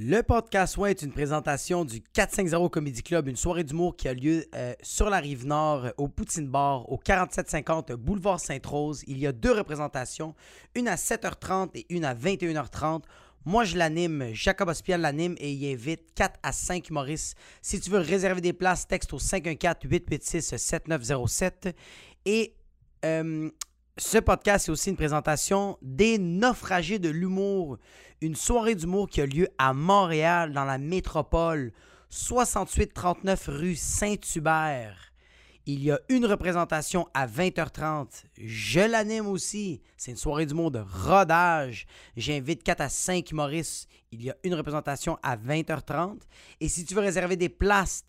Le 0.00 0.22
podcast 0.22 0.76
Ouais 0.76 0.92
est 0.92 1.02
une 1.02 1.10
présentation 1.10 1.84
du 1.84 2.00
450 2.00 2.70
Comedy 2.70 3.02
Club, 3.02 3.26
une 3.26 3.34
soirée 3.34 3.64
d'humour 3.64 3.96
qui 3.96 4.06
a 4.06 4.14
lieu 4.14 4.44
euh, 4.54 4.72
sur 4.80 5.10
la 5.10 5.18
rive 5.18 5.44
nord, 5.44 5.86
euh, 5.86 5.90
au 5.96 6.06
Poutine 6.06 6.46
Bar, 6.46 6.88
au 6.88 6.98
4750 6.98 7.94
Boulevard 7.94 8.38
Sainte-Rose. 8.38 9.02
Il 9.08 9.18
y 9.18 9.26
a 9.26 9.32
deux 9.32 9.50
représentations, 9.50 10.36
une 10.76 10.86
à 10.86 10.94
7h30 10.94 11.70
et 11.74 11.92
une 11.92 12.04
à 12.04 12.14
21h30. 12.14 13.02
Moi, 13.44 13.64
je 13.64 13.76
l'anime, 13.76 14.28
Jacob 14.32 14.68
Ospian 14.68 14.98
l'anime 14.98 15.34
et 15.38 15.50
il 15.50 15.72
invite 15.72 16.14
4 16.14 16.38
à 16.44 16.52
5 16.52 16.90
humoristes. 16.90 17.36
Si 17.60 17.80
tu 17.80 17.90
veux 17.90 17.98
réserver 17.98 18.40
des 18.40 18.52
places, 18.52 18.86
texte 18.86 19.12
au 19.12 19.18
514-886-7907. 19.18 21.72
Et 22.24 22.54
euh, 23.04 23.50
ce 23.98 24.18
podcast, 24.18 24.66
c'est 24.66 24.70
aussi 24.70 24.90
une 24.90 24.96
présentation 24.96 25.76
des 25.82 26.18
naufragés 26.18 27.00
de 27.00 27.08
l'humour, 27.08 27.78
une 28.20 28.34
soirée 28.34 28.74
d'humour 28.74 29.08
qui 29.08 29.20
a 29.20 29.26
lieu 29.26 29.48
à 29.58 29.72
Montréal, 29.72 30.52
dans 30.52 30.64
la 30.64 30.78
métropole, 30.78 31.72
6839 32.10 33.48
rue 33.48 33.76
Saint-Hubert. 33.76 35.12
Il 35.66 35.84
y 35.84 35.90
a 35.90 36.00
une 36.08 36.24
représentation 36.24 37.08
à 37.12 37.26
20h30. 37.26 38.24
Je 38.38 38.80
l'anime 38.80 39.26
aussi. 39.26 39.82
C'est 39.98 40.12
une 40.12 40.16
soirée 40.16 40.46
d'humour 40.46 40.70
de 40.70 40.82
rodage. 41.04 41.86
J'invite 42.16 42.62
4 42.62 42.80
à 42.80 42.88
5 42.88 43.30
humoristes. 43.30 43.86
Il 44.10 44.22
y 44.22 44.30
a 44.30 44.36
une 44.44 44.54
représentation 44.54 45.18
à 45.22 45.36
20h30. 45.36 46.20
Et 46.60 46.68
si 46.68 46.86
tu 46.86 46.94
veux 46.94 47.02
réserver 47.02 47.36
des 47.36 47.50
places, 47.50 48.02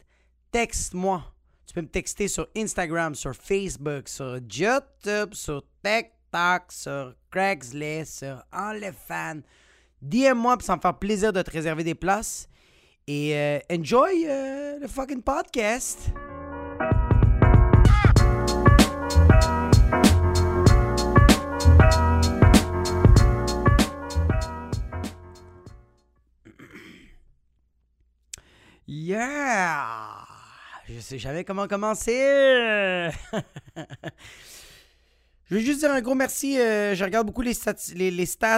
texte-moi. 0.54 1.34
Tu 1.68 1.74
peux 1.74 1.82
me 1.82 1.90
texter 1.90 2.30
sur 2.30 2.48
Instagram, 2.56 3.14
sur 3.14 3.36
Facebook, 3.36 4.08
sur 4.08 4.38
YouTube, 4.38 5.34
sur 5.34 5.62
TikTok, 5.84 6.72
sur 6.72 7.14
Craigslist, 7.30 8.20
sur 8.20 8.42
OnlyFans. 8.54 9.42
DM-moi, 10.02 10.58
puis 10.58 10.66
ça 10.66 10.76
me 10.76 10.82
faire 10.82 10.98
plaisir 10.98 11.34
de 11.34 11.42
te 11.42 11.52
réserver 11.52 11.84
des 11.84 11.96
places. 11.96 12.48
Et 13.08 13.36
euh, 13.36 13.60
enjoy 13.72 14.26
euh, 14.28 14.80
le 14.80 14.88
fucking 14.88 15.22
podcast. 15.22 16.12
Yeah! 28.88 30.26
Je 30.88 31.00
sais 31.00 31.20
jamais 31.20 31.44
comment 31.44 31.68
commencer. 31.68 33.10
Je 35.50 35.56
veux 35.56 35.62
juste 35.62 35.80
dire 35.80 35.92
un 35.92 36.02
gros 36.02 36.14
merci. 36.14 36.60
euh, 36.60 36.94
je 36.94 37.04
regarde 37.04 37.26
beaucoup 37.26 37.42
les 37.42 37.54
stats, 37.56 37.76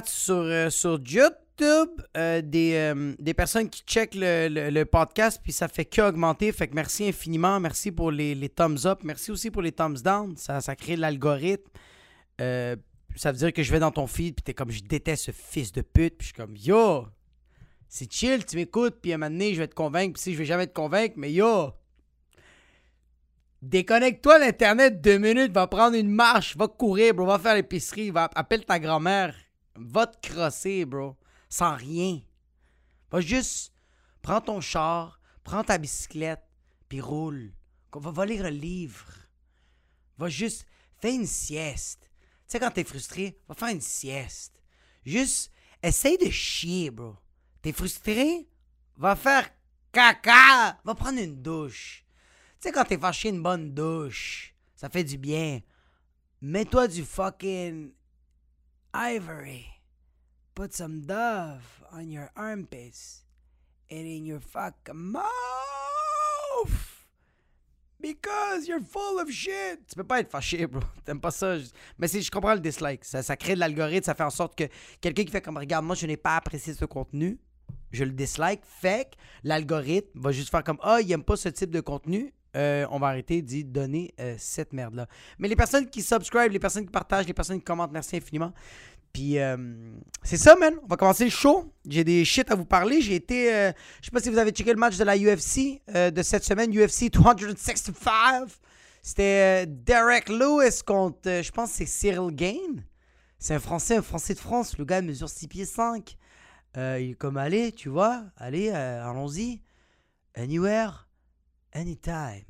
sur, 0.05 0.35
euh, 0.35 0.69
sur 0.69 0.99
YouTube 1.07 1.89
euh, 2.17 2.41
des, 2.41 2.93
des 3.17 3.33
personnes 3.33 3.69
qui 3.69 3.83
checkent 3.85 4.15
le, 4.15 4.69
le- 4.69 4.85
podcast, 4.85 5.39
puis 5.41 5.53
ça 5.53 5.67
fait 5.69 5.85
que 5.85 6.01
augmenter. 6.01 6.51
Fait 6.51 6.67
que 6.67 6.75
merci 6.75 7.07
infiniment. 7.07 7.59
Merci 7.61 7.91
pour 7.91 8.11
les, 8.11 8.35
les 8.35 8.49
thumbs 8.49 8.85
up. 8.85 8.99
Merci 9.03 9.31
aussi 9.31 9.51
pour 9.51 9.61
les 9.61 9.71
thumbs 9.71 10.01
down. 10.03 10.35
Ça, 10.35 10.59
ça 10.59 10.75
crée 10.75 10.97
l'algorithme. 10.97 11.69
Ça 12.37 13.31
veut 13.31 13.37
dire 13.37 13.53
que 13.53 13.63
je 13.63 13.71
vais 13.71 13.79
dans 13.79 13.91
ton 13.91 14.07
feed, 14.07 14.35
puis 14.35 14.43
t'es 14.43 14.53
comme, 14.53 14.71
je 14.71 14.81
déteste 14.83 15.25
ce 15.25 15.31
fils 15.31 15.71
de 15.71 15.81
pute. 15.81 16.17
Puis 16.17 16.27
je 16.29 16.33
suis 16.33 16.33
comme, 16.33 16.55
yo, 16.57 17.05
c'est 17.87 18.11
chill, 18.11 18.45
tu 18.45 18.55
m'écoutes, 18.57 18.95
puis 19.01 19.11
à 19.11 19.15
un 19.15 19.17
moment 19.17 19.31
donné, 19.31 19.53
je 19.53 19.59
vais 19.59 19.67
te 19.67 19.75
convaincre. 19.75 20.13
Puis 20.13 20.23
si 20.23 20.33
je 20.33 20.37
vais 20.37 20.45
jamais 20.45 20.67
te 20.67 20.73
convaincre, 20.73 21.15
mais 21.17 21.31
yo, 21.31 21.71
Déconnecte-toi 23.61 24.39
d'Internet 24.39 25.01
deux 25.01 25.19
minutes, 25.19 25.51
va 25.51 25.67
prendre 25.67 25.95
une 25.95 26.09
marche, 26.09 26.57
va 26.57 26.67
courir, 26.67 27.13
bro, 27.13 27.27
va 27.27 27.37
faire 27.37 27.53
l'épicerie, 27.53 28.09
va 28.09 28.27
appelle 28.33 28.65
ta 28.65 28.79
grand-mère, 28.79 29.35
va 29.75 30.07
te 30.07 30.27
crosser, 30.27 30.83
bro, 30.83 31.15
sans 31.47 31.75
rien. 31.75 32.21
Va 33.11 33.21
juste, 33.21 33.71
prends 34.23 34.41
ton 34.41 34.61
char, 34.61 35.19
prends 35.43 35.63
ta 35.63 35.77
bicyclette, 35.77 36.43
puis 36.89 37.01
roule. 37.01 37.53
Va, 37.93 38.09
va 38.09 38.25
lire 38.25 38.45
un 38.45 38.49
livre. 38.49 39.05
Va 40.17 40.27
juste, 40.27 40.65
fais 40.99 41.13
une 41.13 41.27
sieste. 41.27 42.09
Tu 42.47 42.53
sais, 42.53 42.59
quand 42.59 42.71
t'es 42.71 42.83
frustré, 42.83 43.37
va 43.47 43.53
faire 43.53 43.67
une 43.67 43.81
sieste. 43.81 44.59
Juste, 45.05 45.51
essaye 45.83 46.17
de 46.17 46.31
chier, 46.31 46.89
bro. 46.89 47.15
T'es 47.61 47.73
frustré? 47.73 48.47
Va 48.97 49.15
faire 49.15 49.49
caca. 49.91 50.79
Va 50.83 50.95
prendre 50.95 51.19
une 51.19 51.43
douche. 51.43 52.05
Tu 52.61 52.67
sais, 52.67 52.71
quand 52.71 52.83
t'es 52.83 52.97
fâché, 52.97 53.29
une 53.29 53.41
bonne 53.41 53.73
douche, 53.73 54.53
ça 54.75 54.87
fait 54.87 55.03
du 55.03 55.17
bien. 55.17 55.61
Mets-toi 56.41 56.87
du 56.87 57.03
fucking 57.03 57.91
ivory. 58.93 59.65
Put 60.53 60.71
some 60.71 61.01
dove 61.01 61.63
on 61.91 62.11
your 62.11 62.29
armpits 62.35 63.23
and 63.91 64.05
in 64.05 64.25
your 64.25 64.39
fucking 64.39 64.93
mouth. 64.93 65.23
Because 67.99 68.67
you're 68.67 68.85
full 68.85 69.19
of 69.19 69.31
shit. 69.31 69.79
Tu 69.87 69.95
peux 69.95 70.03
pas 70.03 70.19
être 70.19 70.29
fâché, 70.29 70.67
bro. 70.67 70.81
T'aimes 71.05 71.19
pas 71.19 71.31
ça. 71.31 71.57
Mais 71.97 72.07
c'est, 72.07 72.21
je 72.21 72.29
comprends 72.29 72.53
le 72.53 72.59
dislike. 72.59 73.03
Ça, 73.03 73.35
crée 73.37 73.55
de 73.55 73.59
l'algorithme. 73.59 74.05
Ça 74.05 74.13
fait 74.13 74.23
en 74.23 74.29
sorte 74.29 74.55
que 74.55 74.65
quelqu'un 74.99 75.23
qui 75.23 75.31
fait 75.31 75.41
comme 75.41 75.57
Regarde, 75.57 75.83
moi, 75.83 75.95
je 75.95 76.05
n'ai 76.05 76.17
pas 76.17 76.35
apprécié 76.35 76.75
ce 76.75 76.85
contenu. 76.85 77.39
Je 77.91 78.03
le 78.03 78.11
dislike. 78.11 78.61
Fait 78.63 79.09
que 79.09 79.17
l'algorithme 79.43 80.19
va 80.19 80.31
juste 80.31 80.51
faire 80.51 80.63
comme 80.63 80.79
Ah, 80.83 81.01
il 81.01 81.11
aime 81.11 81.23
pas 81.23 81.37
ce 81.37 81.49
type 81.49 81.71
de 81.71 81.81
contenu. 81.81 82.31
Euh, 82.55 82.85
on 82.91 82.99
va 82.99 83.07
arrêter 83.07 83.41
d'y 83.41 83.63
donner 83.63 84.13
euh, 84.19 84.35
cette 84.37 84.73
merde-là. 84.73 85.07
Mais 85.39 85.47
les 85.47 85.55
personnes 85.55 85.89
qui 85.89 86.01
subscribent, 86.01 86.51
les 86.51 86.59
personnes 86.59 86.85
qui 86.85 86.91
partagent, 86.91 87.27
les 87.27 87.33
personnes 87.33 87.59
qui 87.59 87.63
commentent, 87.63 87.91
merci 87.93 88.17
infiniment. 88.17 88.51
Puis 89.13 89.39
euh, 89.39 89.57
c'est 90.23 90.37
ça, 90.37 90.55
man. 90.55 90.73
On 90.83 90.87
va 90.87 90.97
commencer 90.97 91.25
le 91.25 91.29
show. 91.31 91.71
J'ai 91.87 92.03
des 92.03 92.25
shit 92.25 92.49
à 92.51 92.55
vous 92.55 92.65
parler. 92.65 93.01
J'ai 93.01 93.15
été. 93.15 93.53
euh, 93.53 93.71
je 94.01 94.05
sais 94.05 94.11
pas 94.11 94.19
si 94.19 94.29
vous 94.29 94.37
avez 94.37 94.51
checké 94.51 94.71
le 94.71 94.79
match 94.79 94.97
de 94.97 95.03
la 95.03 95.17
UFC 95.17 95.81
de 95.87 96.21
cette 96.21 96.43
semaine, 96.43 96.71
UFC 96.71 97.09
265. 97.11 98.47
C'était 99.01 99.65
Derek 99.65 100.29
Lewis 100.29 100.81
contre, 100.85 101.41
je 101.41 101.51
pense, 101.51 101.71
c'est 101.71 101.87
Cyril 101.87 102.35
Gain. 102.35 102.83
C'est 103.39 103.55
un 103.55 103.59
Français, 103.59 103.95
un 103.95 104.03
Français 104.03 104.35
de 104.35 104.39
France. 104.39 104.77
Le 104.77 104.85
gars 104.85 105.01
mesure 105.01 105.27
6 105.27 105.47
pieds 105.47 105.65
5. 105.65 106.15
Euh, 106.77 106.99
il 107.01 107.11
est 107.11 107.13
comme, 107.15 107.37
allez, 107.37 107.71
tu 107.71 107.89
vois, 107.89 108.23
allez, 108.37 108.69
allons-y. 108.69 109.61
Anywhere, 110.35 111.09
anytime. 111.73 112.45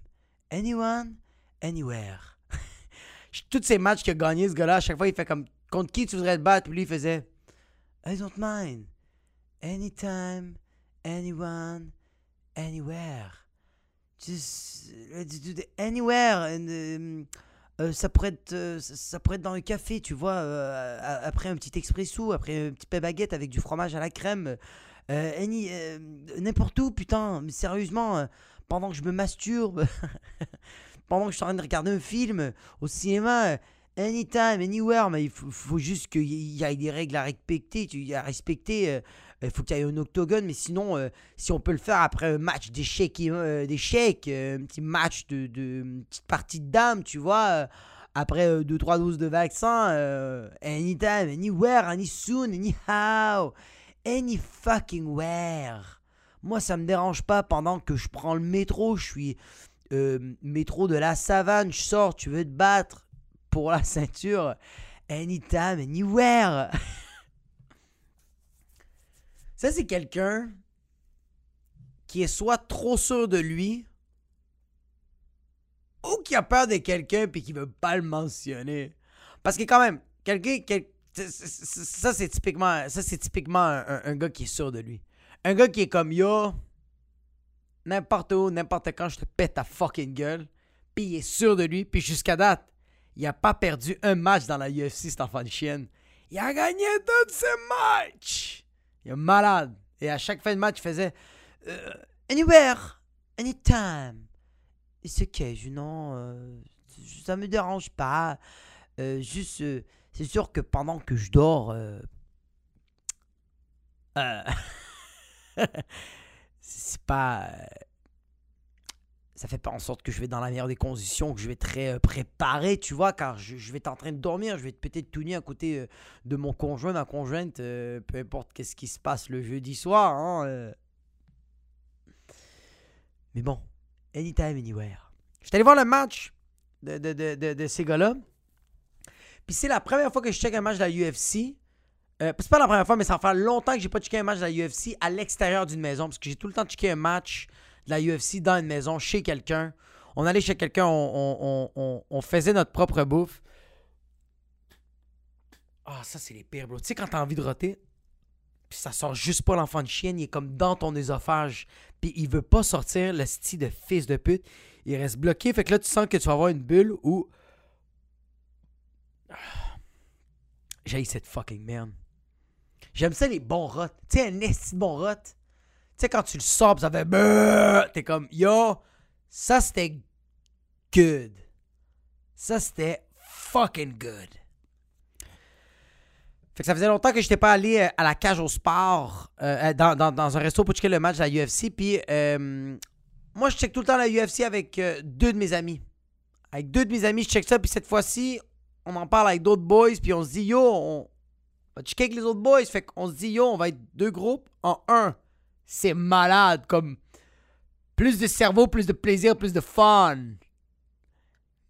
Anyone, 0.52 1.16
anywhere. 1.62 2.38
Tous 3.50 3.64
ces 3.64 3.78
matchs 3.78 4.04
qu'il 4.04 4.12
a 4.12 4.16
gagnés, 4.16 4.50
ce 4.50 4.54
gars-là, 4.54 4.78
à 4.78 4.80
chaque 4.80 4.98
fois, 4.98 5.08
il 5.08 5.16
fait 5.16 5.26
comme, 5.26 5.46
contre 5.72 5.92
qui 5.92 6.06
tu 6.06 6.18
voudrais 6.18 6.38
te 6.38 6.44
battre? 6.44 6.66
Puis 6.66 6.74
lui, 6.74 6.82
il 6.82 6.88
faisait, 6.88 7.26
I 8.06 8.18
don't 8.18 8.32
mind. 8.38 8.86
Anytime, 9.64 10.56
anyone, 11.04 11.92
anywhere. 12.56 13.46
Just 14.20 14.92
the 15.12 15.68
anywhere. 15.78 16.56
Um, 16.56 17.26
euh, 17.80 17.92
ça, 17.92 18.09
pourrait 18.09 18.30
être, 18.30 18.53
euh, 18.53 18.80
ça, 18.80 19.20
pourrait 19.20 19.38
être 19.38 19.42
dans 19.42 19.53
un 19.53 19.62
café, 19.62 20.02
tu 20.02 20.14
vois, 20.14 20.34
euh, 20.34 21.20
après 21.24 21.50
un 21.50 21.56
petit 21.56 21.78
expresso, 21.80 22.32
après 22.32 22.68
un 22.68 22.72
petit 22.72 22.86
pain 22.86 23.00
baguette 23.00 23.34
avec 23.34 23.50
du 23.50 23.59
fromage 23.59 23.96
à 23.96 24.00
la 24.00 24.09
crème. 24.09 24.58
N'importe 25.09 26.80
où, 26.80 26.92
putain. 26.92 27.42
Mais 27.42 27.52
sérieusement, 27.52 28.28
pendant 28.72 28.90
que 28.90 28.96
je 28.96 29.04
me 29.04 29.12
masturbe, 29.12 29.86
pendant 31.09 31.26
que 31.26 31.32
je 31.32 31.36
suis 31.36 31.44
en 31.44 31.48
train 31.48 31.56
de 31.56 31.62
regarder 31.62 31.92
un 31.92 32.00
film 32.00 32.54
au 32.80 32.88
cinéma, 32.88 33.48
euh, 33.48 33.58
anytime, 33.98 34.62
anywhere, 34.62 35.09
mais 35.09 35.26
il 35.26 35.30
faut, 35.30 35.52
faut 35.52 35.78
juste 35.78 36.08
qu'il 36.08 36.24
y 36.24 36.64
ait 36.64 36.76
des 36.78 36.90
règles 36.90 37.18
à 37.18 37.24
respecter. 37.24 37.86
Tu, 37.86 38.14
à 38.14 38.22
respecter 38.22 38.90
euh, 38.90 39.02
il 39.42 39.52
faut 39.52 39.64
qu'il 39.64 39.76
y 39.76 39.82
ait 39.82 39.84
un 39.84 39.98
octogone, 39.98 40.46
mais 40.46 40.54
sinon, 40.54 40.96
euh, 40.96 41.09
si 41.36 41.52
on 41.52 41.59
peut 41.59 41.74
le 41.74 41.80
faire 41.80 42.00
après 42.00 42.36
un 42.36 42.38
match 42.38 42.72
d'échecs, 42.72 43.20
euh, 43.20 43.66
d'échecs, 43.66 44.30
euh, 44.30 44.58
un 44.59 44.64
petit 44.64 44.80
match 44.80 45.28
de, 45.28 45.48
de 45.48 46.06
petite 46.09 46.26
partie 46.28 46.62
de 46.62 46.72
dames, 46.72 47.03
tu 47.03 47.18
vois, 47.18 47.68
après 48.16 48.62
2-3 48.62 49.00
doses 49.00 49.18
de 49.18 49.28
vaccin, 49.28 49.90
euh, 49.90 50.50
anytime, 50.62 51.28
anywhere, 51.28 51.90
any 51.90 52.08
soon, 52.08 52.53
anyhow, 52.53 53.52
any 54.06 54.38
fucking 54.38 55.08
where. 55.08 56.00
Moi, 56.43 56.59
ça 56.59 56.78
me 56.78 56.85
dérange 56.85 57.22
pas 57.22 57.43
pendant 57.43 57.79
que 57.79 57.96
je 57.96 58.08
prends 58.08 58.34
le 58.34 58.41
métro, 58.41 58.96
je 58.96 59.05
suis 59.05 59.38
euh, 59.91 60.35
métro 60.41 60.88
de 60.88 60.96
la 60.96 61.16
savane, 61.16 61.72
je 61.72 61.82
sors, 61.82 62.16
tu 62.16 62.29
veux 62.29 62.43
te 62.43 62.49
battre 62.49 63.08
pour 63.49 63.70
la 63.70 63.84
ceinture, 63.84 64.55
anytime, 65.09 65.79
anywhere. 65.79 66.72
Ça, 69.55 69.72
c'est 69.72 69.85
quelqu'un 69.85 70.52
qui 72.08 72.23
est 72.23 72.28
soit 72.28 72.58
trop 72.58 72.97
sûr 72.97 73.28
de 73.28 73.38
lui 73.38 73.85
ou 76.03 76.17
qui 76.23 76.35
a 76.35 76.41
peur 76.41 76.66
de 76.66 76.78
quelqu'un 76.78 77.28
puis 77.28 77.43
qui 77.43 77.53
veut 77.53 77.70
pas 77.70 77.96
le 77.96 78.02
mentionner. 78.02 78.96
Parce 79.43 79.58
que 79.58 79.64
quand 79.64 79.79
même, 79.79 79.99
quelqu'un... 80.23 80.79
Ça, 81.14 82.14
c'est 82.14 82.29
typiquement, 82.29 82.88
ça, 82.88 83.03
typiquement 83.03 83.59
un 83.59 84.16
gars 84.16 84.29
qui 84.29 84.43
est 84.43 84.47
sûr 84.47 84.72
de 84.72 84.79
lui. 84.79 85.02
Un 85.43 85.53
gars 85.53 85.67
qui 85.67 85.82
est 85.82 85.88
comme 85.88 86.11
yo, 86.11 86.53
n'importe 87.85 88.32
où, 88.32 88.52
n'importe 88.52 88.90
quand, 88.90 89.09
je 89.09 89.20
te 89.20 89.26
pète 89.26 89.55
ta 89.55 89.64
fucking 89.64 90.14
gueule. 90.14 90.47
Puis 90.93 91.05
il 91.05 91.16
est 91.16 91.22
sûr 91.22 91.55
de 91.55 91.64
lui. 91.64 91.85
Puis 91.85 92.02
jusqu'à 92.02 92.35
date, 92.35 92.66
il 93.16 93.26
a 93.26 93.34
pas 93.34 93.53
perdu 93.53 93.97
un 94.03 94.16
match 94.16 94.46
dans 94.46 94.58
la 94.58 94.70
UFC, 94.70 95.09
cet 95.09 95.22
enfant 95.22 95.43
de 95.43 95.49
chienne. 95.49 95.88
Il 96.29 96.40
a 96.40 96.53
gagné 96.53 96.85
tous 97.05 97.34
ses 97.34 97.46
matchs. 97.70 98.66
Il 99.03 99.11
est 99.11 99.16
malade. 99.16 99.73
Et 99.99 100.09
à 100.09 100.17
chaque 100.17 100.41
fin 100.41 100.53
de 100.53 100.59
match, 100.59 100.78
il 100.79 100.82
faisait 100.82 101.14
euh, 101.67 101.93
Anywhere, 102.29 103.02
anytime. 103.38 104.28
It's 105.03 105.22
okay, 105.22 105.55
je 105.55 105.70
non, 105.70 106.14
euh, 106.16 106.61
ça 107.26 107.35
me 107.35 107.47
dérange 107.47 107.90
pas. 107.90 108.40
Euh, 108.99 109.20
juste, 109.20 109.61
euh, 109.61 109.82
c'est 110.14 110.26
sûr 110.26 110.52
que 110.52 110.61
pendant 110.61 110.99
que 110.99 111.16
je 111.16 111.32
dors, 111.32 111.76
c'est 116.62 117.02
pas. 117.02 117.44
euh, 117.44 117.66
ça 119.36 119.48
fait 119.48 119.58
pas 119.58 119.72
en 119.72 119.80
sorte 119.80 120.03
que 120.03 120.12
je 120.12 120.22
vais 120.22 120.28
dans 120.28 120.40
la 120.40 120.52
meilleure 120.52 120.68
des 120.68 120.76
conditions, 120.76 121.34
que 121.34 121.42
je 121.42 121.48
vais 121.48 121.56
très 121.56 121.94
euh, 121.94 122.00
préparé, 122.00 122.78
tu 122.78 122.94
vois, 122.94 123.12
car 123.12 123.40
je, 123.40 123.58
je 123.58 123.72
vais 123.72 123.80
être 123.80 123.88
en 123.88 123.96
train 123.96 124.12
de 124.12 124.18
dormir, 124.18 124.58
je 124.58 124.64
vais 124.64 124.70
être 124.70 124.80
peut-être 124.80 125.09
tout 125.09 125.24
nu 125.24 125.34
à 125.34 125.42
côté 125.42 125.80
euh, 125.80 125.88
de 126.26 126.36
mon 126.36 126.53
conjoint, 126.53 126.94
ma 126.94 127.06
conjointe, 127.06 127.58
peu 127.58 128.02
importe 128.16 128.53
qu'est-ce 128.53 128.76
qui 128.76 128.88
se 128.88 129.00
passe 129.00 129.30
le 129.30 129.42
jeudi 129.42 129.74
soir. 129.74 130.14
Hein. 130.16 130.72
Mais 133.34 133.42
bon, 133.42 133.59
anytime, 134.16 134.58
anywhere. 134.58 135.12
Je 135.42 135.48
suis 135.48 135.56
allé 135.56 135.64
voir 135.64 135.76
le 135.76 135.86
match 135.86 136.34
de, 136.84 136.98
de, 136.98 137.14
de, 137.14 137.36
de, 137.36 137.53
de 137.53 137.68
ces 137.68 137.84
gars-là. 137.86 138.16
Puis 139.46 139.56
c'est 139.56 139.68
la 139.68 139.80
première 139.80 140.12
fois 140.12 140.22
que 140.22 140.32
je 140.32 140.40
check 140.40 140.53
un 140.53 140.62
match 140.62 140.78
de 140.78 140.82
la 140.82 140.90
UFC. 140.90 141.56
Euh, 142.22 142.34
c'est 142.40 142.50
pas 142.50 142.59
la 142.59 142.68
première 142.68 142.85
fois, 142.85 142.96
mais 142.96 143.03
ça 143.03 143.18
fait 143.20 143.34
longtemps 143.34 143.73
que 143.73 143.79
j'ai 143.79 143.90
pas 143.90 144.00
checké 144.00 144.20
un 144.20 144.23
match 144.23 144.40
de 144.40 144.46
la 144.46 144.52
UFC 144.52 144.96
à 145.02 145.09
l'extérieur 145.09 145.66
d'une 145.66 145.79
maison. 145.79 146.06
Parce 146.06 146.20
que 146.20 146.29
j'ai 146.29 146.35
tout 146.35 146.47
le 146.47 146.53
temps 146.53 146.66
checké 146.66 146.91
un 146.91 146.96
match 146.96 147.47
de 147.88 147.91
la 147.91 148.00
UFC 148.00 148.40
dans 148.41 148.59
une 148.59 148.68
maison, 148.68 149.00
chez 149.00 149.23
quelqu'un. 149.23 149.73
On 150.16 150.26
allait 150.26 150.41
chez 150.41 150.56
quelqu'un, 150.56 150.85
on, 150.85 150.91
on- 151.41 151.72
on- 151.76 152.03
on- 152.09 152.22
faisait 152.22 152.53
notre 152.53 152.72
propre 152.72 153.03
bouffe. 153.06 153.41
Ah, 155.85 156.02
ça, 156.03 156.20
c'est 156.20 156.34
les 156.34 156.44
pires, 156.44 156.68
bro. 156.68 156.79
Tu 156.79 156.85
sais, 156.88 156.96
quand 156.96 157.08
t'as 157.08 157.22
envie 157.23 157.35
de 157.35 157.41
roter, 157.41 157.79
puis 158.70 158.78
ça 158.78 158.91
sort 158.91 159.16
juste 159.16 159.41
pas 159.41 159.56
l'enfant 159.56 159.82
de 159.82 159.88
chienne, 159.88 160.20
il 160.20 160.24
est 160.24 160.28
comme 160.28 160.56
dans 160.56 160.76
ton 160.76 160.96
ésophage, 160.96 161.66
puis 162.02 162.14
il 162.16 162.29
veut 162.29 162.41
pas 162.44 162.62
sortir, 162.62 163.14
le 163.14 163.26
style 163.26 163.59
de 163.59 163.70
fils 163.70 164.06
de 164.06 164.16
pute. 164.17 164.46
Il 164.85 164.96
reste 164.96 165.17
bloqué, 165.17 165.53
fait 165.53 165.64
que 165.64 165.72
là, 165.72 165.79
tu 165.79 165.90
sens 165.90 166.06
que 166.08 166.17
tu 166.17 166.28
vas 166.28 166.34
avoir 166.34 166.50
une 166.50 166.62
bulle 166.62 166.94
où. 167.03 167.29
J'ai 170.85 171.03
cette 171.06 171.26
fucking 171.26 171.64
merde. 171.64 171.91
J'aime 172.93 173.14
ça 173.14 173.28
les 173.28 173.40
bons 173.40 173.67
rots. 173.67 173.88
Tu 174.09 174.20
sais, 174.20 174.28
un 174.28 174.40
esti 174.41 174.76
bon 174.76 174.97
rot. 174.97 175.16
Tu 175.16 175.32
sais, 175.97 176.09
quand 176.09 176.23
tu 176.23 176.38
le 176.38 176.43
sors, 176.43 176.79
ça 176.79 176.90
fait. 176.91 177.05
T'es 177.93 178.03
comme, 178.03 178.28
yo, 178.32 178.76
ça 179.29 179.61
c'était 179.61 179.97
good. 180.93 181.32
Ça 182.35 182.59
c'était 182.59 183.02
fucking 183.28 183.93
good. 183.97 184.29
Fait 186.53 186.64
que 186.64 186.66
ça 186.66 186.76
faisait 186.76 186.88
longtemps 186.88 187.14
que 187.14 187.22
j'étais 187.22 187.38
pas 187.38 187.53
allé 187.53 187.79
euh, 187.79 187.88
à 187.97 188.03
la 188.03 188.14
cage 188.14 188.40
au 188.40 188.47
sport, 188.49 189.32
euh, 189.41 189.73
dans, 189.73 189.96
dans- 189.96 190.11
dans 190.11 190.38
un 190.38 190.40
resto 190.40 190.64
pour 190.66 190.73
checker 190.76 190.90
le 190.90 190.99
match 190.99 191.17
de 191.17 191.22
la 191.23 191.29
UFC. 191.29 191.70
Puis 191.76 191.99
euh, 192.09 192.78
moi, 193.34 193.49
je 193.49 193.55
check 193.58 193.72
tout 193.72 193.79
le 193.79 193.85
temps 193.85 193.96
la 193.97 194.09
UFC 194.09 194.41
avec 194.41 194.78
euh, 194.78 194.99
deux 195.03 195.32
de 195.32 195.38
mes 195.38 195.53
amis. 195.53 195.82
Avec 196.52 196.70
deux 196.70 196.84
de 196.84 196.91
mes 196.91 197.05
amis, 197.05 197.23
je 197.23 197.29
check 197.29 197.47
ça. 197.47 197.58
Puis 197.58 197.70
cette 197.70 197.88
fois-ci, 197.88 198.41
on 198.85 198.96
en 198.97 199.08
parle 199.08 199.29
avec 199.29 199.41
d'autres 199.43 199.61
boys. 199.61 199.91
Puis 200.03 200.11
on 200.14 200.23
se 200.23 200.32
dit, 200.32 200.43
yo, 200.43 200.59
on 200.61 201.08
va 201.76 201.84
checker 201.84 202.06
avec 202.06 202.16
les 202.16 202.23
autres 202.23 202.40
boys. 202.40 202.66
Fait 202.66 202.82
qu'on 202.82 203.08
se 203.08 203.14
dit, 203.14 203.29
yo, 203.29 203.46
on 203.46 203.58
va 203.58 203.70
être 203.70 203.79
deux 203.94 204.12
groupes 204.12 204.50
en 204.64 204.82
un. 204.88 205.16
C'est 205.66 205.94
malade. 205.94 206.66
Comme 206.68 206.97
plus 207.96 208.20
de 208.20 208.28
cerveau, 208.28 208.68
plus 208.68 208.85
de 208.85 208.94
plaisir, 208.94 209.38
plus 209.38 209.53
de 209.53 209.62
fun. 209.62 210.16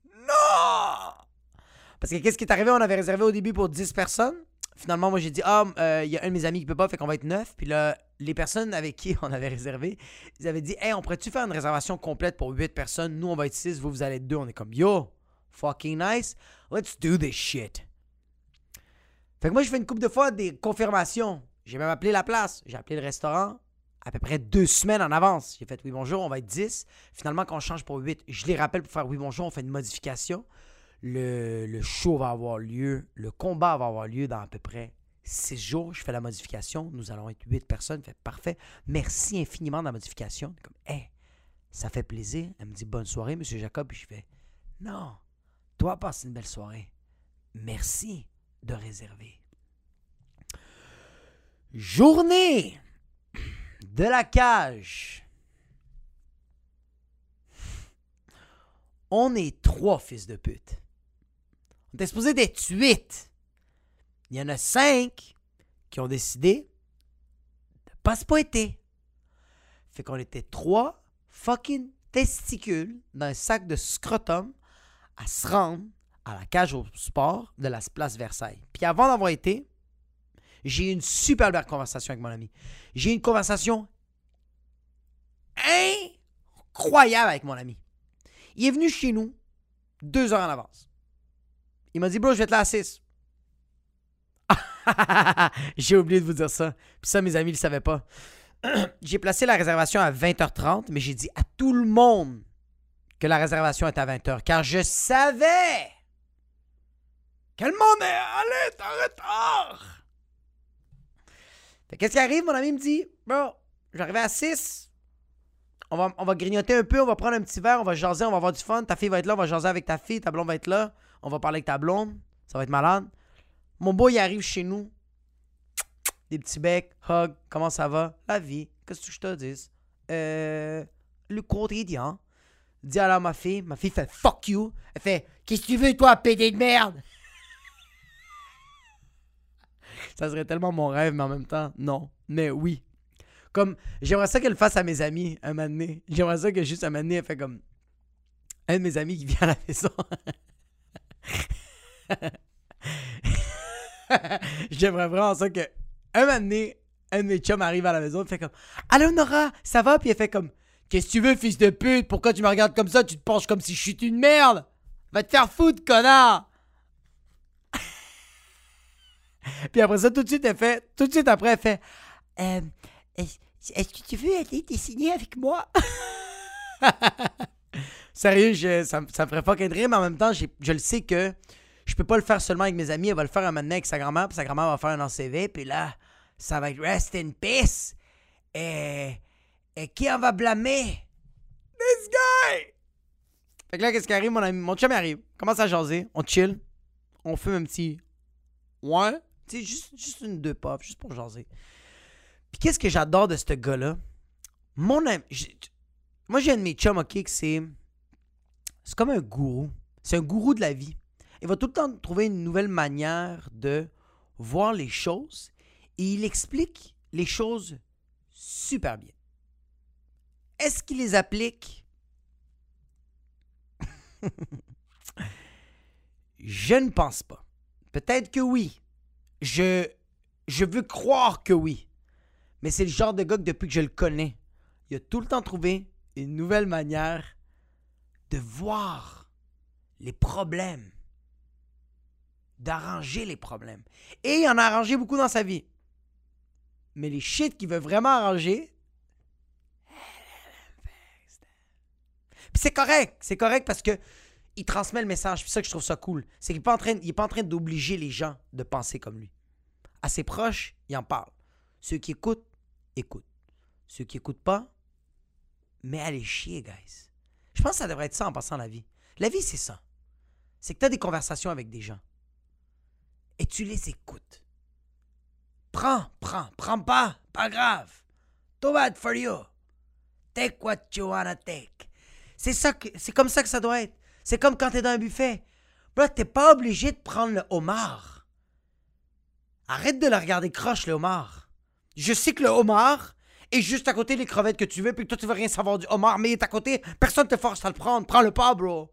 Non! 0.06 1.12
Parce 2.00 2.12
que 2.12 2.18
qu'est-ce 2.18 2.38
qui 2.38 2.46
est 2.46 2.52
arrivé? 2.52 2.72
On 2.72 2.76
avait 2.76 2.96
réservé 2.96 3.24
au 3.24 3.32
début 3.32 3.54
pour 3.54 3.70
10 3.70 3.94
personnes. 3.94 4.36
Finalement, 4.76 5.12
moi, 5.12 5.20
j'ai 5.20 5.30
dit, 5.30 5.42
ah, 5.44 5.66
euh, 5.78 6.04
il 6.04 6.12
y 6.12 6.18
a 6.18 6.24
un 6.24 6.28
de 6.28 6.34
mes 6.34 6.46
amis 6.46 6.62
qui 6.62 6.66
peut 6.66 6.74
pas, 6.74 6.88
fait 6.88 6.98
qu'on 6.98 7.06
va 7.06 7.16
être 7.16 7.26
9. 7.26 7.54
Puis 7.56 7.68
là, 7.68 7.98
les 8.20 8.34
personnes 8.34 8.74
avec 8.74 8.96
qui 8.96 9.16
on 9.22 9.32
avait 9.32 9.50
réservé, 9.50 9.98
ils 10.40 10.48
avaient 10.48 10.62
dit, 10.62 10.76
hey, 10.80 10.94
on 10.94 11.02
pourrait-tu 11.02 11.30
faire 11.30 11.46
une 11.46 11.52
réservation 11.52 11.98
complète 11.98 12.38
pour 12.38 12.50
8 12.50 12.74
personnes? 12.74 13.20
Nous, 13.20 13.28
on 13.28 13.36
va 13.36 13.46
être 13.46 13.54
6, 13.54 13.80
vous, 13.80 13.92
vous 13.92 14.02
allez 14.02 14.16
être 14.16 14.28
2. 14.28 14.36
On 14.38 14.48
est 14.48 14.54
comme, 14.54 14.74
yo, 14.74 15.12
fucking 15.52 16.00
nice. 16.00 16.36
Let's 16.72 16.98
do 17.00 17.18
this 17.18 17.36
shit. 17.36 17.86
Fait 19.42 19.50
que 19.50 19.54
moi, 19.54 19.64
je 19.64 19.70
fais 19.70 19.78
une 19.78 19.88
couple 19.88 20.02
de 20.02 20.08
fois 20.08 20.30
des 20.30 20.56
confirmations. 20.56 21.42
J'ai 21.66 21.80
même 21.80 21.90
appelé 21.90 22.12
la 22.12 22.24
place. 22.24 22.62
J'ai 22.68 22.78
appelé 22.78 22.96
le 22.96 23.02
restaurant 23.02 23.60
à 24.06 24.12
peu 24.12 24.20
près 24.20 24.38
deux 24.40 24.68
semaines 24.68 25.02
en 25.02 25.12
avance. 25.12 25.58
J'ai 25.60 25.66
fait 25.66 25.80
oui, 25.84 25.92
bonjour, 25.92 26.22
on 26.22 26.30
va 26.30 26.38
être 26.38 26.46
10. 26.46 26.86
Finalement, 27.14 27.46
quand 27.46 27.58
on 27.58 27.60
change 27.60 27.84
pour 27.84 27.98
8, 27.98 28.24
je 28.28 28.46
les 28.46 28.56
rappelle 28.56 28.84
pour 28.84 28.92
faire 28.92 29.08
oui, 29.08 29.18
bonjour, 29.18 29.48
on 29.48 29.52
fait 29.52 29.62
une 29.62 29.70
modification. 29.70 30.46
Le, 31.02 31.66
le 31.66 31.82
show 31.82 32.18
va 32.18 32.30
avoir 32.30 32.60
lieu, 32.60 33.08
le 33.16 33.32
combat 33.32 33.78
va 33.78 33.88
avoir 33.88 34.08
lieu 34.08 34.28
dans 34.28 34.40
à 34.40 34.48
peu 34.48 34.60
près 34.60 34.94
6 35.24 35.58
jours. 35.58 35.94
Je 35.94 36.04
fais 36.04 36.12
la 36.12 36.22
modification. 36.22 36.92
Nous 36.94 37.12
allons 37.12 37.30
être 37.30 37.44
8 37.48 37.66
personnes. 37.66 38.04
Fait 38.04 38.16
parfait. 38.24 38.58
Merci 38.86 39.40
infiniment 39.40 39.80
de 39.80 39.86
la 39.86 39.92
modification. 39.92 40.54
Comme, 40.62 40.76
hey, 40.86 41.10
ça 41.72 41.90
fait 41.90 42.04
plaisir. 42.04 42.52
Elle 42.60 42.68
me 42.68 42.74
dit 42.74 42.86
bonne 42.86 43.06
soirée, 43.06 43.36
monsieur 43.36 43.58
Jacob. 43.58 43.88
Puis 43.88 43.98
je 43.98 44.08
fais 44.08 44.26
non, 44.82 45.14
toi, 45.78 45.98
passe 45.98 46.24
une 46.24 46.34
belle 46.34 46.46
soirée. 46.46 46.92
Merci 47.54 48.28
de 48.64 48.74
réserver. 48.74 49.40
Journée 51.74 52.80
de 53.84 54.04
la 54.04 54.24
cage. 54.24 55.26
On 59.10 59.36
est 59.36 59.62
trois 59.62 60.00
fils 60.00 60.28
de 60.28 60.36
pute. 60.36 60.82
On 61.92 61.96
était 61.96 62.08
supposé 62.08 62.34
d'être 62.34 62.66
huit. 62.70 63.30
Il 64.30 64.38
y 64.38 64.42
en 64.42 64.48
a 64.48 64.58
cinq 64.58 65.36
qui 65.90 66.00
ont 66.00 66.08
décidé 66.08 66.70
de 67.86 67.92
pas 68.04 68.16
se 68.16 68.24
pointer. 68.24 68.80
Fait 69.92 70.04
qu'on 70.04 70.16
était 70.16 70.44
trois 70.44 71.04
fucking 71.30 71.92
testicules 72.12 73.02
dans 73.14 73.26
un 73.28 73.34
sac 73.34 73.68
de 73.68 73.76
scrotum 73.76 74.54
à 75.18 75.28
se 75.28 75.48
rendre 75.48 75.84
à 76.26 76.36
la 76.36 76.46
cage 76.46 76.74
au 76.74 76.86
sport 76.94 77.54
de 77.58 77.68
la 77.68 77.80
place 77.94 78.18
Versailles. 78.18 78.62
Puis 78.74 78.86
avant 78.86 79.08
d'avoir 79.08 79.30
été, 79.30 79.68
j'ai 80.64 80.90
eu 80.90 80.92
une 80.92 81.02
super 81.02 81.52
belle 81.52 81.66
conversation 81.66 82.12
avec 82.12 82.22
mon 82.22 82.30
ami. 82.30 82.50
J'ai 82.94 83.12
eu 83.12 83.14
une 83.14 83.22
conversation 83.22 83.88
incroyable 86.74 87.30
avec 87.30 87.44
mon 87.44 87.54
ami. 87.54 87.78
Il 88.56 88.66
est 88.66 88.72
venu 88.72 88.90
chez 88.90 89.12
nous 89.12 89.36
deux 90.02 90.34
heures 90.34 90.42
en 90.42 90.50
avance. 90.50 90.88
Il 91.94 92.02
m'a 92.02 92.10
dit, 92.10 92.20
bro, 92.20 92.32
je 92.32 92.38
vais 92.38 92.44
être 92.46 92.52
là 92.52 92.60
à 92.60 92.66
6. 92.66 93.02
j'ai 95.78 95.98
oublié 95.98 96.20
de 96.20 96.26
vous 96.26 96.34
dire 96.34 96.50
ça. 96.50 96.72
Puis 97.02 97.10
ça, 97.10 97.22
mes 97.22 97.36
amis 97.36 97.52
ne 97.52 97.56
le 97.56 97.60
savaient 97.60 97.82
pas. 97.82 98.06
j'ai 99.02 99.20
placé 99.20 99.46
la 99.46 99.56
réservation 99.56 100.00
à 100.00 100.12
20h30, 100.12 100.86
mais 100.90 101.00
j'ai 101.00 101.14
dit 101.14 101.30
à 101.36 101.42
tout 101.58 101.74
le 101.74 101.86
monde 101.86 102.42
que 103.20 103.28
la 103.28 103.38
réservation 103.38 103.88
est 103.88 103.98
à 103.98 104.06
20h, 104.06 104.42
car 104.44 104.64
je 104.64 104.82
savais 104.82 105.91
que 107.62 107.72
le 107.72 107.78
monde 107.78 108.02
allait 108.02 108.68
être 108.68 108.84
en 108.84 109.04
retard? 109.04 110.04
Qu'est-ce 111.98 112.14
qui 112.14 112.20
arrive? 112.20 112.44
Mon 112.46 112.54
ami 112.54 112.72
me 112.72 112.80
dit, 112.80 113.06
bro, 113.28 113.54
j'arrivais 113.94 114.20
à 114.20 114.30
6. 114.30 114.90
On 115.92 115.98
va, 115.98 116.14
on 116.18 116.24
va 116.24 116.36
grignoter 116.36 116.74
un 116.74 116.84
peu, 116.84 117.02
on 117.02 117.06
va 117.06 117.18
prendre 117.18 117.36
un 117.36 117.42
petit 117.42 117.60
verre, 117.60 117.82
on 117.82 117.84
va 117.84 117.94
jaser, 117.94 118.24
on 118.24 118.32
va 118.32 118.38
avoir 118.38 118.54
du 118.54 118.62
fun. 118.62 118.84
Ta 118.84 118.96
fille 118.96 119.10
va 119.10 119.20
être 119.20 119.26
là, 119.26 119.34
on 119.34 119.38
va 119.38 119.46
jaser 119.46 119.68
avec 119.68 119.86
ta 119.86 119.98
fille, 119.98 120.22
ta 120.22 120.32
blonde 120.32 120.48
va 120.48 120.56
être 120.56 120.68
là. 120.68 120.94
On 121.22 121.30
va 121.30 121.40
parler 121.40 121.58
avec 121.58 121.66
ta 121.66 121.78
blonde. 121.78 122.18
Ça 122.48 122.58
va 122.58 122.64
être 122.64 122.70
malade. 122.70 123.06
Mon 123.80 123.94
boy, 123.94 124.14
il 124.14 124.20
arrive 124.20 124.42
chez 124.42 124.64
nous. 124.64 124.90
Des 126.30 126.40
petits 126.40 126.60
becs, 126.60 126.92
hug, 127.10 127.34
comment 127.50 127.70
ça 127.70 127.90
va? 127.90 128.18
La 128.28 128.40
vie, 128.40 128.70
qu'est-ce 128.86 129.06
que 129.06 129.12
je 129.12 129.20
te 129.20 129.36
dis? 129.36 129.70
Euh, 130.10 130.86
le 131.28 131.42
quotidien. 131.42 132.18
Dis 132.84 133.00
alors 133.00 133.18
à 133.18 133.20
ma 133.20 133.34
fille, 133.34 133.62
ma 133.62 133.76
fille 133.76 133.92
fait 133.92 134.10
fuck 134.10 134.48
you. 134.48 134.74
Elle 134.96 135.02
fait, 135.02 135.28
qu'est-ce 135.46 135.62
que 135.62 135.68
tu 135.68 135.78
veux, 135.78 135.96
toi, 135.96 136.16
pédé 136.16 136.50
de 136.52 136.58
merde? 136.58 137.02
Ça 140.22 140.30
serait 140.30 140.46
tellement 140.46 140.72
mon 140.72 140.90
rêve, 140.90 141.16
mais 141.16 141.24
en 141.24 141.30
même 141.30 141.48
temps, 141.48 141.74
non. 141.80 142.08
Mais 142.28 142.52
oui. 142.52 142.84
Comme, 143.54 143.76
j'aimerais 144.04 144.28
ça 144.28 144.40
qu'elle 144.40 144.52
le 144.52 144.56
fasse 144.56 144.78
à 144.78 144.84
mes 144.84 145.02
amis 145.02 145.40
un 145.42 145.56
moment. 145.56 145.96
J'aimerais 146.08 146.38
ça 146.38 146.52
que 146.52 146.64
juste 146.64 146.84
un 146.84 146.92
moment 146.92 147.10
elle 147.10 147.24
fait 147.24 147.36
comme. 147.36 147.60
Un 148.68 148.78
de 148.78 148.84
mes 148.84 149.00
amis 149.00 149.18
qui 149.18 149.26
vient 149.26 149.40
à 149.42 149.48
la 149.48 149.56
maison. 149.68 149.90
j'aimerais 154.70 155.08
vraiment 155.08 155.34
ça 155.34 155.50
que. 155.50 155.62
Un 156.14 156.40
moment 156.40 156.70
un 157.14 157.18
de 157.18 157.24
mes 157.24 157.40
chums 157.40 157.64
arrive 157.64 157.88
à 157.88 157.94
la 157.94 158.00
maison, 158.00 158.22
il 158.22 158.28
fait 158.28 158.38
comme. 158.38 158.52
Allô 158.90 159.10
Nora, 159.10 159.52
ça 159.64 159.82
va? 159.82 159.98
Puis 159.98 160.12
elle 160.12 160.18
fait 160.18 160.30
comme. 160.30 160.52
Qu'est-ce 160.88 161.08
que 161.08 161.12
tu 161.14 161.20
veux, 161.20 161.36
fils 161.36 161.58
de 161.58 161.72
pute? 161.72 162.08
Pourquoi 162.08 162.32
tu 162.32 162.44
me 162.44 162.48
regardes 162.48 162.76
comme 162.76 162.90
ça? 162.90 163.04
Tu 163.04 163.18
te 163.18 163.24
penches 163.24 163.48
comme 163.48 163.60
si 163.60 163.74
je 163.74 163.82
suis 163.82 163.94
une 163.94 164.20
merde! 164.20 164.68
Va 165.12 165.24
te 165.24 165.32
faire 165.32 165.52
foutre, 165.52 165.84
connard! 165.84 166.51
Puis 169.72 169.82
après 169.82 169.98
ça, 170.00 170.12
tout 170.12 170.24
de 170.24 170.28
suite, 170.28 170.46
elle 170.46 170.58
fait. 170.58 170.88
Tout 170.96 171.08
de 171.08 171.12
suite 171.12 171.28
après, 171.28 171.50
elle 171.54 171.58
fait. 171.60 171.80
Euh, 172.40 172.62
est-ce 173.18 173.90
que 173.90 174.08
tu 174.08 174.16
veux 174.18 174.36
aller 174.36 174.62
dessiner 174.64 175.12
avec 175.12 175.36
moi? 175.38 175.68
Sérieux, 178.14 178.54
je- 178.54 178.84
ça, 178.84 179.02
me- 179.02 179.08
ça 179.08 179.26
me 179.26 179.30
ferait 179.30 179.42
fucking 179.44 179.72
rire, 179.72 179.90
mais 179.90 179.96
en 179.96 180.02
même 180.02 180.18
temps, 180.18 180.32
je 180.34 180.72
le 180.74 180.80
sais 180.80 181.02
que 181.02 181.34
je 181.86 181.96
peux 181.96 182.04
pas 182.04 182.18
le 182.18 182.24
faire 182.24 182.42
seulement 182.42 182.64
avec 182.64 182.76
mes 182.76 182.90
amis. 182.92 183.10
Elle 183.10 183.16
va 183.16 183.24
le 183.24 183.30
faire 183.30 183.44
un 183.48 183.52
moment 183.52 183.72
avec 183.72 183.86
sa 183.86 183.98
grand-mère, 183.98 184.28
puis 184.28 184.36
sa 184.36 184.44
grand-mère 184.46 184.68
va 184.68 184.78
faire 184.78 184.90
un 184.92 185.00
ACV, 185.00 185.48
puis 185.48 185.64
là, 185.64 185.96
ça 186.38 186.60
va 186.60 186.70
être 186.72 186.80
rest 186.82 187.16
in 187.16 187.32
peace. 187.40 187.96
Et, 188.54 189.14
et 189.76 189.88
qui 189.88 190.12
en 190.12 190.20
va 190.20 190.32
blâmer? 190.34 191.00
This 191.80 192.10
guy! 192.10 192.58
Fait 193.72 193.78
que 193.78 193.82
là, 193.82 193.92
qu'est-ce 193.92 194.08
qui 194.08 194.14
arrive? 194.14 194.32
Mon, 194.32 194.42
ami, 194.44 194.60
mon 194.60 194.76
chum 194.76 194.92
arrive, 194.92 195.20
commence 195.38 195.60
à 195.60 195.68
jaser, 195.68 196.08
on 196.14 196.22
chill, 196.24 196.60
on 197.24 197.38
fume 197.38 197.54
un 197.54 197.64
petit. 197.64 198.00
Ouais? 198.82 199.14
Tu 199.52 199.58
sais, 199.58 199.66
juste, 199.66 199.90
juste 199.98 200.22
une 200.22 200.40
deux 200.40 200.54
puffs, 200.54 200.82
juste 200.82 200.98
pour 200.98 201.14
jaser. 201.14 201.46
Puis 202.52 202.60
qu'est-ce 202.60 202.80
que 202.80 202.88
j'adore 202.88 203.28
de 203.28 203.36
ce 203.36 203.54
gars-là? 203.54 203.98
Mon 204.78 205.06
ami. 205.06 205.26
Moi, 206.30 206.40
j'ai 206.40 206.54
un 206.54 206.58
de 206.58 206.62
mes 206.62 206.72
chums, 206.72 206.98
ok, 206.98 207.22
que 207.22 207.30
c'est. 207.30 207.62
C'est 208.86 208.96
comme 208.96 209.10
un 209.10 209.20
gourou. 209.20 209.70
C'est 210.02 210.16
un 210.16 210.22
gourou 210.22 210.54
de 210.54 210.62
la 210.62 210.72
vie. 210.72 210.96
Il 211.42 211.50
va 211.50 211.58
tout 211.58 211.68
le 211.68 211.74
temps 211.74 211.94
trouver 211.98 212.28
une 212.28 212.46
nouvelle 212.46 212.70
manière 212.70 213.50
de 213.52 213.90
voir 214.38 214.72
les 214.72 214.88
choses 214.88 215.52
et 215.98 216.14
il 216.14 216.24
explique 216.24 216.96
les 217.12 217.26
choses 217.26 217.78
super 218.30 218.98
bien. 218.98 219.12
Est-ce 220.60 220.82
qu'il 220.82 221.00
les 221.00 221.14
applique? 221.14 221.86
Je 226.40 226.76
ne 226.76 226.90
pense 226.90 227.22
pas. 227.22 227.44
Peut-être 227.92 228.32
que 228.32 228.40
oui. 228.40 228.82
Je, 229.42 229.88
veux 230.48 230.82
croire 230.84 231.44
que 231.44 231.54
oui. 231.54 231.88
Mais 232.62 232.72
c'est 232.72 232.86
le 232.86 232.92
genre 232.92 233.14
de 233.14 233.24
gars 233.24 233.38
que 233.38 233.42
depuis 233.42 233.68
que 233.68 233.74
je 233.74 233.82
le 233.82 233.88
connais, 233.88 234.38
il 234.90 234.98
a 234.98 235.00
tout 235.00 235.20
le 235.20 235.26
temps 235.26 235.42
trouvé 235.42 235.90
une 236.16 236.36
nouvelle 236.36 236.68
manière 236.68 237.24
de 238.30 238.38
voir 238.38 239.30
les 240.00 240.14
problèmes, 240.14 240.92
d'arranger 242.60 243.26
les 243.26 243.36
problèmes. 243.36 243.84
Et 244.24 244.42
il 244.42 244.48
en 244.48 244.58
a 244.58 244.64
arrangé 244.64 244.96
beaucoup 244.96 245.18
dans 245.18 245.28
sa 245.28 245.44
vie. 245.44 245.66
Mais 246.96 247.10
les 247.10 247.20
shit 247.20 247.58
qu'il 247.58 247.70
veut 247.70 247.80
vraiment 247.80 248.10
arranger, 248.10 248.72
c'est 252.54 252.72
correct, 252.72 253.18
c'est 253.22 253.38
correct 253.38 253.66
parce 253.66 253.82
que 253.82 253.98
il 254.56 254.66
transmet 254.66 255.02
le 255.02 255.08
message. 255.08 255.44
C'est 255.44 255.50
ça 255.50 255.62
que 255.62 255.66
je 255.66 255.72
trouve 255.72 255.84
ça 255.84 255.96
cool. 255.96 256.26
C'est 256.40 256.54
qu'il 256.54 256.60
n'est 256.60 257.14
pas 257.14 257.24
en 257.24 257.28
train, 257.28 257.44
d'obliger 257.44 257.98
les 257.98 258.10
gens 258.10 258.38
de 258.54 258.64
penser 258.64 259.00
comme 259.00 259.20
lui. 259.20 259.32
À 260.02 260.10
ses 260.10 260.24
proches, 260.24 260.76
il 260.90 260.98
en 260.98 261.04
parle. 261.04 261.32
Ceux 261.80 261.98
qui 261.98 262.12
écoutent, 262.12 262.46
écoutent. 262.96 263.26
Ceux 263.88 264.04
qui 264.04 264.18
écoutent 264.18 264.42
pas, 264.42 264.74
mais 265.84 266.00
allez 266.00 266.24
chier, 266.24 266.62
guys. 266.62 267.10
Je 267.54 267.62
pense 267.62 267.74
que 267.74 267.78
ça 267.80 267.88
devrait 267.88 268.06
être 268.06 268.14
ça 268.14 268.28
en 268.28 268.32
passant 268.32 268.58
la 268.58 268.68
vie. 268.68 268.86
La 269.18 269.30
vie, 269.30 269.42
c'est 269.42 269.58
ça. 269.58 269.82
C'est 270.60 270.74
que 270.74 270.80
tu 270.80 270.86
as 270.86 270.90
des 270.90 271.00
conversations 271.00 271.50
avec 271.50 271.70
des 271.70 271.82
gens. 271.82 272.00
Et 273.40 273.46
tu 273.46 273.64
les 273.64 273.90
écoutes. 273.90 274.44
Prends, 275.72 276.12
prends, 276.20 276.50
prends 276.58 276.80
pas, 276.80 277.18
pas 277.34 277.50
grave. 277.50 277.92
Too 278.60 278.74
bad 278.74 278.98
for 278.98 279.16
you. 279.16 279.38
Take 280.34 280.58
what 280.62 280.78
you 280.96 281.08
wanna 281.08 281.36
take. 281.36 281.90
C'est 282.38 282.54
ça 282.54 282.74
que, 282.74 282.90
c'est 282.96 283.12
comme 283.12 283.30
ça 283.30 283.44
que 283.44 283.50
ça 283.50 283.60
doit 283.60 283.82
être. 283.82 283.96
C'est 284.24 284.38
comme 284.38 284.58
quand 284.58 284.72
t'es 284.72 284.82
dans 284.82 284.90
un 284.90 284.98
buffet. 284.98 285.44
Bro, 285.96 286.08
t'es 286.08 286.26
pas 286.26 286.54
obligé 286.54 286.92
de 286.92 286.98
prendre 286.98 287.34
le 287.34 287.44
homard. 287.50 288.28
Arrête 289.68 290.00
de 290.00 290.08
le 290.08 290.16
regarder 290.16 290.52
croche, 290.52 290.88
le 290.88 290.94
homard. 290.94 291.50
Je 291.96 292.14
sais 292.14 292.34
que 292.34 292.44
le 292.44 292.50
homard 292.50 293.16
est 293.52 293.62
juste 293.62 293.88
à 293.88 293.94
côté 293.94 294.16
des 294.16 294.26
crevettes 294.26 294.58
que 294.58 294.66
tu 294.66 294.82
veux, 294.82 294.94
puis 294.94 295.06
que 295.06 295.10
toi, 295.10 295.18
tu 295.18 295.26
veux 295.26 295.34
rien 295.34 295.48
savoir 295.48 295.78
du 295.78 295.86
homard, 295.90 296.20
mais 296.20 296.30
il 296.30 296.34
est 296.34 296.44
à 296.44 296.48
côté. 296.48 296.82
Personne 297.00 297.28
te 297.28 297.38
force 297.38 297.64
à 297.66 297.68
le 297.68 297.74
prendre. 297.74 298.08
Prends-le 298.08 298.32
pas, 298.32 298.56
bro. 298.56 298.92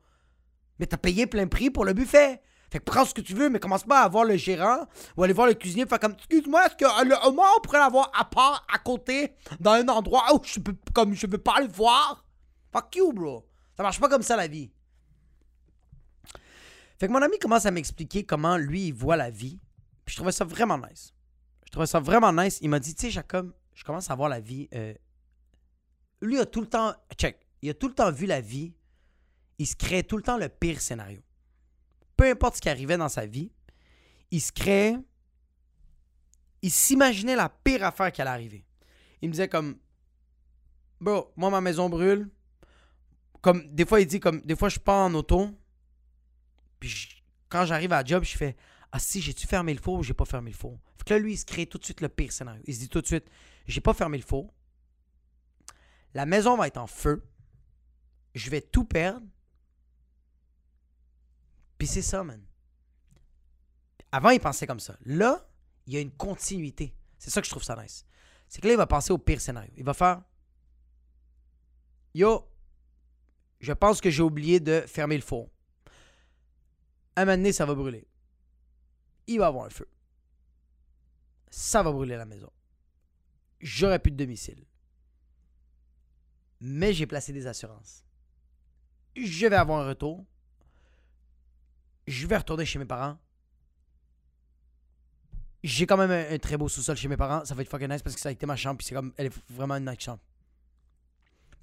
Mais 0.78 0.87
t'as 0.87 0.97
payé 0.97 1.26
plein 1.26 1.47
prix 1.47 1.70
pour 1.70 1.85
le 1.85 1.92
buffet. 1.92 2.40
Fait 2.70 2.80
que 2.80 2.85
prends 2.85 3.04
ce 3.04 3.14
que 3.14 3.23
tu 3.23 3.35
veux, 3.35 3.49
mais 3.49 3.61
commence 3.61 3.85
pas 3.85 4.00
à 4.00 4.08
voir 4.08 4.25
le 4.25 4.37
gérant 4.37 4.87
ou 5.16 5.23
aller 5.23 5.32
voir 5.32 5.47
le 5.47 5.54
cuisinier 5.54 5.87
faire 5.87 5.99
comme 5.99 6.12
Excuse-moi, 6.12 6.66
est-ce 6.66 6.76
que 6.76 6.85
euh, 6.85 7.04
le 7.04 7.14
homard 7.26 7.54
on 7.56 7.61
pourrait 7.61 7.78
l'avoir 7.78 8.11
à 8.14 8.26
part, 8.26 8.66
à 8.73 8.78
côté, 8.78 9.32
dans 9.58 9.73
un 9.73 9.88
endroit 9.88 10.35
où 10.35 10.40
je 10.44 10.61
peux, 10.61 10.76
comme 10.92 11.14
je 11.14 11.26
veux 11.26 11.38
pas 11.38 11.61
le 11.61 11.68
voir? 11.68 12.26
Fuck 12.73 12.97
you, 12.97 13.12
bro. 13.12 13.49
Ça 13.76 13.82
marche 13.82 13.99
pas 13.99 14.08
comme 14.08 14.23
ça, 14.23 14.37
la 14.37 14.49
vie. 14.49 14.70
Fait 16.99 17.07
que 17.07 17.12
mon 17.12 17.23
ami 17.23 17.38
commence 17.38 17.67
à 17.67 17.71
m'expliquer 17.71 18.25
comment 18.25 18.57
lui, 18.57 18.88
il 18.88 18.93
voit 18.93 19.17
la 19.17 19.31
vie. 19.31 19.61
Puis 20.05 20.14
je 20.14 20.17
trouvais 20.17 20.33
ça 20.33 20.45
vraiment 20.45 20.78
nice. 20.78 21.12
Je 21.67 21.71
trouvais 21.71 21.87
ça 21.87 22.00
vraiment 22.00 22.33
nice. 22.33 22.59
Il 22.61 22.71
m'a 22.71 22.81
dit, 22.81 22.95
tu 22.95 23.02
sais, 23.02 23.11
Jacob, 23.11 23.52
je 23.75 23.85
commence 23.85 24.11
à 24.11 24.14
voir 24.14 24.28
la 24.28 24.40
vie. 24.40 24.69
euh, 24.75 24.95
Lui 26.21 26.38
a 26.38 26.47
tout 26.47 26.61
le 26.61 26.67
temps. 26.67 26.95
Check. 27.17 27.47
Il 27.62 27.71
a 27.71 27.75
tout 27.75 27.88
le 27.88 27.95
temps 27.95 28.11
vu 28.11 28.26
la 28.26 28.40
vie. 28.40 28.75
Il 29.59 29.67
se 29.67 29.76
crée 29.76 30.02
tout 30.02 30.17
le 30.17 30.23
temps 30.23 30.38
le 30.38 30.49
pire 30.49 30.81
scénario. 30.81 31.21
Peu 32.17 32.28
importe 32.31 32.57
ce 32.57 32.61
qui 32.61 32.69
arrivait 32.69 32.97
dans 32.97 33.09
sa 33.09 33.26
vie, 33.26 33.52
il 34.31 34.40
se 34.40 34.50
crée. 34.50 34.97
Il 36.62 36.71
s'imaginait 36.71 37.37
la 37.37 37.49
pire 37.49 37.85
affaire 37.85 38.11
qui 38.11 38.21
allait 38.21 38.31
arriver. 38.31 38.64
Il 39.23 39.28
me 39.28 39.33
disait 39.33 39.49
comme. 39.49 39.78
Bro, 41.00 41.33
moi, 41.37 41.50
ma 41.50 41.61
maison 41.61 41.88
brûle. 41.88 42.28
Comme, 43.40 43.67
des 43.73 43.87
fois, 43.87 44.00
il 44.00 44.07
dit 44.07 44.19
comme. 44.19 44.40
Des 44.40 44.57
fois, 44.57 44.69
je 44.69 44.78
pars 44.81 45.07
en 45.07 45.14
auto. 45.14 45.50
Puis 46.80 47.23
quand 47.49 47.64
j'arrive 47.64 47.92
à 47.92 48.02
la 48.02 48.04
job, 48.04 48.25
je 48.25 48.37
fais 48.37 48.56
Ah 48.92 48.99
si, 48.99 49.20
j'ai-tu 49.20 49.47
fermé 49.47 49.75
le 49.75 49.80
four 49.80 49.94
ou 49.94 50.02
j'ai 50.02 50.14
pas 50.14 50.25
fermé 50.25 50.50
le 50.50 50.56
four? 50.56 50.78
Fait 50.97 51.04
que 51.04 51.14
là, 51.14 51.20
lui, 51.20 51.35
il 51.35 51.38
se 51.38 51.44
crée 51.44 51.66
tout 51.66 51.78
de 51.78 51.85
suite 51.85 52.00
le 52.00 52.08
pire 52.08 52.32
scénario. 52.32 52.62
Il 52.66 52.75
se 52.75 52.80
dit 52.80 52.88
tout 52.88 53.00
de 53.00 53.06
suite 53.06 53.26
J'ai 53.66 53.80
pas 53.80 53.94
fermé 53.94 54.18
le 54.18 54.25
four. 54.25 54.52
La 56.14 56.26
maison 56.26 56.56
va 56.56 56.66
être 56.66 56.78
en 56.78 56.87
feu. 56.87 57.25
Je 58.35 58.50
vais 58.50 58.61
tout 58.61 58.85
perdre. 58.85 59.26
Puis 61.76 61.87
c'est 61.87 62.02
ça, 62.02 62.25
man. 62.25 62.42
Avant, 64.11 64.30
il 64.30 64.40
pensait 64.40 64.66
comme 64.66 64.80
ça. 64.80 64.97
Là, 65.04 65.47
il 65.87 65.94
y 65.94 65.97
a 65.97 66.00
une 66.00 66.11
continuité. 66.11 66.94
C'est 67.18 67.30
ça 67.30 67.40
que 67.40 67.47
je 67.47 67.50
trouve 67.50 67.62
ça 67.62 67.80
nice. 67.80 68.04
C'est 68.49 68.61
que 68.61 68.66
là, 68.66 68.75
il 68.75 68.76
va 68.76 68.87
penser 68.87 69.12
au 69.12 69.18
pire 69.18 69.40
scénario. 69.40 69.73
Il 69.76 69.85
va 69.85 69.94
faire 69.94 70.23
Yo, 72.14 72.49
je 73.61 73.73
pense 73.73 74.00
que 74.00 74.11
j'ai 74.11 74.23
oublié 74.23 74.61
de 74.61 74.80
fermer 74.87 75.16
le 75.16 75.23
four. 75.23 75.50
Un 77.18 77.25
moment 77.25 77.37
donné, 77.37 77.52
ça 77.52 77.66
va 77.66 77.75
brûler. 77.75 78.06
Il 79.26 79.40
va 79.40 79.48
avoir 79.48 79.66
un 79.66 79.70
feu. 79.70 79.88
Ça 81.50 81.82
va 81.82 81.90
brûler 81.90 82.16
la 82.16 82.26
maison. 82.26 82.48
J'aurais 83.60 83.98
plus 83.98 84.12
de 84.12 84.16
domicile. 84.16 84.64
Mais 86.60 86.92
j'ai 86.92 87.08
placé 87.08 87.32
des 87.32 87.48
assurances. 87.48 88.04
Je 89.16 89.48
vais 89.48 89.56
avoir 89.56 89.80
un 89.80 89.88
retour. 89.88 90.25
Je 92.06 92.25
vais 92.28 92.37
retourner 92.37 92.64
chez 92.64 92.78
mes 92.78 92.84
parents. 92.84 93.18
J'ai 95.64 95.87
quand 95.87 95.96
même 95.96 96.12
un, 96.12 96.34
un 96.34 96.38
très 96.38 96.56
beau 96.56 96.68
sous-sol 96.68 96.96
chez 96.96 97.08
mes 97.08 97.16
parents. 97.16 97.44
Ça 97.44 97.56
va 97.56 97.62
être 97.62 97.68
fucking 97.68 97.90
nice 97.90 98.02
parce 98.02 98.14
que 98.14 98.20
ça 98.20 98.28
a 98.28 98.32
été 98.32 98.46
ma 98.46 98.54
chambre. 98.54 98.78
Puis 98.78 98.87
c'est 98.87 98.94
comme. 98.94 99.12
Elle 99.16 99.26
est 99.26 99.42
vraiment 99.50 99.75
une 99.75 99.90
nice 99.90 100.00
chambre. 100.00 100.20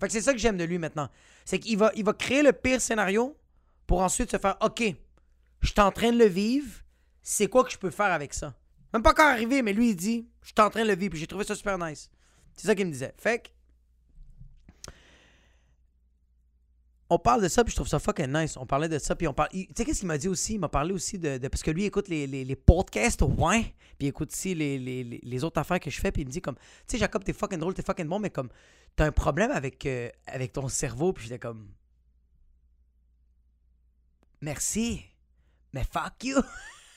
Fait 0.01 0.07
que 0.07 0.12
c'est 0.12 0.21
ça 0.21 0.33
que 0.33 0.39
j'aime 0.39 0.57
de 0.57 0.65
lui 0.65 0.79
maintenant. 0.79 1.09
C'est 1.45 1.59
qu'il 1.59 1.77
va, 1.77 1.93
il 1.95 2.03
va 2.03 2.12
créer 2.12 2.43
le 2.43 2.51
pire 2.51 2.81
scénario 2.81 3.38
pour 3.88 4.01
ensuite 4.01 4.29
se 4.31 4.38
faire 4.38 4.57
OK, 4.59 4.83
je 5.62 5.67
suis 5.71 5.79
en 5.81 5.91
train 5.91 6.12
de 6.12 6.17
le 6.17 6.25
vivre. 6.25 6.81
C'est 7.21 7.47
quoi 7.47 7.63
que 7.63 7.71
je 7.71 7.77
peux 7.77 7.89
faire 7.89 8.12
avec 8.12 8.33
ça? 8.33 8.53
Même 8.93 9.01
pas 9.01 9.12
encore 9.12 9.25
arrivé, 9.25 9.62
mais 9.62 9.74
lui, 9.74 9.89
il 9.89 9.95
dit 9.95 10.27
Je 10.41 10.47
suis 10.47 10.55
en 10.59 10.69
train 10.69 10.83
de 10.83 10.89
le 10.89 10.95
vivre. 10.95 11.12
Puis 11.12 11.19
j'ai 11.19 11.27
trouvé 11.27 11.43
ça 11.43 11.55
super 11.55 11.77
nice. 11.77 12.09
C'est 12.55 12.67
ça 12.67 12.75
qu'il 12.75 12.85
me 12.85 12.91
disait. 12.91 13.13
Fait. 13.17 13.51
On 17.09 17.19
parle 17.19 17.43
de 17.43 17.47
ça, 17.47 17.63
puis 17.63 17.69
je 17.71 17.75
trouve 17.75 17.88
ça 17.88 18.00
fucking 18.00 18.31
nice. 18.33 18.57
On 18.57 18.65
parlait 18.65 18.89
de 18.89 18.97
ça, 18.97 19.15
puis 19.15 19.27
on 19.27 19.33
parle. 19.33 19.50
Tu 19.51 19.67
sais, 19.75 19.85
qu'est-ce 19.85 20.00
qu'il 20.00 20.07
m'a 20.07 20.17
dit 20.17 20.27
aussi? 20.27 20.55
Il 20.55 20.59
m'a 20.59 20.69
parlé 20.69 20.91
aussi 20.91 21.19
de, 21.19 21.38
Parce 21.50 21.62
que 21.62 21.69
lui, 21.69 21.83
il 21.83 21.85
écoute 21.85 22.07
les, 22.07 22.25
les, 22.25 22.55
podcasts, 22.55 23.21
ouais. 23.21 23.62
Puis 23.97 24.07
il 24.07 24.07
écoute 24.07 24.31
aussi 24.31 24.55
les, 24.55 24.79
les, 24.79 25.03
les- 25.03 25.19
les 25.21 25.43
autres 25.43 25.59
affaires 25.62 25.79
que 25.79 25.89
je 25.91 26.00
fais, 26.01 26.12
puis 26.12 26.24
il 26.24 26.25
me 26.25 26.31
dit 26.31 26.41
comme. 26.41 26.55
Tu 26.55 26.62
sais, 26.88 26.97
Jacob, 26.97 27.24
t'es 27.24 27.33
fucking 27.33 27.59
drôle, 27.59 27.74
t'es 27.75 27.83
fucking 27.83 28.07
bon, 28.07 28.19
mais 28.19 28.31
comme. 28.31 28.50
T'as 28.95 29.05
un 29.05 29.12
problème 29.12 29.51
avec, 29.51 29.85
euh, 29.85 30.09
avec 30.25 30.53
ton 30.53 30.67
cerveau, 30.67 31.13
puis 31.13 31.25
j'étais 31.25 31.38
comme. 31.39 31.67
Merci. 34.41 35.03
Mais 35.75 35.84
fuck 35.84 36.24
you. 36.24 36.38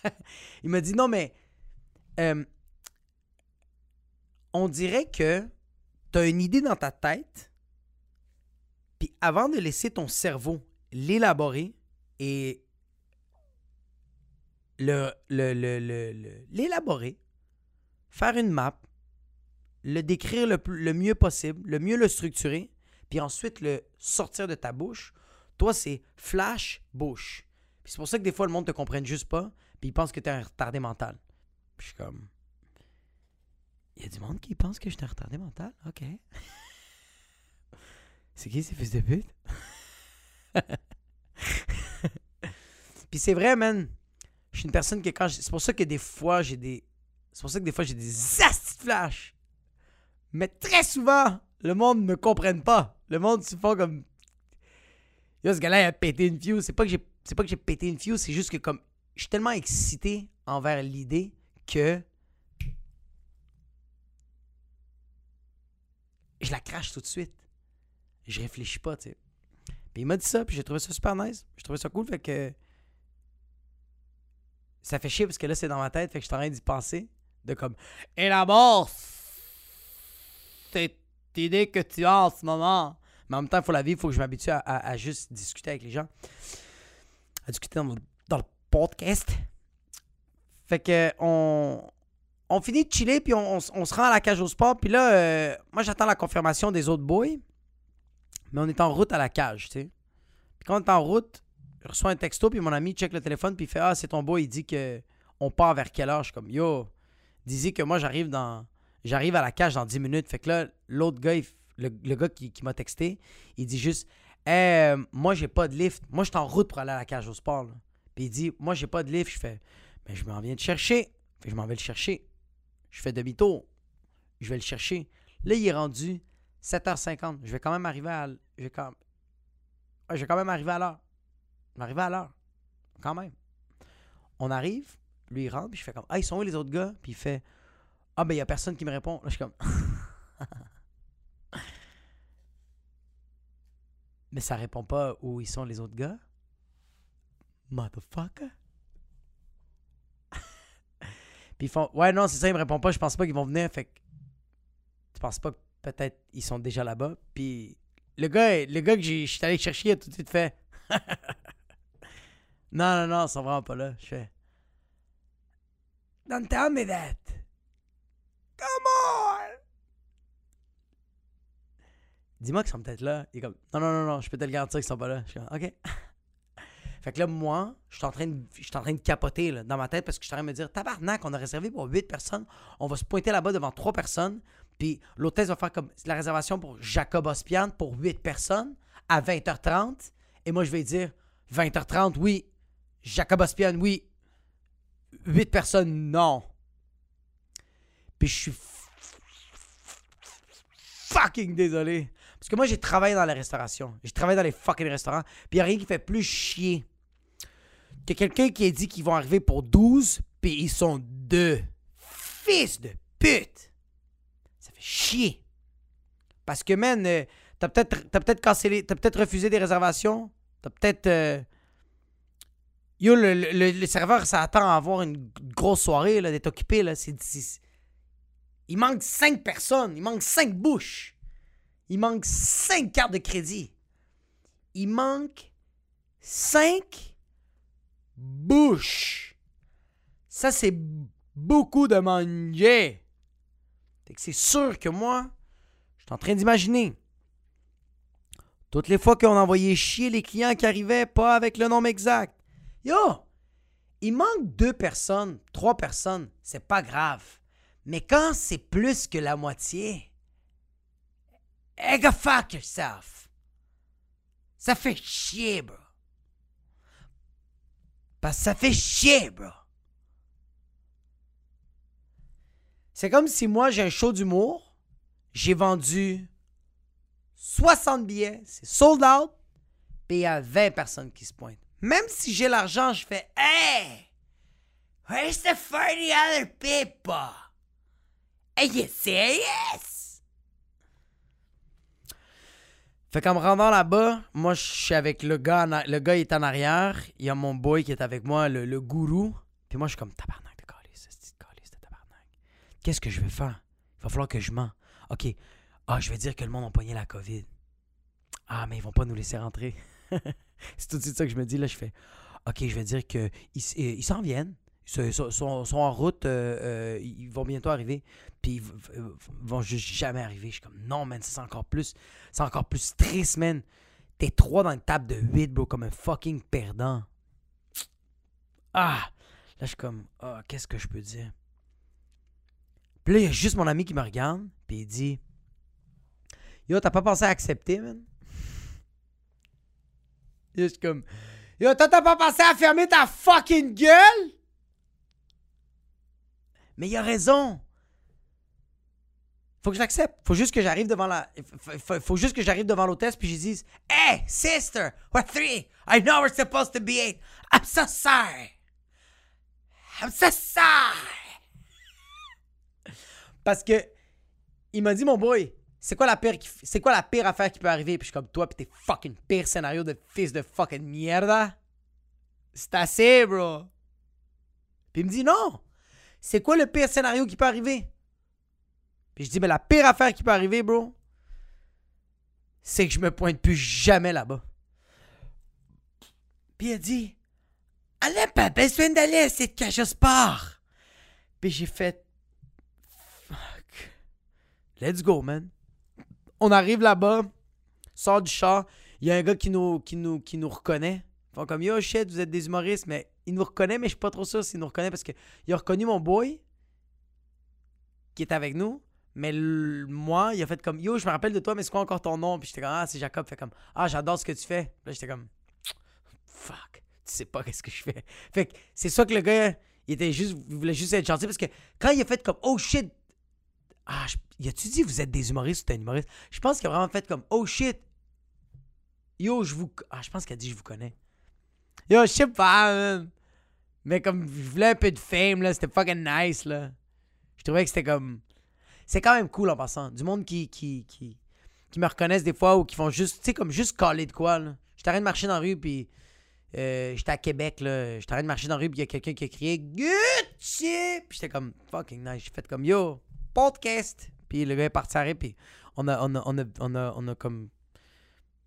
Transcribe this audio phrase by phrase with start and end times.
[0.62, 1.34] il m'a dit non, mais.
[2.20, 2.44] euh,
[4.54, 5.46] on dirait que
[6.10, 7.50] t'as une idée dans ta tête,
[8.98, 11.74] puis avant de laisser ton cerveau l'élaborer
[12.18, 12.64] et
[14.78, 17.18] le, le, le- l'élaborer,
[18.08, 18.80] faire une map,
[19.82, 22.70] le décrire le, le mieux possible, le mieux le structurer,
[23.10, 25.12] puis ensuite le sortir de ta bouche,
[25.58, 27.44] toi, c'est flash bouche.
[27.88, 30.12] C'est pour ça que des fois, le monde te comprenne juste pas, puis ils pensent
[30.12, 31.16] que tu es un retardé mental.
[31.76, 32.28] Puis je suis comme.
[33.96, 35.72] Il y a du monde qui pense que je suis un retardé mental?
[35.86, 36.02] OK.
[38.34, 39.34] c'est qui ces fils de pute?
[43.10, 43.88] puis c'est vrai, man.
[44.52, 45.28] Je suis une personne que quand.
[45.30, 46.84] C'est pour ça que des fois, j'ai des.
[47.32, 49.34] C'est pour ça que des fois, j'ai des asti de flash.
[50.32, 53.00] Mais très souvent, le monde ne me comprenne pas.
[53.08, 54.04] Le monde se fait comme.
[55.42, 56.66] Yo, ce gars-là, il a pété une fuse.
[56.66, 58.80] C'est pas que j'ai, c'est pas que j'ai pété une fuse, c'est juste que comme.
[59.14, 61.30] Je suis tellement excité envers l'idée
[61.66, 62.00] que.
[66.40, 67.34] Je la crache tout de suite.
[68.26, 69.16] Je réfléchis pas, tu sais.
[69.92, 71.46] Puis il m'a dit ça, puis j'ai trouvé ça super nice.
[71.58, 72.50] J'ai trouvé ça cool, fait que.
[74.80, 76.38] Ça fait chier parce que là, c'est dans ma tête, fait que je suis en
[76.38, 77.10] train d'y penser.
[77.44, 77.74] De comme.
[78.16, 78.46] Et la
[80.72, 80.96] cette
[81.36, 82.98] idée que tu as en ce moment.
[83.28, 85.30] Mais en même temps, il faut la vivre, il faut que je m'habitue à juste
[85.30, 86.08] discuter avec les gens.
[87.48, 89.26] À discuter dans le, dans le podcast.
[90.66, 91.82] Fait que on,
[92.50, 94.76] on finit de chiller, puis on, on se rend à la cage au sport.
[94.76, 97.38] Puis là, euh, moi, j'attends la confirmation des autres boys.
[98.52, 99.90] Mais on est en route à la cage, tu sais.
[100.58, 101.42] Puis quand on est en route,
[101.82, 104.08] je reçois un texto, puis mon ami check le téléphone, puis il fait Ah, c'est
[104.08, 105.00] ton boy, il dit que
[105.40, 106.86] on part vers quelle heure Je suis comme Yo,
[107.46, 108.66] dis que moi, j'arrive dans.
[109.04, 110.28] J'arrive à la cage dans 10 minutes.
[110.28, 111.40] Fait que là, l'autre gars,
[111.78, 113.18] le, gars qui m'a texté,
[113.56, 114.06] il dit juste
[114.50, 116.02] Eh, moi, j'ai pas de lift.
[116.08, 117.68] Moi, je suis en route pour aller à la cage au sport.
[118.14, 119.30] Puis il dit Moi, j'ai pas de lift.
[119.30, 119.60] Je fais
[120.08, 121.12] Mais je m'en viens de chercher.
[121.46, 122.26] Je m'en vais le chercher.
[122.90, 123.66] Je fais demi-tour.
[124.40, 125.10] Je vais le chercher.
[125.44, 126.22] Là, il est rendu
[126.62, 127.40] 7h50.
[127.42, 128.26] Je vais quand même arriver à.
[128.56, 128.90] Je vais quand,
[130.08, 130.98] Ouais, je vais quand même arriver à l'heure.
[131.76, 132.34] Je à l'heure.
[133.02, 133.32] Quand même.
[134.38, 134.96] On arrive,
[135.30, 136.94] lui il rentre, puis je fais comme Ah, ils sont où les autres gars?
[137.02, 137.42] Puis il fait
[138.16, 139.16] Ah, ben il y a personne qui me répond.
[139.16, 139.52] Là, je suis comme
[144.32, 146.18] Mais ça répond pas où ils sont les autres gars?
[147.70, 148.50] Motherfucker.
[151.00, 152.90] puis ils font Ouais, non, c'est ça, ils me répondent pas.
[152.90, 153.70] Je pense pas qu'ils vont venir.
[153.70, 154.00] Fait que
[155.14, 157.16] tu penses pas que peut-être ils sont déjà là-bas?
[157.34, 157.76] Puis
[158.16, 160.56] le gars, le gars que je suis allé chercher, il a tout de suite fait
[162.72, 163.94] Non, non, non, ils sont vraiment pas là.
[163.98, 164.30] Je fais
[166.28, 167.16] Don't tell me that.
[168.58, 169.27] Come on!
[172.40, 173.26] Dis-moi qu'ils sont peut-être là.
[173.32, 175.08] Il est comme Non, non, non, non, je peux te le garantir qu'ils sont pas
[175.08, 175.22] là.
[175.26, 175.72] Je suis comme OK.
[177.02, 179.50] Fait que là, moi, je suis en train de, je suis en train de capoter
[179.50, 181.32] là, dans ma tête parce que je suis en train de me dire Tabarnak, on
[181.32, 182.44] a réservé pour 8 personnes.
[182.80, 184.40] On va se pointer là-bas devant 3 personnes.
[184.78, 188.74] Puis l'hôtesse va faire comme la réservation pour Jacob Ospian pour 8 personnes
[189.08, 190.12] à 20h30.
[190.44, 191.10] Et moi, je vais dire
[191.52, 192.44] 20h30, oui.
[193.02, 194.04] Jacob Ospian, oui.
[195.26, 196.42] 8 personnes, non.
[198.18, 198.54] Puis je suis
[201.08, 202.10] fucking désolé.
[202.38, 203.98] Parce que moi, j'ai travaillé dans la restauration.
[204.04, 205.22] J'ai travaillé dans les fucking restaurants.
[205.22, 206.86] Puis il n'y a rien qui fait plus chier
[208.06, 211.60] que quelqu'un qui a dit qu'ils vont arriver pour 12, puis ils sont deux.
[211.98, 213.70] Fils de pute!
[214.58, 215.42] Ça fait chier.
[216.46, 217.24] Parce que, man, euh,
[217.58, 220.30] t'as peut-être peut-être cancellé, t'as peut-être refusé des réservations.
[220.62, 221.06] T'as peut-être.
[221.06, 221.42] euh,
[223.00, 226.82] Yo, le, le- le- serveur s'attend à avoir une grosse soirée, d'être occupé.
[226.82, 226.94] Là.
[228.68, 229.96] Il manque cinq personnes.
[229.96, 231.14] Il manque cinq bouches.
[231.88, 233.72] Il manque cinq cartes de crédit.
[234.74, 235.50] Il manque
[236.20, 237.14] cinq
[238.16, 239.36] bouches.
[240.28, 240.76] Ça, c'est
[241.34, 243.04] beaucoup de manger.
[244.16, 245.30] C'est sûr que moi,
[245.98, 246.94] je suis en train d'imaginer.
[248.70, 252.34] Toutes les fois qu'on envoyait chier les clients qui arrivaient pas avec le nom exact.
[252.84, 252.96] Yo,
[254.00, 257.24] il manque deux personnes, trois personnes, c'est pas grave.
[257.86, 260.12] Mais quand c'est plus que la moitié,
[261.78, 263.28] hey, go fuck yourself.
[264.56, 265.76] Ça fait chier, bro.
[268.20, 269.50] Parce que ça fait chier, bro.
[272.92, 274.74] C'est comme si moi, j'ai un show d'humour,
[275.32, 276.28] j'ai vendu
[277.36, 279.30] 60 billets, c'est sold out,
[280.08, 281.58] puis il y a 20 personnes qui se pointent.
[281.80, 284.08] Même si j'ai l'argent, je fais Hey!
[285.08, 287.32] Where's the 40 other people?
[288.56, 289.97] Are you serious?
[293.18, 296.32] Fait qu'en me rendant là-bas, moi je suis avec le gars, en le gars est
[296.32, 299.34] en arrière, il y a mon boy qui est avec moi, le, gourou,
[299.68, 302.22] puis moi je suis comme tabarnak de calice, c'est de calice de tabarnak.
[302.84, 303.60] Qu'est-ce que je vais faire?
[303.98, 304.70] Il va falloir que je mens.
[305.10, 305.34] OK.
[305.88, 307.44] Ah, je vais dire que le monde a pogné la COVID.
[308.46, 309.74] Ah, mais ils vont pas nous laisser rentrer.
[310.76, 311.58] c'est tout de suite ça que je me dis.
[311.58, 311.92] Là, je fais
[312.46, 313.32] OK, je vais dire qu'ils
[313.74, 314.54] ils s'en viennent.
[314.96, 316.24] Ils sont, en route.
[316.24, 316.58] euh,
[316.96, 318.02] euh, ils vont bientôt arriver.
[318.40, 319.02] Puis ils
[319.42, 320.48] vont juste jamais arriver.
[320.48, 321.94] Je suis comme non, man, c'est encore plus.
[322.32, 323.62] C'est encore plus triste, man.
[324.16, 327.04] T'es trois dans une table de 8, bro, comme un fucking perdant.
[328.72, 329.10] Ah!
[329.60, 331.32] Là, je suis comme, ah, qu'est-ce que je peux dire?
[333.04, 335.20] Puis là, il y a juste mon ami qui me regarde, puis il dit
[336.68, 338.00] Yo, t'as pas pensé à accepter, man?
[340.56, 341.02] Suis comme
[341.58, 344.37] Yo, toi, t'as pas pensé à fermer ta fucking gueule?
[346.78, 347.60] Mais il a raison.
[349.62, 350.14] Faut que je l'accepte.
[350.24, 351.28] Faut juste que j'arrive devant la.
[352.00, 355.68] Faut, juste que j'arrive devant l'hôtesse puis je dise Hey, sister, we're three.
[355.88, 357.18] I know we're supposed to be eight.
[357.52, 358.52] I'm so sorry.
[360.00, 361.34] I'm so sorry.
[363.44, 363.84] Parce que
[364.72, 367.58] il m'a dit mon boy, c'est quoi la pire c'est quoi la pire affaire qui
[367.58, 367.98] peut arriver?
[367.98, 371.58] Puis je suis comme toi puis tes fucking pire scénario de fils de fucking mierda.
[372.54, 373.64] C'est assez, bro.
[374.92, 375.60] Puis il me dit non.
[376.20, 377.88] C'est quoi le pire scénario qui peut arriver?
[379.14, 380.94] Puis je dis, mais la pire affaire qui peut arriver, bro,
[382.62, 384.44] c'est que je me pointe plus jamais là-bas.
[386.56, 387.16] Puis a dit,
[388.04, 390.44] elle n'a pas besoin d'aller à cette cage au sport.
[391.40, 392.04] Puis j'ai fait,
[393.28, 393.92] fuck.
[394.80, 395.48] Let's go, man.
[396.40, 397.22] On arrive là-bas,
[397.94, 398.66] sort du char,
[399.00, 401.04] il y a un gars qui nous, qui nous, qui nous reconnaît.
[401.32, 403.90] Ils font comme, yo, shit, vous êtes des humoristes, mais il nous reconnaît, mais je
[403.90, 405.14] suis pas trop sûr s'il nous reconnaît parce qu'il
[405.52, 406.40] a reconnu mon boy
[408.14, 408.82] qui est avec nous.
[409.14, 411.80] Mais moi, il a fait comme Yo, je me rappelle de toi, mais c'est quoi
[411.80, 412.38] encore ton nom?
[412.38, 413.26] Puis j'étais comme Ah, c'est Jacob.
[413.26, 414.64] Fait comme Ah, j'adore ce que tu fais.
[414.64, 415.28] Puis là, j'étais comme
[416.24, 418.04] Fuck, tu sais pas qu'est-ce que je fais.
[418.32, 419.54] Fait que c'est ça que le gars,
[419.86, 421.46] il était juste, voulait juste être gentil parce que
[421.78, 422.90] quand il a fait comme Oh shit,
[423.86, 424.06] ah,
[424.38, 426.08] il a-tu dit vous êtes des humoristes ou t'es un humoriste?
[426.30, 427.78] Je pense qu'il a vraiment fait comme Oh shit,
[429.18, 429.70] yo, je vous.
[429.90, 430.96] Ah, je pense qu'il a dit je vous connais.
[431.90, 433.02] Yo, je sais pas.
[433.88, 436.70] Mais comme je voulais un peu de fame, là, c'était fucking nice, là.
[437.38, 438.20] Je trouvais que c'était comme.
[438.84, 439.90] C'est quand même cool en passant.
[439.90, 441.16] Du monde qui, qui, qui,
[441.70, 444.12] qui me reconnaissent des fois ou qui font juste, tu sais, comme juste caler de
[444.12, 444.56] quoi, là.
[444.76, 445.88] J'étais en train de marcher dans la rue, puis
[446.58, 447.98] euh, j'étais à Québec, là.
[447.98, 449.28] J'étais en train de marcher dans la rue, puis il y a quelqu'un qui a
[449.28, 451.00] crié Gucci!
[451.08, 452.24] Puis j'étais comme fucking nice.
[452.24, 453.00] J'ai fait comme yo,
[453.32, 454.10] podcast!
[454.28, 455.36] Puis le gars est parti arrêter, puis
[455.78, 457.48] on a, on, a, on, a, on, a, on a comme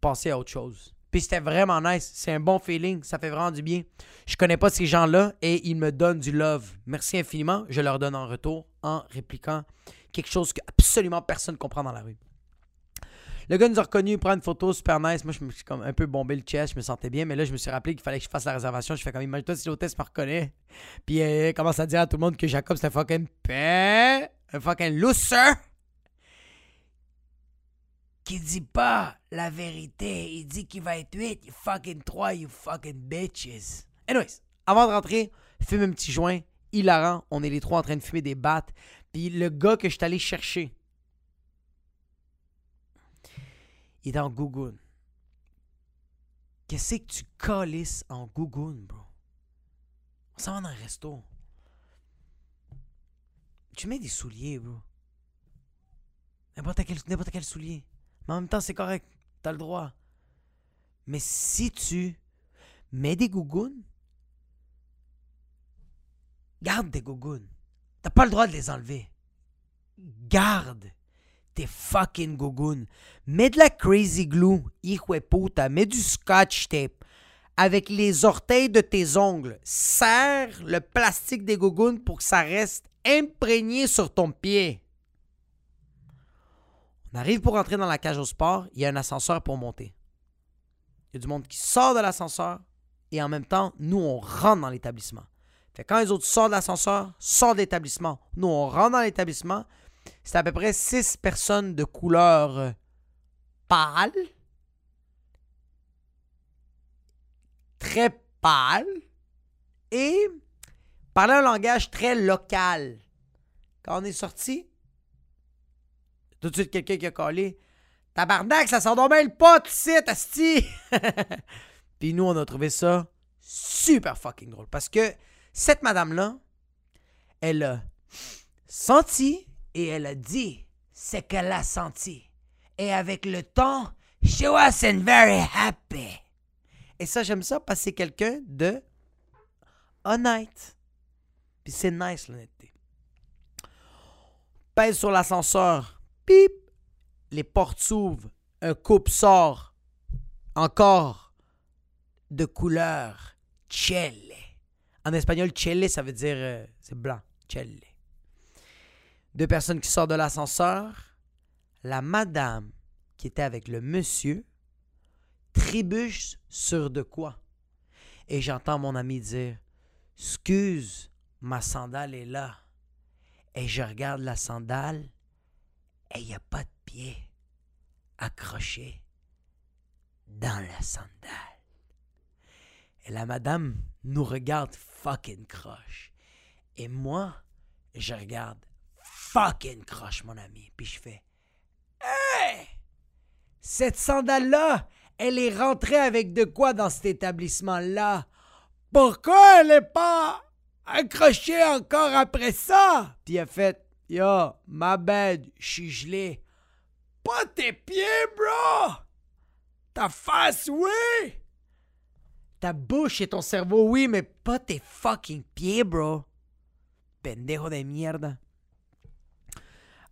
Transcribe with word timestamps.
passé 0.02 0.30
à 0.30 0.38
autre 0.38 0.52
chose. 0.52 0.94
Puis 1.12 1.22
c'était 1.22 1.42
vraiment 1.42 1.82
nice. 1.82 2.10
C'est 2.14 2.32
un 2.32 2.40
bon 2.40 2.58
feeling. 2.58 3.04
Ça 3.04 3.20
fait 3.20 3.30
vraiment 3.30 3.52
du 3.52 3.62
bien. 3.62 3.84
Je 4.26 4.38
connais 4.38 4.58
pas 4.58 4.70
ces 4.70 4.86
gens-là 4.86 5.34
et 5.42 5.68
ils 5.68 5.76
me 5.76 5.92
donnent 5.92 6.20
du 6.20 6.32
love. 6.32 6.72
Merci 6.86 7.20
infiniment. 7.20 7.66
Je 7.70 7.82
leur 7.82 8.00
donne 8.00 8.16
en 8.16 8.28
retour 8.28 8.66
en 8.82 9.04
répliquant 9.10 9.64
quelque 10.12 10.30
chose 10.30 10.54
que 10.54 10.62
absolument 10.68 11.22
personne 11.22 11.56
ne 11.56 11.60
comprend 11.60 11.84
dans 11.84 11.92
la 11.92 12.02
rue. 12.02 12.18
Le 13.50 13.58
gars 13.58 13.68
nous 13.68 13.80
a 13.80 13.84
reconnus, 13.84 14.14
il 14.14 14.18
prend 14.18 14.34
une 14.34 14.42
photo 14.42 14.72
super 14.72 15.00
nice. 15.02 15.26
Moi, 15.26 15.34
je 15.38 15.44
me 15.44 15.52
suis 15.52 15.66
comme 15.66 15.82
un 15.82 15.92
peu 15.92 16.06
bombé 16.06 16.38
le 16.38 16.42
chest, 16.42 16.72
je 16.74 16.78
me 16.78 16.82
sentais 16.82 17.10
bien, 17.10 17.26
mais 17.26 17.36
là, 17.36 17.44
je 17.44 17.52
me 17.52 17.58
suis 17.58 17.70
rappelé 17.70 17.96
qu'il 17.96 18.04
fallait 18.04 18.20
que 18.20 18.24
je 18.24 18.30
fasse 18.30 18.46
la 18.46 18.54
réservation. 18.54 18.96
Je 18.96 19.04
fais 19.04 19.12
comme, 19.12 19.24
imagine-toi 19.24 19.56
si 19.58 19.68
l'hôtesse 19.68 19.98
me 19.98 20.04
reconnaît. 20.04 20.54
Puis 21.06 21.18
elle 21.18 21.54
commence 21.54 21.80
à 21.80 21.86
dire 21.86 22.00
à 22.00 22.08
tout 22.08 22.16
le 22.16 22.22
monde 22.22 22.38
que 22.38 22.48
Jacob, 22.48 22.78
c'est 22.78 22.88
un 22.88 22.92
fucking 22.92 23.28
paix, 23.44 24.30
un 24.54 24.60
fucking 24.60 24.98
loser. 24.98 25.54
Qui 28.32 28.40
dit 28.40 28.62
pas 28.62 29.18
la 29.30 29.50
vérité. 29.50 30.32
Il 30.36 30.46
dit 30.46 30.66
qu'il 30.66 30.82
va 30.82 30.98
être 30.98 31.14
8. 31.14 31.48
You 31.48 31.52
fucking 31.52 32.02
3, 32.02 32.34
you 32.36 32.48
fucking 32.48 32.94
bitches. 32.94 33.86
Anyways, 34.08 34.40
avant 34.66 34.88
de 34.88 34.94
rentrer, 34.94 35.34
fume 35.62 35.82
un 35.82 35.92
petit 35.92 36.14
joint. 36.14 36.40
Hilarant. 36.72 37.26
On 37.30 37.44
est 37.44 37.50
les 37.50 37.60
trois 37.60 37.80
en 37.80 37.82
train 37.82 37.98
de 37.98 38.02
fumer 38.02 38.22
des 38.22 38.36
battes. 38.36 38.74
Puis 39.12 39.30
le 39.32 39.50
gars 39.50 39.76
que 39.76 39.90
je 39.90 39.96
suis 39.96 40.06
allé 40.06 40.18
chercher, 40.18 40.74
il 44.06 44.16
est 44.16 44.20
en 44.20 44.30
Gougoune. 44.30 44.80
Qu'est-ce 46.70 46.96
que 46.96 47.04
tu 47.04 47.26
calisses 47.38 48.06
en 48.08 48.28
Gougoune, 48.28 48.86
bro? 48.86 49.02
On 50.38 50.40
s'en 50.40 50.54
va 50.54 50.62
dans 50.62 50.70
un 50.70 50.74
resto. 50.76 51.22
Tu 53.76 53.88
mets 53.88 54.00
des 54.00 54.08
souliers, 54.08 54.58
bro. 54.58 54.78
N'importe 56.56 56.86
quel, 56.86 56.98
n'importe 57.10 57.32
quel 57.32 57.44
soulier. 57.44 57.84
Mais 58.28 58.34
en 58.34 58.42
même 58.42 58.50
temps, 58.50 58.62
c'est 58.62 58.74
correct. 58.74 59.06
T'as 59.42 59.52
le 59.52 59.58
droit. 59.58 59.92
Mais 61.08 61.20
si 61.20 61.72
tu 61.72 62.20
mets 62.92 63.16
des 63.16 63.30
gougounes, 63.30 63.84
garde 66.62 66.92
tes 66.92 67.02
gougounes. 67.02 67.48
T'as 68.02 68.10
pas 68.10 68.26
le 68.26 68.32
droit 68.32 68.48
de 68.48 68.54
les 68.54 68.70
enlever. 68.70 69.10
Garde 69.98 70.92
tes 71.54 71.68
fucking 71.68 72.38
gougounes. 72.38 72.86
Mets 73.28 73.50
de 73.50 73.58
la 73.60 73.70
crazy 73.70 74.28
glue, 74.28 74.64
puta. 75.30 75.70
Mets 75.70 75.86
du 75.86 76.00
scotch 76.00 76.68
tape. 76.68 77.04
Avec 77.58 77.90
les 77.90 78.26
orteils 78.26 78.70
de 78.70 78.82
tes 78.82 79.18
ongles, 79.18 79.60
serre 79.64 80.64
le 80.64 80.80
plastique 80.80 81.44
des 81.44 81.58
gougounes 81.58 82.00
pour 82.00 82.18
que 82.18 82.24
ça 82.24 82.42
reste 82.42 82.86
imprégné 83.06 83.88
sur 83.88 84.12
ton 84.14 84.32
pied. 84.32 84.82
On 87.14 87.18
arrive 87.18 87.42
pour 87.42 87.56
entrer 87.56 87.78
dans 87.78 87.88
la 87.88 87.98
cage 87.98 88.18
au 88.18 88.26
sport, 88.26 88.68
il 88.74 88.82
y 88.82 88.86
a 88.86 88.90
un 88.90 88.96
ascenseur 88.96 89.42
pour 89.42 89.58
monter. 89.58 89.94
Il 91.10 91.16
y 91.16 91.18
a 91.18 91.20
du 91.20 91.28
monde 91.28 91.48
qui 91.48 91.58
sort 91.58 91.94
de 91.94 92.00
l'ascenseur 92.00 92.60
et 93.12 93.22
en 93.22 93.28
même 93.28 93.46
temps, 93.46 93.74
nous, 93.80 94.00
on 94.00 94.20
rentre 94.20 94.62
dans 94.62 94.70
l'établissement. 94.70 95.24
Fait 95.74 95.84
quand 95.84 96.00
les 96.00 96.12
autres 96.12 96.26
sortent 96.26 96.52
de 96.52 96.56
l'ascenseur, 96.56 97.14
sortent 97.20 97.58
de 97.58 97.62
l'établissement, 97.62 98.20
nous, 98.36 98.48
on 98.48 98.68
rentre 98.68 98.92
dans 98.92 99.02
l'établissement. 99.02 99.66
C'est 100.24 100.38
à 100.38 100.44
peu 100.44 100.52
près 100.52 100.74
six 100.74 101.18
personnes 101.18 101.76
de 101.76 101.84
couleur 101.84 102.58
euh, 102.58 102.72
pâle, 103.68 104.12
très 107.78 108.10
pâle 108.42 108.88
et 109.92 110.18
parler 111.14 111.34
un 111.34 111.42
langage 111.42 111.92
très 111.92 112.16
local. 112.16 113.00
Quand 113.84 114.02
on 114.02 114.04
est 114.06 114.14
sorti, 114.14 114.71
tout 116.42 116.50
de 116.50 116.56
suite 116.56 116.72
quelqu'un 116.72 116.98
qui 116.98 117.06
a 117.06 117.12
collé 117.12 117.58
Tabarnak, 118.14 118.68
ça 118.68 118.82
sent 118.82 118.96
donc 118.96 119.12
le 119.12 119.30
pot 119.30 119.66
ici, 119.68 119.96
asti! 120.06 120.66
Puis 122.00 122.14
nous, 122.14 122.26
on 122.26 122.36
a 122.36 122.46
trouvé 122.46 122.70
ça 122.70 123.08
super 123.40 124.18
fucking 124.18 124.50
drôle. 124.50 124.68
Parce 124.68 124.90
que 124.90 125.14
cette 125.54 125.82
madame-là, 125.82 126.38
elle 127.40 127.64
a 127.64 127.82
senti 128.68 129.48
et 129.74 129.88
elle 129.88 130.06
a 130.06 130.16
dit 130.16 130.66
ce 130.92 131.18
qu'elle 131.18 131.52
a 131.52 131.64
senti. 131.64 132.30
Et 132.78 132.92
avec 132.92 133.26
le 133.26 133.44
temps, 133.44 133.92
she 134.24 134.44
wasn't 134.44 135.04
very 135.04 135.42
happy. 135.54 136.20
Et 137.00 137.06
ça, 137.06 137.24
j'aime 137.24 137.44
ça 137.44 137.60
parce 137.60 137.80
que 137.80 137.84
c'est 137.86 137.94
quelqu'un 137.94 138.40
de 138.46 138.82
honnête. 140.04 140.76
Puis 141.64 141.72
c'est 141.72 141.92
nice, 141.92 142.28
l'honnêteté. 142.28 142.74
Pèse 144.76 144.98
sur 144.98 145.12
l'ascenseur. 145.12 146.01
Pip! 146.26 146.52
Les 147.32 147.44
portes 147.44 147.80
s'ouvrent. 147.80 148.30
Un 148.62 148.74
couple 148.74 149.12
sort. 149.12 149.74
Encore 150.56 151.34
de 152.30 152.46
couleur 152.46 153.36
chelle. 153.70 154.34
En 155.06 155.14
espagnol, 155.14 155.52
chelle, 155.56 155.90
ça 155.90 156.02
veut 156.02 156.14
dire 156.14 156.36
euh, 156.38 156.66
c'est 156.82 156.98
blanc. 156.98 157.20
Chelle. 157.48 157.80
Deux 159.34 159.48
personnes 159.48 159.80
qui 159.80 159.90
sortent 159.90 160.10
de 160.10 160.16
l'ascenseur. 160.16 161.16
La 161.84 162.02
madame 162.02 162.72
qui 163.18 163.28
était 163.28 163.42
avec 163.42 163.68
le 163.68 163.82
monsieur 163.82 164.46
trébuche 165.54 166.38
sur 166.50 166.90
de 166.90 167.02
quoi? 167.02 167.40
Et 168.28 168.42
j'entends 168.42 168.80
mon 168.80 168.96
ami 168.96 169.20
dire 169.20 169.58
Excuse, 170.18 171.10
ma 171.42 171.62
sandale 171.62 172.14
est 172.14 172.26
là. 172.26 172.58
Et 173.56 173.68
je 173.68 173.82
regarde 173.82 174.22
la 174.22 174.36
sandale 174.36 175.10
et 176.14 176.20
il 176.20 176.28
n'y 176.28 176.36
a 176.36 176.40
pas 176.40 176.64
de 176.64 176.70
pied 176.86 177.16
accroché 178.18 179.02
dans 180.28 180.66
la 180.68 180.82
sandale. 180.82 181.10
Et 183.06 183.12
la 183.12 183.26
madame 183.26 183.82
nous 184.04 184.24
regarde 184.24 184.76
fucking 184.76 185.46
croche. 185.48 186.12
Et 186.78 186.88
moi, 186.88 187.36
je 187.96 188.14
regarde 188.14 188.64
fucking 189.02 189.84
croche, 189.84 190.24
mon 190.24 190.38
ami. 190.38 190.72
Puis 190.76 190.86
je 190.86 191.00
fais 191.00 191.24
Hey! 192.02 192.68
Cette 193.60 193.98
sandale-là, 193.98 194.88
elle 195.18 195.38
est 195.38 195.56
rentrée 195.56 195.98
avec 195.98 196.34
de 196.34 196.44
quoi 196.46 196.74
dans 196.74 196.90
cet 196.90 197.06
établissement-là? 197.06 198.28
Pourquoi 198.92 199.62
elle 199.62 199.68
n'est 199.68 199.82
pas 199.82 200.44
accrochée 200.86 201.64
encore 201.64 202.14
après 202.14 202.52
ça? 202.52 203.16
Puis 203.24 203.38
fait 203.48 203.86
Yo, 204.12 204.52
ma 204.68 204.98
bad, 204.98 205.50
je 205.58 205.72
suis 205.72 205.90
gelé. 205.90 206.44
Pas 207.24 207.46
tes 207.46 207.72
pieds, 207.72 208.28
bro! 208.36 208.96
Ta 209.94 210.10
face, 210.10 210.68
oui! 210.70 211.34
Ta 212.60 212.74
bouche 212.74 213.22
et 213.22 213.28
ton 213.28 213.42
cerveau, 213.42 213.88
oui, 213.88 214.10
mais 214.10 214.24
pas 214.24 214.60
tes 214.60 214.82
fucking 214.84 215.44
pieds, 215.56 215.86
bro. 215.86 216.26
Pendejo 217.24 217.70
de 217.70 217.84
mierda. 217.84 218.38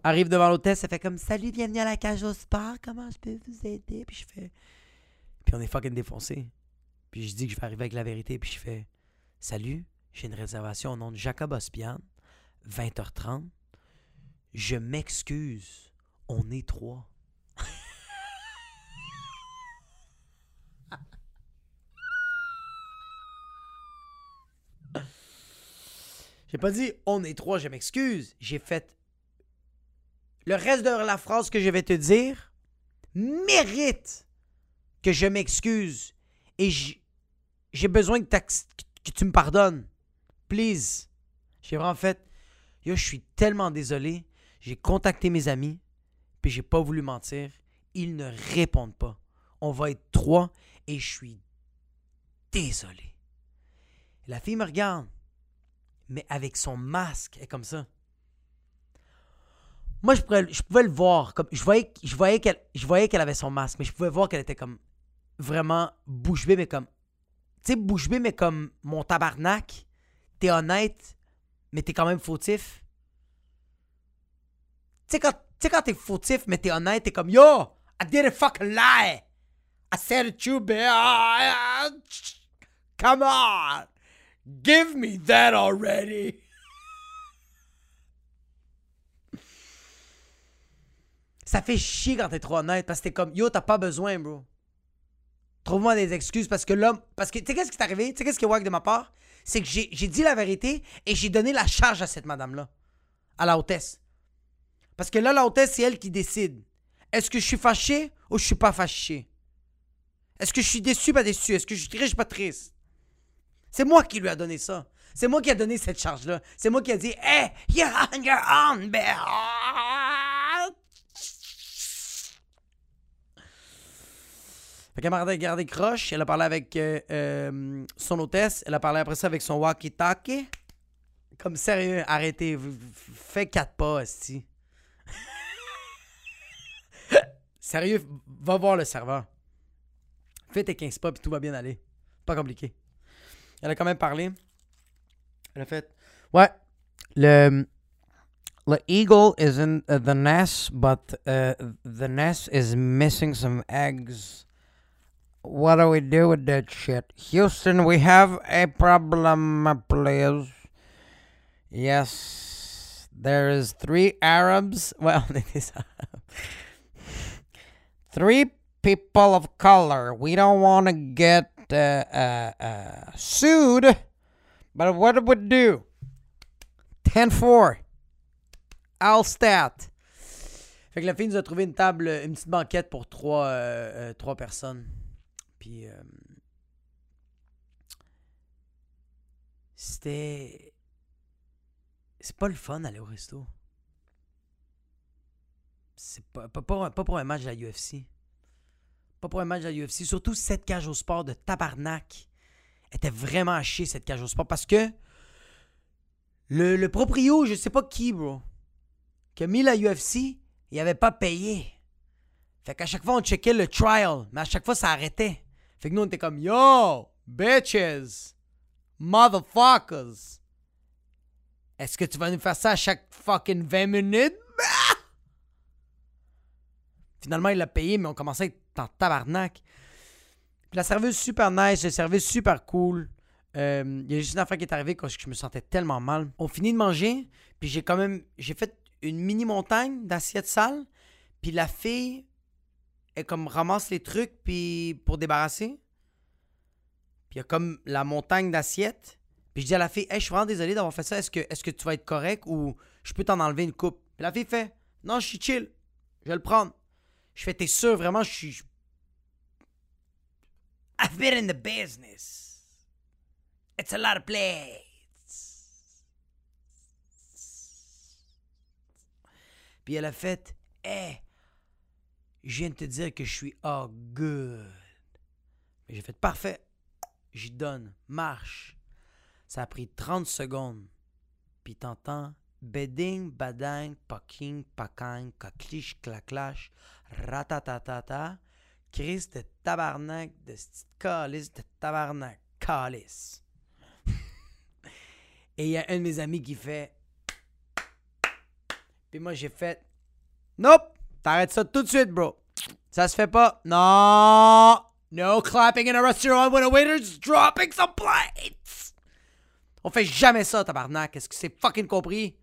Arrive 0.02 0.30
devant 0.30 0.48
l'hôtesse, 0.48 0.82
elle 0.86 0.92
fait 0.92 1.00
comme 1.00 1.18
Salut, 1.18 1.52
bienvenue 1.52 1.80
à 1.80 1.84
la 1.84 1.98
cage 1.98 2.24
au 2.24 2.34
sport, 2.34 2.76
comment 2.82 3.12
je 3.12 3.18
peux 3.18 3.38
vous 3.46 3.68
aider? 3.68 4.06
Puis 4.06 4.16
je 4.16 4.26
fais. 4.34 4.52
Puis 5.44 5.56
on 5.56 5.60
est 5.60 5.68
fucking 5.68 5.94
défoncé. 5.94 6.48
Puis 7.12 7.28
je 7.28 7.36
dis 7.36 7.48
que 7.48 7.54
je 7.54 7.60
vais 7.60 7.66
arriver 7.66 7.84
avec 7.84 7.94
la 7.94 8.04
vérité, 8.04 8.40
puis 8.40 8.50
je 8.50 8.60
fais 8.60 8.88
Salut, 9.42 9.84
j'ai 10.14 10.28
une 10.28 10.36
réservation 10.36 10.94
au 10.94 10.96
nom 10.96 11.12
de 11.12 11.18
Jacob 11.18 11.52
Ospian, 11.52 12.00
20h30. 12.70 13.50
Je 14.54 14.76
m'excuse, 14.76 15.92
on 16.28 16.50
est 16.50 16.68
trois. 16.68 17.08
J'ai 26.52 26.58
pas 26.58 26.72
dit 26.72 26.92
on 27.06 27.24
est 27.24 27.38
trois, 27.38 27.60
je 27.60 27.68
m'excuse. 27.68 28.36
J'ai 28.40 28.60
fait. 28.60 28.96
Le 30.46 30.56
reste 30.56 30.84
de 30.84 30.90
la 30.90 31.18
phrase 31.18 31.50
que 31.50 31.60
je 31.60 31.70
vais 31.70 31.84
te 31.84 31.94
dire 31.94 32.52
mérite 33.14 34.26
que 35.02 35.12
je 35.12 35.28
m'excuse. 35.28 36.16
Et 36.58 36.72
j'ai 37.72 37.88
besoin 37.88 38.22
que, 38.22 38.26
que, 38.26 39.12
tu 39.12 39.26
me 39.26 39.32
pardonnes. 39.32 39.88
Please. 40.48 41.08
J'ai 41.62 41.78
vraiment 41.78 41.96
fait. 41.96 42.20
Je 42.86 42.96
suis 42.96 43.22
tellement 43.36 43.70
désolé. 43.70 44.26
J'ai 44.60 44.76
contacté 44.76 45.30
mes 45.30 45.48
amis, 45.48 45.80
puis 46.42 46.52
j'ai 46.52 46.62
pas 46.62 46.82
voulu 46.82 47.02
mentir. 47.02 47.52
Ils 47.94 48.16
ne 48.16 48.32
répondent 48.54 48.96
pas. 48.96 49.20
On 49.62 49.72
va 49.72 49.92
être 49.92 50.12
trois 50.12 50.52
et 50.88 51.00
je 51.00 51.14
suis 51.14 51.42
désolé. 52.52 53.16
La 54.28 54.40
fille 54.40 54.56
me 54.56 54.66
regarde 54.66 55.08
mais 56.10 56.26
avec 56.30 56.58
son 56.58 56.76
masque, 56.76 57.38
elle 57.38 57.44
est 57.44 57.48
comme 57.48 57.64
ça. 57.64 57.86
Moi, 60.02 60.16
je, 60.16 60.22
pouvais 60.22 60.84
le 60.84 60.90
voir. 60.90 61.34
Comme, 61.34 61.48
je 61.52 61.64
voyais, 61.64 62.40
qu'elle 62.40 63.22
avait 63.22 63.34
son 63.34 63.52
masque, 63.52 63.80
mais 63.80 63.86
je 63.86 63.94
pouvais 63.94 64.10
voir 64.10 64.28
qu'elle 64.28 64.40
était 64.40 64.56
comme 64.56 64.80
vraiment 65.38 65.92
bouche 66.08 66.48
bée, 66.48 66.56
mais 66.56 66.68
comme. 66.68 66.86
Tu 67.64 67.74
sais, 67.74 67.76
bouche 67.76 68.10
bée, 68.10 68.20
mais 68.20 68.34
comme 68.34 68.72
mon 68.84 69.04
tabarnak. 69.04 69.86
T'es 70.40 70.52
honnête, 70.52 71.18
mais 71.74 71.82
t'es 71.82 71.94
quand 71.94 72.06
même 72.06 72.20
fautif. 72.20 72.84
Sais, 75.12 75.20
quand, 75.20 75.34
quand 75.62 75.82
t'es 75.82 75.94
fautif, 75.94 76.44
mais 76.48 76.58
t'es 76.58 76.72
honnête, 76.72 77.04
t'es 77.04 77.12
comme 77.12 77.30
Yo, 77.30 77.68
I 78.02 78.06
didn't 78.06 78.32
fucking 78.32 78.68
lie. 78.68 79.24
I 79.92 79.98
said 79.98 80.28
it 80.28 80.38
to 80.44 80.52
you, 80.52 80.66
Come 82.98 83.24
on. 83.24 83.86
Give 84.62 84.96
me 84.96 85.18
that 85.26 85.54
already. 85.54 86.36
Ça 91.46 91.64
fait 91.64 91.78
chier 91.78 92.18
quand 92.18 92.30
t'es 92.30 92.40
trop 92.40 92.58
honnête 92.58 92.86
parce 92.86 93.00
que 93.00 93.06
t'es 93.06 93.14
comme 93.14 93.34
yo, 93.34 93.50
t'as 93.50 93.62
pas 93.62 93.80
besoin, 93.80 94.20
bro. 94.20 94.46
Trouve-moi 95.64 95.96
des 95.96 96.14
excuses 96.14 96.48
parce 96.48 96.66
que 96.66 96.74
l'homme. 96.74 97.00
Parce 97.16 97.32
que 97.32 97.40
tu 97.40 97.46
sais 97.46 97.56
qu'est-ce 97.56 97.72
qui 97.72 97.78
est 97.78 97.84
arrivé? 97.84 98.14
Tu 98.14 98.20
sais 98.20 98.24
qu'est-ce 98.26 98.38
qui 98.38 98.46
est 98.46 98.48
wack 98.48 98.64
de 98.64 98.70
ma 98.70 98.82
part? 98.82 99.12
C'est 99.44 99.62
que 99.62 99.68
j'ai 99.68 100.08
dit 100.08 100.22
la 100.22 100.36
vérité 100.36 100.84
et 101.08 101.16
j'ai 101.16 101.30
donné 101.30 101.52
la 101.52 101.66
charge 101.66 102.04
à 102.04 102.08
cette 102.08 102.26
madame-là. 102.26 102.70
À 103.40 103.48
la 103.48 103.58
hôtesse. 103.58 104.00
Parce 105.00 105.10
que 105.10 105.20
là, 105.20 105.32
la 105.32 105.46
hôtesse, 105.46 105.76
c'est 105.76 105.84
elle 105.84 105.98
qui 105.98 106.12
décide. 106.12 106.62
Est-ce 107.14 107.30
que 107.30 107.40
je 107.40 107.46
suis 107.46 107.58
fâché 107.58 108.12
ou 108.30 108.38
je 108.38 108.44
suis 108.44 108.56
pas 108.56 108.74
fâché? 108.74 109.30
Est-ce 110.38 110.52
que 110.52 110.62
je 110.62 110.68
suis 110.68 110.82
déçu, 110.82 111.14
pas 111.14 111.24
déçu? 111.24 111.54
Est-ce 111.54 111.66
que 111.66 111.74
je 111.74 111.80
suis 111.80 111.88
triste, 111.88 112.16
pas 112.16 112.26
triste? 112.26 112.76
C'est 113.72 113.86
moi 113.86 114.04
qui 114.04 114.20
lui 114.20 114.28
a 114.28 114.36
donné 114.36 114.58
ça. 114.58 114.86
C'est 115.16 115.30
moi 115.30 115.42
qui 115.42 115.52
a 115.52 115.56
donné 115.56 115.78
cette 115.78 116.02
charge-là. 116.02 116.42
C'est 116.58 116.70
moi 116.70 116.82
qui 116.82 116.92
a 116.92 116.98
dit 116.98 117.14
Hey, 117.22 117.52
you're 117.74 117.88
on 118.14 118.22
your 118.22 118.40
own, 118.52 118.90
Bill. 118.90 119.02
Fait 124.96 125.02
qu'elle 125.02 125.12
m'a 125.12 125.38
gardé 125.38 125.66
croche. 125.66 126.12
Elle 126.12 126.20
a 126.20 126.26
parlé 126.26 126.44
avec 126.44 126.76
euh, 126.76 127.00
euh, 127.10 127.86
son 127.96 128.20
hôtesse. 128.20 128.66
Elle 128.68 128.74
a 128.74 128.82
parlé 128.82 129.00
après 129.00 129.16
ça 129.16 129.28
avec 129.28 129.42
son 129.44 129.60
walkie-talkie. 129.60 130.46
Comme 131.38 131.56
sérieux, 131.56 132.04
arrêtez. 132.06 132.60
Fais 133.14 133.46
quatre 133.46 133.76
pas, 133.76 134.06
si. 134.06 134.44
Sérieux, 137.70 138.04
va 138.42 138.58
voir 138.58 138.76
le 138.76 138.86
serveur. 138.86 139.26
Fais 140.50 140.64
tes 140.64 140.76
15 140.76 140.98
pas, 140.98 141.12
puis 141.12 141.22
tout 141.22 141.30
va 141.30 141.40
bien 141.40 141.54
aller. 141.54 141.80
Pas 142.26 142.36
compliqué. 142.36 142.74
Elle 143.62 143.72
a 143.72 143.76
quand 143.76 143.86
même 143.86 143.98
parlé. 143.98 144.32
Elle 145.54 145.62
a 145.62 145.66
fait 145.66 145.88
Ouais, 146.34 146.50
le. 147.16 147.68
The 148.66 148.84
eagle 148.88 149.34
is 149.40 149.58
in 149.58 149.82
uh, 149.90 149.98
the 149.98 150.14
nest, 150.14 150.70
but 150.72 151.16
uh, 151.26 151.56
the 151.84 152.08
nest 152.08 152.50
is 152.52 152.76
missing 152.76 153.34
some 153.34 153.64
eggs. 153.68 154.46
What 155.42 155.78
do 155.78 155.90
we 155.90 156.02
do 156.02 156.30
with 156.30 156.46
that 156.46 156.70
shit? 156.70 157.12
Houston, 157.32 157.84
we 157.84 157.98
have 157.98 158.38
a 158.48 158.68
problem, 158.68 159.84
please. 159.88 160.52
Yes, 161.72 163.10
there 163.12 163.50
is 163.50 163.74
three 163.74 164.14
Arabs. 164.22 164.94
Well, 165.00 165.26
three 168.20 168.52
people 168.82 169.34
of 169.34 169.58
color. 169.58 170.14
We 170.14 170.36
don't 170.36 170.60
want 170.60 170.88
to 170.88 170.94
get 170.94 171.52
uh, 171.72 171.76
uh, 171.76 172.52
uh, 172.60 173.12
sued, 173.16 173.86
but 174.76 174.94
what 174.94 175.16
it 175.16 175.24
would 175.24 175.48
do? 175.48 175.84
10-4. 177.06 177.78
Alstat. 179.00 179.90
Fait 180.92 181.02
que 181.02 181.06
la 181.06 181.16
fille 181.16 181.30
nous 181.30 181.38
a 181.38 181.44
trouvé 181.44 181.64
une 181.64 181.74
table, 181.74 182.10
une 182.10 182.34
petite 182.34 182.50
banquette 182.50 182.90
pour 182.90 183.08
trois, 183.08 183.46
euh, 183.46 184.10
euh, 184.10 184.14
trois 184.14 184.36
personnes. 184.36 184.86
Puis 185.58 185.88
euh, 185.88 185.94
c'était. 189.76 190.74
C'est 192.20 192.36
pas 192.36 192.50
le 192.50 192.56
fun 192.56 192.82
d'aller 192.82 193.00
au 193.00 193.06
resto. 193.06 193.46
C'est 196.02 196.24
pas, 196.32 196.48
pour 196.48 197.18
un 197.18 197.24
match 197.26 197.42
de 197.42 197.48
la 197.48 197.56
UFC. 197.56 198.06
Pas 199.20 199.28
pour 199.28 199.42
un 199.42 199.46
match 199.46 199.64
de 199.64 199.68
la 199.68 199.74
UFC. 199.86 200.06
Surtout 200.06 200.34
cette 200.34 200.64
cage 200.64 200.88
au 200.88 200.94
sport 200.94 201.26
de 201.26 201.34
tabarnak. 201.34 202.30
était 202.94 203.10
vraiment 203.10 203.52
à 203.52 203.64
chier, 203.64 203.86
cette 203.86 204.06
cage 204.06 204.22
au 204.22 204.28
sport. 204.28 204.48
Parce 204.48 204.66
que 204.66 204.90
le, 206.48 206.78
le 206.78 206.90
proprio, 206.90 207.46
je 207.46 207.54
sais 207.54 207.70
pas 207.70 207.84
qui, 207.84 208.14
bro, 208.14 208.42
qui 209.36 209.44
a 209.44 209.48
mis 209.48 209.62
la 209.62 209.76
UFC, 209.76 210.40
il 210.72 210.80
avait 210.80 210.96
pas 210.96 211.12
payé. 211.12 211.68
Fait 212.64 212.76
qu'à 212.76 212.86
chaque 212.86 213.04
fois, 213.04 213.18
on 213.18 213.22
checkait 213.22 213.52
le 213.52 213.68
trial. 213.68 214.26
Mais 214.32 214.40
à 214.40 214.46
chaque 214.46 214.64
fois, 214.64 214.76
ça 214.76 214.92
arrêtait. 214.92 215.44
Fait 215.80 215.90
que 215.90 215.96
nous, 215.96 216.04
on 216.04 216.06
était 216.06 216.18
comme 216.18 216.40
Yo, 216.40 217.10
bitches, 217.28 218.36
motherfuckers. 219.00 220.40
Est-ce 221.78 221.98
que 221.98 222.06
tu 222.06 222.18
vas 222.18 222.32
nous 222.32 222.40
faire 222.40 222.56
ça 222.56 222.72
à 222.72 222.76
chaque 222.78 223.06
fucking 223.10 223.64
20 223.64 223.88
minutes? 223.88 224.38
Finalement, 227.22 227.50
il 227.50 227.58
l'a 227.58 227.68
payé, 227.68 227.98
mais 227.98 228.08
on 228.08 228.14
commençait 228.14 228.44
à 228.44 228.46
être 228.48 228.80
en 228.80 228.88
tabarnak. 228.98 229.62
Puis 230.70 230.78
la 230.78 230.84
serveuse 230.84 231.18
super 231.18 231.52
nice, 231.52 231.84
le 231.84 231.90
service 231.90 232.26
super 232.26 232.66
cool. 232.66 233.10
Euh, 233.58 234.04
il 234.08 234.14
y 234.14 234.18
a 234.18 234.20
juste 234.20 234.34
une 234.34 234.40
affaire 234.40 234.58
qui 234.58 234.64
est 234.64 234.74
arrivée 234.74 234.96
quand 234.96 235.08
je 235.08 235.30
me 235.30 235.34
sentais 235.34 235.62
tellement 235.62 236.00
mal. 236.00 236.30
On 236.38 236.48
finit 236.48 236.72
de 236.72 236.78
manger, 236.78 237.28
puis 237.60 237.68
j'ai 237.68 237.82
quand 237.82 237.98
même. 237.98 238.24
J'ai 238.38 238.54
fait 238.54 238.78
une 239.02 239.18
mini 239.20 239.46
montagne 239.46 240.06
d'assiettes 240.06 240.48
sales. 240.48 240.86
Puis 241.42 241.52
la 241.52 241.68
fille, 241.68 242.26
elle 243.16 243.26
comme 243.26 243.48
ramasse 243.48 243.90
les 243.90 244.02
trucs 244.02 244.44
puis 244.44 245.02
pour 245.06 245.18
débarrasser. 245.18 245.80
Puis 247.30 247.36
il 247.36 247.38
y 247.38 247.42
a 247.42 247.44
comme 247.44 247.80
la 247.86 248.04
montagne 248.04 248.52
d'assiettes. 248.52 249.20
Puis 249.54 249.64
je 249.64 249.68
dis 249.68 249.76
à 249.76 249.78
la 249.78 249.90
fille, 249.90 250.08
hey, 250.10 250.20
je 250.20 250.26
suis 250.26 250.30
vraiment 250.30 250.46
désolé 250.46 250.76
d'avoir 250.76 250.94
fait 250.94 251.04
ça. 251.04 251.18
Est-ce 251.18 251.32
que, 251.32 251.40
est 251.40 251.64
que 251.64 251.72
tu 251.72 251.84
vas 251.86 251.94
être 251.94 252.06
correct 252.06 252.44
ou 252.46 252.76
je 253.04 253.14
peux 253.14 253.24
t'en 253.24 253.40
enlever 253.40 253.64
une 253.64 253.74
coupe? 253.74 254.00
Puis 254.16 254.24
la 254.24 254.32
fille 254.32 254.46
fait, 254.46 254.74
non, 255.04 255.20
je 255.20 255.28
suis 255.28 255.40
chill. 255.40 255.72
Je 256.24 256.30
vais 256.30 256.36
le 256.36 256.42
prendre. 256.42 256.74
Je 257.40 257.46
fais, 257.46 257.54
t'es 257.54 257.68
sûr, 257.68 257.96
vraiment, 257.96 258.22
je 258.22 258.34
suis. 258.34 258.62
I've 261.00 261.18
been 261.18 261.34
in 261.34 261.48
the 261.48 261.56
business. 261.56 262.60
It's 263.78 263.94
a 263.94 263.98
lot 263.98 264.18
of 264.18 264.26
plates. 264.26 264.84
Puis 269.86 269.96
elle 269.96 270.04
a 270.04 270.12
fait 270.12 270.54
Hé, 270.84 271.22
je 272.44 272.58
viens 272.58 272.72
de 272.72 272.76
te 272.76 272.84
dire 272.84 273.14
que 273.14 273.24
je 273.24 273.34
suis 273.34 273.56
all 273.64 273.88
good. 273.88 274.70
Mais 275.88 275.96
j'ai 275.96 276.02
fait 276.02 276.12
Parfait. 276.12 276.60
J'y 277.34 277.52
donne. 277.52 277.96
Marche. 278.10 278.76
Ça 279.48 279.62
a 279.62 279.66
pris 279.66 279.88
30 279.88 280.28
secondes. 280.28 280.90
Puis 281.64 281.78
t'entends 281.78 282.36
Beding, 282.62 283.32
badang, 283.32 283.96
paking, 284.08 284.66
pakang, 284.76 285.32
kaklish, 285.40 285.96
claclash, 286.02 286.72
ratatatata. 287.28 288.40
Chris 288.92 289.28
de 289.28 289.44
tabarnak, 289.64 290.32
de 290.46 290.56
calice 290.98 291.54
de 291.54 291.64
tabarnak, 291.80 292.40
calice. 292.60 293.42
Et 295.58 295.66
il 295.66 295.70
y 295.72 295.78
a 295.78 295.86
un 295.90 295.98
de 295.98 296.02
mes 296.02 296.20
amis 296.20 296.42
qui 296.42 296.56
fait. 296.56 296.92
Puis 299.12 299.20
moi 299.20 299.34
j'ai 299.34 299.50
fait. 299.50 299.86
Nope! 300.58 300.98
T'arrêtes 301.22 301.52
ça 301.52 301.66
tout 301.66 301.84
de 301.84 301.88
suite, 301.88 302.10
bro. 302.10 302.40
Ça 302.90 303.08
se 303.08 303.16
fait 303.16 303.28
pas. 303.28 303.62
Non! 303.66 304.82
No 305.12 305.42
clapping 305.42 305.90
in 305.90 305.96
a 305.96 306.02
restaurant 306.02 306.52
when 306.52 306.64
a 306.64 306.70
waiter's 306.70 307.20
dropping 307.20 307.72
some 307.72 307.94
plates! 307.96 308.94
On 309.84 309.92
fait 309.92 310.06
jamais 310.06 310.44
ça, 310.44 310.64
tabarnak. 310.64 311.16
Est-ce 311.16 311.30
que 311.30 311.36
c'est 311.36 311.60
fucking 311.60 311.88
compris? 311.88 312.39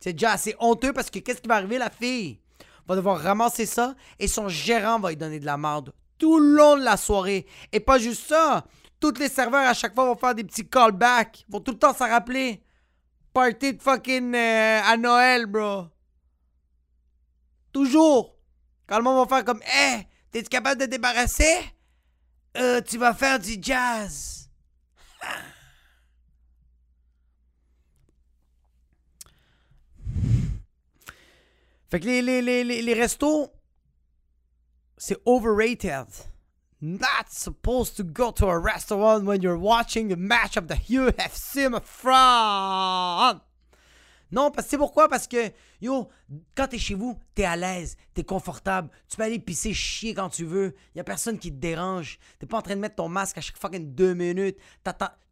C'est 0.00 0.14
déjà 0.14 0.32
assez 0.32 0.56
honteux 0.58 0.92
parce 0.92 1.10
que 1.10 1.18
qu'est-ce 1.18 1.40
qui 1.40 1.48
va 1.48 1.56
arriver, 1.56 1.78
la 1.78 1.90
fille? 1.90 2.40
Va 2.88 2.96
devoir 2.96 3.20
ramasser 3.20 3.66
ça 3.66 3.94
et 4.18 4.26
son 4.26 4.48
gérant 4.48 4.98
va 4.98 5.10
lui 5.10 5.16
donner 5.16 5.38
de 5.38 5.46
la 5.46 5.56
merde 5.56 5.92
tout 6.18 6.38
le 6.38 6.54
long 6.54 6.76
de 6.76 6.82
la 6.82 6.96
soirée. 6.96 7.46
Et 7.72 7.80
pas 7.80 7.98
juste 7.98 8.28
ça. 8.28 8.64
Tous 9.00 9.14
les 9.18 9.28
serveurs 9.28 9.68
à 9.68 9.74
chaque 9.74 9.94
fois 9.94 10.04
vont 10.04 10.16
faire 10.16 10.34
des 10.34 10.44
petits 10.44 10.68
callbacks. 10.68 11.44
Vont 11.48 11.60
tout 11.60 11.72
le 11.72 11.78
temps 11.78 11.94
s'en 11.94 12.08
rappeler. 12.08 12.62
Party 13.32 13.74
de 13.74 13.82
fucking 13.82 14.34
euh, 14.34 14.80
à 14.84 14.96
Noël, 14.96 15.46
bro. 15.46 15.86
Toujours. 17.72 18.36
Quand 18.86 18.98
le 18.98 19.04
monde 19.04 19.28
va 19.28 19.36
faire 19.36 19.44
comme, 19.44 19.62
hé, 19.62 20.06
t'es-tu 20.30 20.48
capable 20.48 20.80
de 20.80 20.86
débarrasser? 20.86 21.58
Euh, 22.56 22.80
tu 22.82 22.98
vas 22.98 23.14
faire 23.14 23.38
du 23.38 23.56
jazz. 23.60 24.39
Fait 31.90 31.98
que 31.98 32.06
les, 32.06 32.22
les, 32.22 32.40
les, 32.40 32.62
les, 32.62 32.82
les 32.82 32.94
restos, 32.94 33.50
c'est 34.96 35.18
overrated. 35.26 36.06
Not 36.80 37.28
supposed 37.28 37.96
to 37.96 38.04
go 38.04 38.30
to 38.32 38.48
a 38.48 38.58
restaurant 38.58 39.24
when 39.24 39.42
you're 39.42 39.58
watching 39.58 40.12
a 40.12 40.16
match 40.16 40.56
of 40.56 40.68
the 40.68 40.76
UFC, 40.76 41.68
my 41.68 41.80
friend. 41.82 43.40
Non, 44.32 44.52
parce 44.52 44.68
c'est 44.68 44.78
pourquoi? 44.78 45.08
Parce 45.08 45.26
que, 45.26 45.50
yo, 45.80 46.08
quand 46.54 46.68
t'es 46.68 46.78
chez 46.78 46.94
vous, 46.94 47.18
t'es 47.34 47.44
à 47.44 47.56
l'aise, 47.56 47.96
t'es 48.14 48.22
confortable, 48.22 48.88
tu 49.08 49.16
peux 49.16 49.24
aller 49.24 49.40
pisser, 49.40 49.74
chier 49.74 50.14
quand 50.14 50.28
tu 50.28 50.44
veux, 50.44 50.76
y 50.94 51.00
a 51.00 51.04
personne 51.04 51.38
qui 51.38 51.50
te 51.50 51.56
dérange, 51.56 52.20
t'es 52.38 52.46
pas 52.46 52.58
en 52.58 52.62
train 52.62 52.76
de 52.76 52.80
mettre 52.80 52.94
ton 52.94 53.08
masque 53.08 53.38
à 53.38 53.40
chaque 53.40 53.58
fucking 53.58 53.94
deux 53.94 54.14
minutes. 54.14 54.56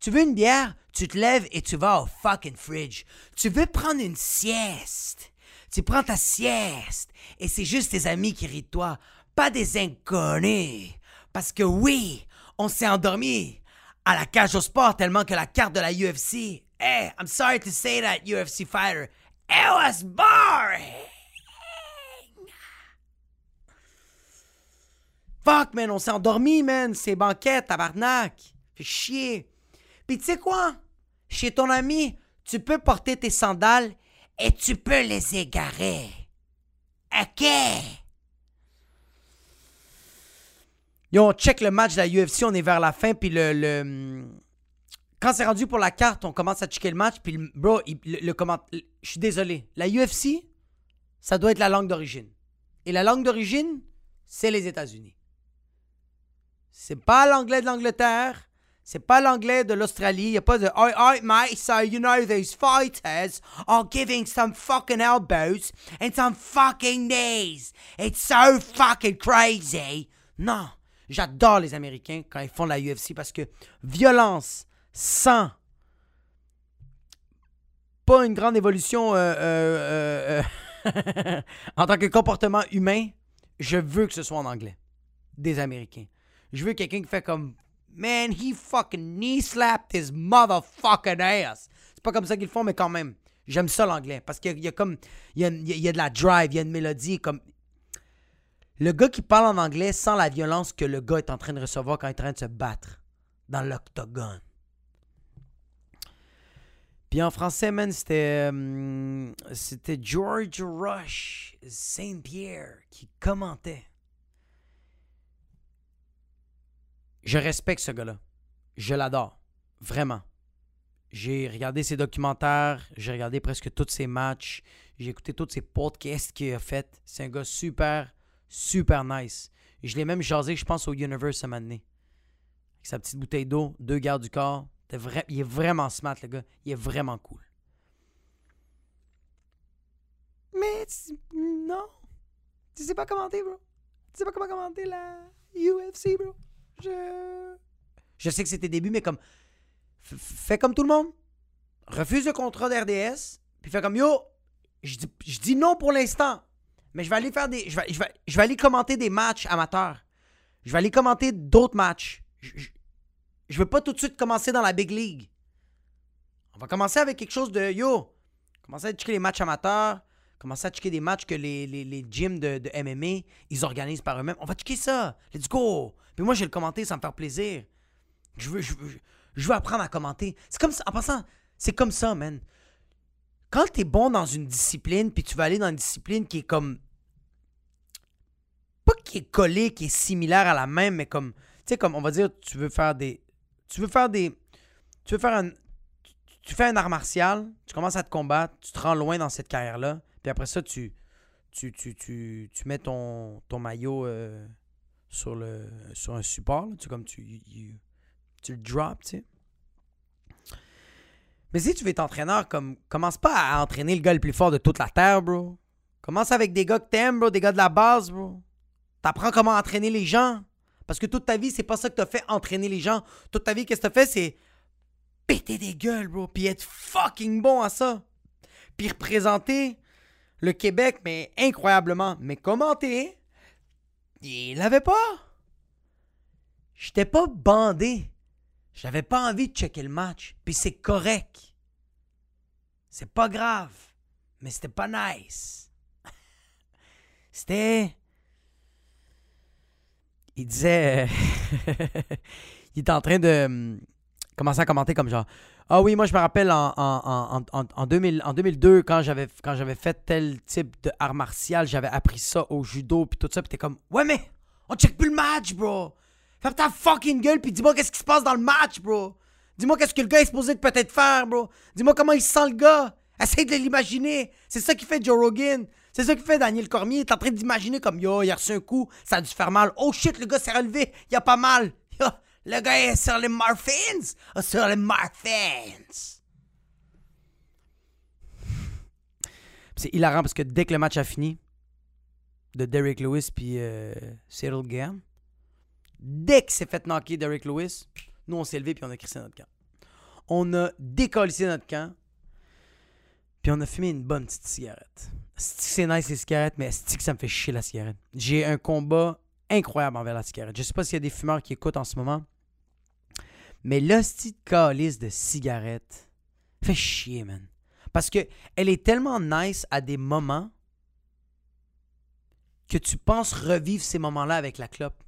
Tu 0.01 0.11
veux 0.11 0.23
une 0.23 0.35
bière? 0.35 0.75
Tu 0.93 1.07
te 1.07 1.17
lèves 1.17 1.47
et 1.53 1.63
tu 1.63 1.77
vas 1.77 2.03
au 2.03 2.07
fucking 2.07 2.57
fridge. 2.57 3.05
Tu 3.37 3.49
veux 3.49 3.67
prendre 3.67 4.01
une 4.01 4.17
sieste? 4.17 5.33
Tu 5.71 5.83
prends 5.83 6.03
ta 6.03 6.17
sieste 6.17 7.11
et 7.39 7.49
c'est 7.49 7.65
juste 7.65 7.93
tes 7.93 8.07
amis 8.07 8.33
qui 8.33 8.47
rient 8.47 8.63
de 8.63 8.69
toi, 8.69 8.99
pas 9.35 9.51
des 9.51 9.77
inconnus. 9.77 10.91
Parce 11.33 11.53
que 11.53 11.63
oui, 11.63 12.27
on 12.57 12.69
s'est 12.69 12.89
endormi 12.89 13.61
à 14.05 14.15
la 14.15 14.25
cage 14.25 14.55
au 14.55 14.61
sport 14.61 14.97
tellement 14.97 15.25
que 15.25 15.35
la 15.35 15.47
carte 15.47 15.75
de 15.75 15.81
la 15.81 15.93
UFC. 15.93 16.63
Hey, 16.81 17.13
I'm 17.19 17.27
sorry 17.27 17.61
to 17.61 17.71
say 17.71 18.01
that, 18.01 18.25
UFC 18.25 18.67
fighter. 18.67 19.11
It 19.51 19.69
was 19.71 20.03
boring. 20.03 20.95
Fuck, 25.45 25.75
man, 25.75 25.91
on 25.91 25.99
s'est 25.99 26.11
endormi, 26.11 26.63
man. 26.63 26.95
C'est 26.95 27.17
banquette, 27.17 27.67
tabarnak. 27.67 28.35
Fait 28.75 28.85
chier. 28.85 29.49
Puis 30.07 30.19
tu 30.19 30.25
sais 30.25 30.39
quoi? 30.39 30.75
Chez 31.29 31.51
ton 31.51 31.69
ami, 31.71 32.19
tu 32.45 32.61
peux 32.61 32.79
porter 32.79 33.17
tes 33.17 33.31
sandales 33.31 33.93
et 34.39 34.53
tu 34.53 34.77
peux 34.77 35.03
les 35.03 35.37
égarer. 35.37 36.09
OK? 37.13 37.47
Yo, 41.11 41.25
on 41.27 41.33
check 41.33 41.61
le 41.61 41.71
match 41.71 41.95
de 41.95 41.99
la 41.99 42.07
UFC, 42.07 42.43
on 42.45 42.53
est 42.53 42.63
vers 42.63 42.81
la 42.81 42.93
fin, 42.93 43.15
puis 43.15 43.31
le... 43.31 43.53
le 43.53 44.27
quand 45.21 45.33
c'est 45.33 45.47
rendu 45.47 45.67
pour 45.67 45.79
la 45.79 45.91
carte, 45.91 46.25
on 46.25 46.33
commence 46.33 46.63
à 46.63 46.67
checker 46.69 46.91
le 46.91 46.97
match, 46.97 47.17
puis 47.21 47.33
le, 47.33 47.51
bro, 47.55 47.81
le 48.05 48.33
comment... 48.33 48.59
Je 48.73 49.11
suis 49.11 49.19
désolé. 49.19 49.69
La 49.75 49.89
UFC, 49.89 50.45
ça 51.21 51.39
doit 51.39 51.51
être 51.51 51.59
la 51.59 51.69
langue 51.69 51.89
d'origine. 51.89 52.29
Et 52.87 52.93
la 52.93 53.03
langue 53.03 53.25
d'origine, 53.25 53.81
c'est 54.27 54.53
les 54.53 54.69
États-Unis. 54.69 55.17
C'est 56.71 57.03
pas 57.05 57.27
l'anglais 57.27 57.61
de 57.61 57.67
l'Angleterre. 57.67 58.48
C'est 58.91 59.01
pas 59.01 59.21
l'anglais 59.21 59.65
de 59.65 59.75
l'Australie. 59.75 60.31
Il 60.31 60.39
a 60.39 60.41
pas 60.41 60.57
de 60.57 60.65
Oi, 60.75 60.93
oi, 60.97 61.21
mate, 61.23 61.59
so 61.59 61.81
you 61.81 61.99
know 61.99 62.25
these 62.25 62.55
fighters 62.55 63.43
are 63.67 63.85
giving 63.91 64.25
some 64.25 64.55
fucking 64.55 65.03
elbows 65.03 65.73
and 66.01 66.15
some 66.15 66.35
fucking 66.35 67.07
knees. 67.07 67.75
It's 67.99 68.19
so 68.19 68.59
fucking 68.59 69.19
crazy. 69.19 70.09
Non. 70.39 70.71
J'adore 71.11 71.61
les 71.61 71.75
Américains 71.75 72.23
quand 72.31 72.41
ils 72.41 72.49
font 72.49 72.65
la 72.65 72.81
UFC 72.81 73.13
parce 73.15 73.31
que 73.31 73.43
violence 73.85 74.65
sans 74.91 75.51
pas 78.07 78.25
une 78.25 78.33
grande 78.33 78.57
évolution 78.57 79.15
euh, 79.15 79.35
euh, 79.37 80.43
euh, 80.87 81.03
euh, 81.27 81.43
en 81.77 81.85
tant 81.85 81.99
que 81.99 82.07
comportement 82.07 82.63
humain, 82.73 83.09
je 83.61 83.77
veux 83.77 84.07
que 84.07 84.15
ce 84.15 84.23
soit 84.23 84.39
en 84.39 84.47
anglais. 84.47 84.79
Des 85.37 85.59
Américains. 85.59 86.07
Je 86.55 86.65
veux 86.65 86.73
quelqu'un 86.73 87.03
qui 87.03 87.09
fait 87.09 87.21
comme 87.21 87.55
Man, 87.95 88.31
he 88.33 88.53
fucking 88.55 89.19
knee 89.19 89.41
slapped 89.41 89.93
his 89.93 90.13
motherfucking 90.13 91.21
ass. 91.21 91.69
C'est 91.95 92.03
pas 92.03 92.13
comme 92.13 92.27
ça 92.27 92.37
qu'ils 92.37 92.49
font, 92.49 92.63
mais 92.65 92.75
quand 92.75 92.89
même. 92.89 93.15
J'aime 93.47 93.69
ça 93.69 93.87
l'anglais. 93.87 94.21
Parce 94.21 94.39
qu'il 94.39 94.59
y, 94.63 94.69
a- 94.69 94.73
comme. 94.73 94.97
Il 95.35 95.43
y 95.43 95.45
a- 95.45 95.49
il 95.49 95.79
y 95.81 95.89
a 95.89 95.93
de 95.93 95.97
la 95.97 96.11
drive, 96.11 96.53
il 96.53 96.57
y 96.57 96.59
a 96.59 96.63
une 96.63 96.71
mélodie. 96.71 97.19
Comme. 97.19 97.41
Le 98.79 98.93
gars 98.93 99.09
qui 99.09 99.23
parle 99.23 99.59
en 99.59 99.61
anglais 99.61 99.93
sans 99.93 100.15
la 100.15 100.29
violence 100.29 100.73
que 100.73 100.85
le 100.85 101.01
gars 101.01 101.19
est 101.19 101.31
en 101.31 101.39
train 101.39 101.53
de 101.53 101.61
recevoir 101.61 101.99
quand 101.99 102.07
il 102.07 102.11
est 102.11 102.21
en 102.21 102.25
train 102.25 102.33
de 102.33 102.39
se 102.39 102.45
battre 102.45 103.01
dans 103.49 103.63
l'octogone. 103.63 104.41
Puis 107.11 107.23
en 107.23 107.31
français, 107.31 107.71
man, 107.71 107.91
c'était. 107.91 108.51
euh, 108.53 109.33
c'était 109.55 109.99
George 110.01 110.61
Rush 110.63 111.57
Saint-Pierre 111.67 112.77
qui 112.91 113.09
commentait. 113.19 113.85
Je 117.29 117.37
respecte 117.37 117.83
ce 117.83 117.91
gars-là. 117.91 118.19
Je 118.79 118.95
l'adore. 118.95 119.39
Vraiment. 119.81 120.23
J'ai 121.13 121.47
regardé 121.47 121.83
ses 121.83 121.99
documentaires, 121.99 122.83
j'ai 122.97 123.13
regardé 123.13 123.39
presque 123.39 123.71
tous 123.75 123.91
ses 123.91 124.07
matchs, 124.07 124.63
j'ai 124.99 125.11
écouté 125.11 125.35
tous 125.35 125.51
ses 125.51 125.61
podcasts 125.61 126.33
qu'il 126.33 126.55
a 126.55 126.59
fait. 126.59 127.03
C'est 127.05 127.25
un 127.25 127.29
gars 127.29 127.45
super, 127.45 128.11
super 128.49 129.05
nice. 129.05 129.51
Je 129.83 129.95
l'ai 129.97 130.07
même 130.07 130.23
jasé, 130.23 130.57
je 130.57 130.65
pense, 130.65 130.89
au 130.89 130.95
Universe 130.95 131.45
à 131.45 131.49
donné. 131.49 131.85
Avec 132.77 132.87
sa 132.87 132.99
petite 132.99 133.19
bouteille 133.19 133.45
d'eau, 133.45 133.77
deux 133.79 133.99
gardes 133.99 134.23
du 134.23 134.31
corps. 134.31 134.67
Il 135.29 135.41
est 135.41 135.43
vraiment 135.43 135.91
smart, 135.91 136.17
le 136.23 136.29
gars. 136.29 136.45
Il 136.65 136.73
est 136.73 136.77
vraiment 136.77 137.19
cool. 137.19 137.43
Mais 140.55 140.87
non. 141.35 141.89
Tu 142.75 142.85
sais 142.85 142.95
pas 142.95 143.05
commenter, 143.05 143.43
bro. 143.43 143.61
Tu 144.15 144.19
sais 144.19 144.25
pas 144.25 144.33
comment 144.33 144.49
commenter 144.49 144.87
la 144.87 145.19
UFC, 145.55 146.17
bro. 146.17 146.35
Je. 146.83 148.31
Sais 148.31 148.43
que 148.43 148.49
c'est 148.49 148.59
tes 148.59 148.69
débuts, 148.69 148.91
mais 148.91 149.03
comme. 149.03 149.19
Fais 150.03 150.59
comme 150.59 150.75
tout 150.75 150.83
le 150.83 150.89
monde. 150.89 151.09
Refuse 151.87 152.27
le 152.27 152.33
contrat 152.33 152.69
d'RDS. 152.69 153.41
Puis 153.63 153.71
fais 153.71 153.81
comme 153.81 153.97
yo. 153.97 154.23
Je 154.83 154.97
dis, 155.41 155.57
non 155.57 155.77
pour 155.77 155.93
l'instant. 155.93 156.43
Mais 156.95 157.05
je 157.05 157.11
vais 157.11 157.17
aller 157.17 157.33
faire 157.33 157.49
des. 157.49 157.69
Je 157.69 157.77
vais, 157.77 157.87
vais, 157.91 158.15
vais 158.27 158.43
aller 158.43 158.57
commenter 158.57 158.97
des 158.97 159.11
matchs 159.11 159.47
amateurs. 159.47 159.99
Je 160.65 160.73
vais 160.73 160.79
aller 160.79 160.91
commenter 160.91 161.33
d'autres 161.33 161.77
matchs. 161.77 162.23
Je, 162.41 162.51
je, 162.55 162.69
je 163.49 163.59
veux 163.59 163.67
pas 163.67 163.81
tout 163.81 163.93
de 163.93 163.99
suite 163.99 164.17
commencer 164.17 164.53
dans 164.53 164.63
la 164.63 164.73
Big 164.73 164.91
League. 164.91 165.31
On 166.55 166.59
va 166.59 166.67
commencer 166.67 166.99
avec 166.99 167.17
quelque 167.17 167.33
chose 167.33 167.53
de 167.53 167.71
yo. 167.71 168.15
Commencer 168.63 168.87
à 168.87 168.93
checker 168.93 169.13
les 169.13 169.19
matchs 169.19 169.41
amateurs. 169.41 170.01
Commencer 170.39 170.67
à 170.67 170.71
checker 170.71 170.91
des 170.91 171.01
matchs 171.01 171.25
que 171.25 171.35
les, 171.35 171.67
les, 171.67 171.85
les 171.85 172.07
gyms 172.09 172.39
de, 172.39 172.59
de 172.59 172.71
MMA, 172.83 173.25
ils 173.51 173.65
organisent 173.65 174.03
par 174.03 174.19
eux-mêmes. 174.21 174.37
On 174.41 174.45
va 174.45 174.55
checker 174.55 174.77
ça. 174.77 175.17
Let's 175.33 175.49
go. 175.49 175.95
Puis 176.19 176.25
moi, 176.25 176.35
je 176.35 176.41
vais 176.41 176.47
le 176.47 176.51
commenter, 176.51 176.85
ça 176.85 176.97
me 176.97 177.01
faire 177.01 177.13
plaisir. 177.13 177.63
Je 178.39 178.51
veux, 178.51 178.61
je 178.61 178.75
veux, 178.75 178.99
je 179.37 179.47
veux 179.47 179.55
apprendre 179.55 179.85
à 179.85 179.89
commenter. 179.89 180.35
C'est 180.51 180.61
comme 180.61 180.73
ça. 180.73 180.83
En 180.89 180.91
passant, 180.91 181.23
c'est 181.57 181.71
comme 181.71 181.93
ça, 181.93 182.13
man. 182.17 182.41
Quand 183.51 183.67
t'es 183.73 183.85
bon 183.85 184.11
dans 184.11 184.27
une 184.27 184.49
discipline, 184.49 185.13
puis 185.13 185.23
tu 185.23 185.37
vas 185.37 185.45
aller 185.45 185.59
dans 185.59 185.69
une 185.69 185.77
discipline 185.77 186.27
qui 186.27 186.39
est 186.39 186.43
comme. 186.43 186.81
Pas 188.85 188.95
qui 189.05 189.19
est 189.19 189.31
collée, 189.31 189.73
qui 189.73 189.85
est 189.85 189.97
similaire 189.97 190.49
à 190.49 190.55
la 190.55 190.67
même, 190.67 190.97
mais 190.97 191.07
comme. 191.07 191.35
Tu 191.35 191.41
sais, 191.67 191.79
comme 191.79 191.95
on 191.95 192.01
va 192.01 192.11
dire, 192.11 192.31
tu 192.41 192.59
veux 192.59 192.69
faire 192.69 192.97
des. 192.97 193.23
Tu 193.69 193.81
veux 193.81 193.87
faire 193.87 194.09
des. 194.09 194.37
Tu 195.05 195.15
veux 195.15 195.21
faire 195.21 195.37
un. 195.37 195.51
Tu 196.43 196.53
fais 196.57 196.65
un 196.65 196.75
art 196.75 196.89
martial, 196.89 197.49
tu 197.65 197.75
commences 197.75 197.95
à 197.95 198.03
te 198.03 198.11
combattre, 198.11 198.57
tu 198.61 198.73
te 198.73 198.81
rends 198.81 198.97
loin 198.97 199.19
dans 199.19 199.29
cette 199.29 199.47
carrière-là, 199.47 200.01
puis 200.21 200.31
après 200.31 200.47
ça, 200.47 200.63
tu, 200.63 200.93
tu, 201.53 201.71
tu, 201.71 201.95
tu, 201.95 202.51
tu 202.53 202.67
mets 202.67 202.79
ton, 202.79 203.41
ton 203.49 203.61
maillot 203.61 204.05
euh, 204.05 204.49
sur, 205.09 205.35
le, 205.35 205.69
sur 205.95 206.15
un 206.15 206.23
support. 206.23 206.67
là, 206.67 206.77
tu, 206.79 206.89
comme 206.89 207.05
tu, 207.05 207.41
tu 208.43 208.53
le 208.53 208.59
drops, 208.59 209.05
tu 209.05 209.19
sais. 209.19 209.25
Mais 211.53 211.61
si 211.61 211.75
tu 211.75 211.85
veux 211.85 211.91
être 211.91 212.01
entraîneur, 212.01 212.47
comme, 212.49 212.77
commence 212.89 213.17
pas 213.17 213.35
à 213.35 213.63
entraîner 213.63 213.95
le 213.95 214.03
gars 214.03 214.13
le 214.13 214.21
plus 214.21 214.35
fort 214.35 214.51
de 214.51 214.59
toute 214.59 214.79
la 214.79 214.89
terre, 214.89 215.23
bro. 215.23 215.57
Commence 216.03 216.31
avec 216.33 216.53
des 216.53 216.65
gars 216.65 216.79
que 216.79 216.89
t'aimes, 216.89 217.21
bro, 217.21 217.31
des 217.31 217.41
gars 217.41 217.53
de 217.53 217.57
la 217.57 217.69
base, 217.69 218.11
bro. 218.11 218.43
T'apprends 219.01 219.31
comment 219.31 219.53
entraîner 219.53 219.91
les 219.91 220.05
gens. 220.05 220.43
Parce 220.87 220.99
que 220.99 221.07
toute 221.07 221.27
ta 221.27 221.37
vie, 221.37 221.51
c'est 221.51 221.63
pas 221.63 221.77
ça 221.77 221.89
que 221.89 221.95
t'as 221.95 222.07
fait, 222.07 222.23
entraîner 222.29 222.69
les 222.69 222.81
gens. 222.81 223.03
Toute 223.31 223.45
ta 223.45 223.55
vie, 223.55 223.65
qu'est-ce 223.65 223.81
que 223.81 223.89
t'as 223.89 223.93
fait, 223.93 224.07
c'est 224.07 224.37
péter 225.27 225.59
des 225.59 225.75
gueules, 225.75 226.09
bro. 226.09 226.29
Puis 226.29 226.47
être 226.47 226.63
fucking 226.63 227.41
bon 227.41 227.63
à 227.63 227.69
ça. 227.69 228.03
Puis 228.77 228.89
représenter 228.89 229.79
le 230.41 230.53
Québec, 230.53 231.01
mais 231.05 231.33
incroyablement. 231.39 232.17
Mais 232.21 232.37
commenter, 232.37 233.19
il 234.23 234.57
l'avait 234.57 234.81
pas? 234.81 235.29
J'étais 236.75 237.05
pas 237.05 237.27
bandé. 237.27 238.11
J'avais 238.73 239.03
pas 239.03 239.29
envie 239.29 239.49
de 239.49 239.55
checker 239.55 239.83
le 239.83 239.89
match. 239.89 240.37
Puis 240.45 240.55
c'est 240.55 240.73
correct. 240.73 241.55
C'est 242.89 243.11
pas 243.13 243.29
grave. 243.29 243.73
Mais 244.41 244.51
c'était 244.51 244.69
pas 244.69 244.87
nice. 244.87 245.71
C'était. 247.33 247.97
Il 250.37 250.47
disait. 250.47 251.09
il 252.77 252.81
était 252.81 252.93
en 252.93 253.01
train 253.01 253.19
de 253.19 253.45
hum, 253.47 253.81
commencer 254.37 254.61
à 254.61 254.65
commenter 254.65 254.95
comme 254.95 255.09
genre. 255.09 255.27
Ah 255.71 255.83
oui, 255.83 255.97
moi 255.97 256.07
je 256.07 256.15
me 256.15 256.19
rappelle 256.19 256.51
en, 256.51 256.73
en, 256.77 257.37
en, 257.37 257.45
en, 257.53 257.65
en 257.77 257.87
2000 257.87 258.23
en 258.25 258.33
2002, 258.33 258.83
quand 258.83 259.03
j'avais, 259.03 259.29
quand 259.43 259.55
j'avais 259.55 259.75
fait 259.75 260.03
tel 260.07 260.41
type 260.47 260.75
de 260.83 260.91
art 260.99 261.13
martial, 261.13 261.67
j'avais 261.67 261.89
appris 261.89 262.19
ça 262.19 262.47
au 262.51 262.65
judo, 262.65 263.05
puis 263.05 263.19
tout 263.19 263.29
ça, 263.31 263.43
puis 263.43 263.51
t'es 263.51 263.59
comme, 263.59 263.77
ouais, 263.91 264.05
mais 264.05 264.31
on 264.71 264.75
check 264.77 264.97
plus 264.97 265.11
le 265.11 265.15
match, 265.15 265.53
bro. 265.53 265.95
Ferme 266.41 266.55
ta 266.55 266.71
fucking 266.71 267.21
gueule, 267.21 267.41
puis 267.41 267.53
dis-moi 267.53 267.75
qu'est-ce 267.75 267.93
qui 267.93 267.99
se 267.99 268.05
passe 268.05 268.25
dans 268.25 268.33
le 268.33 268.41
match, 268.41 268.81
bro. 268.81 269.15
Dis-moi 269.59 269.77
qu'est-ce 269.77 269.93
que 269.93 270.01
le 270.01 270.07
gars 270.07 270.21
est 270.21 270.27
supposé 270.27 270.55
peut-être 270.55 270.91
faire, 270.91 271.27
bro. 271.27 271.51
Dis-moi 271.75 271.95
comment 271.95 272.13
il 272.13 272.23
sent 272.23 272.49
le 272.49 272.55
gars. 272.57 272.95
Essaye 273.21 273.45
de 273.45 273.57
l'imaginer. 273.57 274.31
C'est 274.49 274.61
ça 274.61 274.75
qui 274.75 274.85
fait 274.87 275.05
Joe 275.05 275.19
Rogan. 275.19 275.67
C'est 275.93 276.05
ça 276.05 276.15
qui 276.15 276.23
fait 276.23 276.39
Daniel 276.39 276.69
Cormier. 276.69 277.05
T'es 277.05 277.13
en 277.13 277.17
train 277.17 277.31
d'imaginer 277.31 277.81
comme 277.81 277.99
yo, 278.01 278.23
il 278.23 278.31
a 278.31 278.37
reçu 278.37 278.53
un 278.53 278.61
coup, 278.61 278.89
ça 279.05 279.17
a 279.17 279.21
dû 279.21 279.29
faire 279.29 279.51
mal. 279.51 279.73
Oh 279.77 279.93
shit, 279.93 280.19
le 280.19 280.27
gars 280.27 280.39
s'est 280.39 280.53
relevé, 280.53 280.93
il 281.11 281.17
a 281.17 281.21
pas 281.21 281.37
mal. 281.37 281.73
Yo, 282.01 282.07
le 282.49 282.61
gars 282.63 282.81
est 282.81 282.97
sur 282.97 283.19
les 283.19 283.29
morphines. 283.29 284.15
Oh, 284.35 284.41
sur 284.41 284.67
les 284.67 284.77
morphines. 284.77 285.85
C'est 289.77 289.95
hilarant 289.95 290.23
parce 290.23 290.35
que 290.35 290.43
dès 290.43 290.65
que 290.65 290.73
le 290.73 290.79
match 290.79 290.97
a 290.97 291.05
fini, 291.05 291.39
de 292.55 292.65
Derrick 292.65 293.01
Lewis 293.01 293.29
puis 293.35 293.59
euh, 293.59 293.93
Cyril 294.29 294.67
Gann, 294.67 295.01
dès 296.01 296.43
qu'il 296.43 296.53
s'est 296.53 296.67
fait 296.67 296.87
knocker 296.87 297.19
Derrick 297.19 297.45
Lewis, 297.45 297.87
nous 298.27 298.39
on 298.39 298.45
s'est 298.45 298.59
levé 298.59 298.75
puis 298.75 298.85
on 298.85 298.91
a 298.91 298.97
crissé 298.97 299.21
notre 299.21 299.37
camp. 299.37 299.49
On 300.27 300.53
a 300.55 300.71
décollé 300.79 301.33
notre 301.41 301.67
camp, 301.67 301.95
puis 303.43 303.53
on 303.53 303.61
a 303.61 303.67
fumé 303.67 303.91
une 303.91 304.03
bonne 304.03 304.27
petite 304.27 304.47
cigarette. 304.47 305.11
Que 305.37 305.43
C'est 305.43 305.87
nice 305.87 306.09
les 306.09 306.17
cigarettes, 306.17 306.55
mais 306.57 306.67
asti 306.67 306.97
que 306.97 307.03
ça 307.03 307.13
me 307.13 307.19
fait 307.19 307.29
chier 307.29 307.53
la 307.53 307.63
cigarette. 307.63 307.97
J'ai 308.15 308.45
un 308.45 308.59
combat 308.59 309.21
incroyable 309.49 309.97
envers 309.97 310.15
la 310.15 310.23
cigarette. 310.23 310.57
Je 310.57 310.63
sais 310.63 310.73
pas 310.73 310.85
s'il 310.85 310.95
y 310.95 310.97
a 310.97 311.01
des 311.01 311.11
fumeurs 311.11 311.41
qui 311.41 311.53
écoutent 311.53 311.77
en 311.77 311.85
ce 311.85 311.97
moment, 311.97 312.25
mais 313.65 313.81
l'hostie 313.81 314.33
de 314.33 314.39
calice 314.45 314.99
de 314.99 315.09
cigarette 315.09 316.09
fait 316.63 316.75
chier, 316.75 317.25
man. 317.25 317.47
Parce 317.93 318.11
que 318.11 318.27
elle 318.57 318.69
est 318.69 318.85
tellement 318.85 319.21
nice 319.21 319.67
à 319.71 319.81
des 319.81 319.97
moments 319.97 320.51
que 322.69 322.79
tu 322.79 322.99
penses 322.99 323.33
revivre 323.33 323.83
ces 323.83 323.99
moments-là 323.99 324.37
avec 324.37 324.59
la 324.59 324.69
clope. 324.69 325.03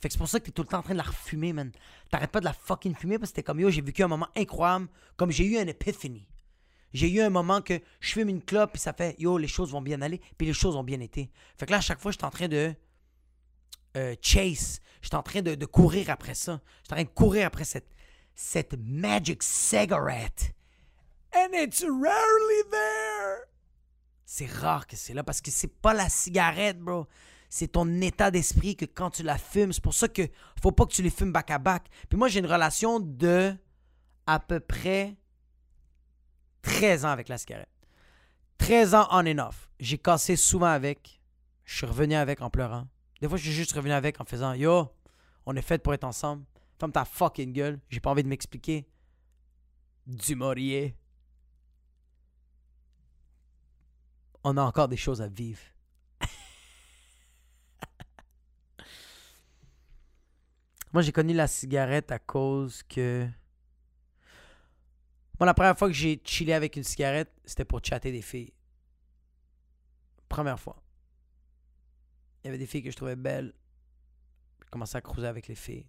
Fait 0.00 0.08
que 0.08 0.12
c'est 0.12 0.18
pour 0.18 0.28
ça 0.28 0.38
que 0.38 0.46
t'es 0.46 0.52
tout 0.52 0.62
le 0.62 0.68
temps 0.68 0.78
en 0.78 0.82
train 0.82 0.92
de 0.92 0.98
la 0.98 1.04
refumer, 1.04 1.52
man. 1.52 1.72
T'arrêtes 2.10 2.30
pas 2.30 2.40
de 2.40 2.44
la 2.44 2.52
fucking 2.52 2.94
fumer 2.94 3.18
parce 3.18 3.30
que 3.30 3.36
t'es 3.36 3.42
comme 3.42 3.60
yo, 3.60 3.70
j'ai 3.70 3.80
vécu 3.80 4.02
un 4.02 4.08
moment 4.08 4.28
incroyable, 4.36 4.88
comme 5.16 5.30
j'ai 5.30 5.44
eu 5.44 5.58
une 5.58 5.68
épiphanie. 5.68 6.28
J'ai 6.92 7.10
eu 7.10 7.20
un 7.20 7.30
moment 7.30 7.60
que 7.60 7.80
je 8.00 8.12
fume 8.12 8.28
une 8.28 8.42
clope 8.42 8.72
puis 8.72 8.80
ça 8.80 8.92
fait 8.92 9.16
yo, 9.18 9.38
les 9.38 9.48
choses 9.48 9.72
vont 9.72 9.82
bien 9.82 10.00
aller, 10.02 10.20
puis 10.38 10.46
les 10.46 10.52
choses 10.52 10.76
ont 10.76 10.84
bien 10.84 11.00
été. 11.00 11.30
Fait 11.58 11.66
que 11.66 11.72
là, 11.72 11.78
à 11.78 11.80
chaque 11.80 12.00
fois, 12.00 12.12
je 12.12 12.18
suis 12.18 12.24
en 12.24 12.30
train 12.30 12.48
de 12.48 12.74
euh, 13.96 14.14
chase. 14.20 14.80
Je 15.00 15.08
suis 15.08 15.16
en 15.16 15.22
train 15.22 15.42
de, 15.42 15.66
courir 15.66 16.10
après 16.10 16.34
ça. 16.34 16.60
Je 16.82 16.86
suis 16.86 16.92
en 16.92 16.96
train 16.96 17.04
de 17.04 17.14
courir 17.14 17.46
après 17.46 17.64
cette, 17.64 17.88
cette 18.34 18.74
magic 18.78 19.42
cigarette. 19.42 20.54
And 21.34 21.52
it's 21.52 21.82
rarely 21.82 22.70
there. 22.70 23.48
C'est 24.24 24.46
rare 24.46 24.86
que 24.86 24.96
c'est 24.96 25.14
là 25.14 25.22
parce 25.22 25.40
que 25.40 25.50
c'est 25.50 25.68
pas 25.68 25.94
la 25.94 26.08
cigarette, 26.08 26.78
bro. 26.80 27.06
C'est 27.50 27.72
ton 27.72 28.00
état 28.00 28.30
d'esprit 28.30 28.74
que 28.74 28.84
quand 28.84 29.10
tu 29.10 29.22
la 29.22 29.38
fumes, 29.38 29.72
c'est 29.72 29.82
pour 29.82 29.94
ça 29.94 30.08
que 30.08 30.22
faut 30.60 30.72
pas 30.72 30.86
que 30.86 30.92
tu 30.92 31.02
les 31.02 31.10
fumes 31.10 31.32
back 31.32 31.50
à 31.50 31.58
back. 31.58 31.84
Puis 32.08 32.18
moi, 32.18 32.28
j'ai 32.28 32.40
une 32.40 32.46
relation 32.46 32.98
de 32.98 33.54
à 34.26 34.40
peu 34.40 34.58
près 34.60 35.14
13 36.62 37.04
ans 37.04 37.10
avec 37.10 37.28
la 37.28 37.38
cigarette. 37.38 37.68
13 38.58 38.94
ans 38.94 39.06
on 39.10 39.26
and 39.26 39.38
off. 39.38 39.68
J'ai 39.78 39.98
cassé 39.98 40.36
souvent 40.36 40.66
avec. 40.66 41.20
Je 41.64 41.76
suis 41.76 41.86
revenu 41.86 42.14
avec 42.14 42.40
en 42.40 42.50
pleurant. 42.50 42.86
Des 43.20 43.28
fois, 43.28 43.36
je 43.38 43.44
suis 43.44 43.52
juste 43.52 43.72
revenu 43.72 43.92
avec 43.92 44.20
en 44.20 44.24
faisant 44.24 44.54
Yo, 44.54 44.88
on 45.46 45.56
est 45.56 45.62
fait 45.62 45.82
pour 45.82 45.94
être 45.94 46.04
ensemble. 46.04 46.44
Ferme 46.78 46.92
ta 46.92 47.04
fucking 47.04 47.52
gueule. 47.52 47.80
J'ai 47.88 48.00
pas 48.00 48.10
envie 48.10 48.22
de 48.22 48.28
m'expliquer. 48.28 48.86
Du. 50.06 50.36
On 54.42 54.56
a 54.58 54.62
encore 54.62 54.88
des 54.88 54.96
choses 54.96 55.22
à 55.22 55.28
vivre. 55.28 55.62
Moi, 60.92 61.02
j'ai 61.02 61.12
connu 61.12 61.32
la 61.32 61.46
cigarette 61.46 62.12
à 62.12 62.18
cause 62.18 62.82
que. 62.82 63.26
Moi, 65.40 65.46
la 65.46 65.54
première 65.54 65.78
fois 65.78 65.88
que 65.88 65.94
j'ai 65.94 66.20
chillé 66.24 66.52
avec 66.52 66.76
une 66.76 66.84
cigarette, 66.84 67.32
c'était 67.44 67.64
pour 67.64 67.80
chatter 67.82 68.12
des 68.12 68.22
filles. 68.22 68.52
Première 70.28 70.60
fois. 70.60 70.83
Il 72.44 72.48
y 72.48 72.50
avait 72.50 72.58
des 72.58 72.66
filles 72.66 72.82
que 72.82 72.90
je 72.90 72.96
trouvais 72.96 73.16
belles. 73.16 73.52
Je 74.64 74.70
commençais 74.70 74.98
à 74.98 75.00
cruiser 75.00 75.26
avec 75.26 75.48
les 75.48 75.54
filles. 75.54 75.86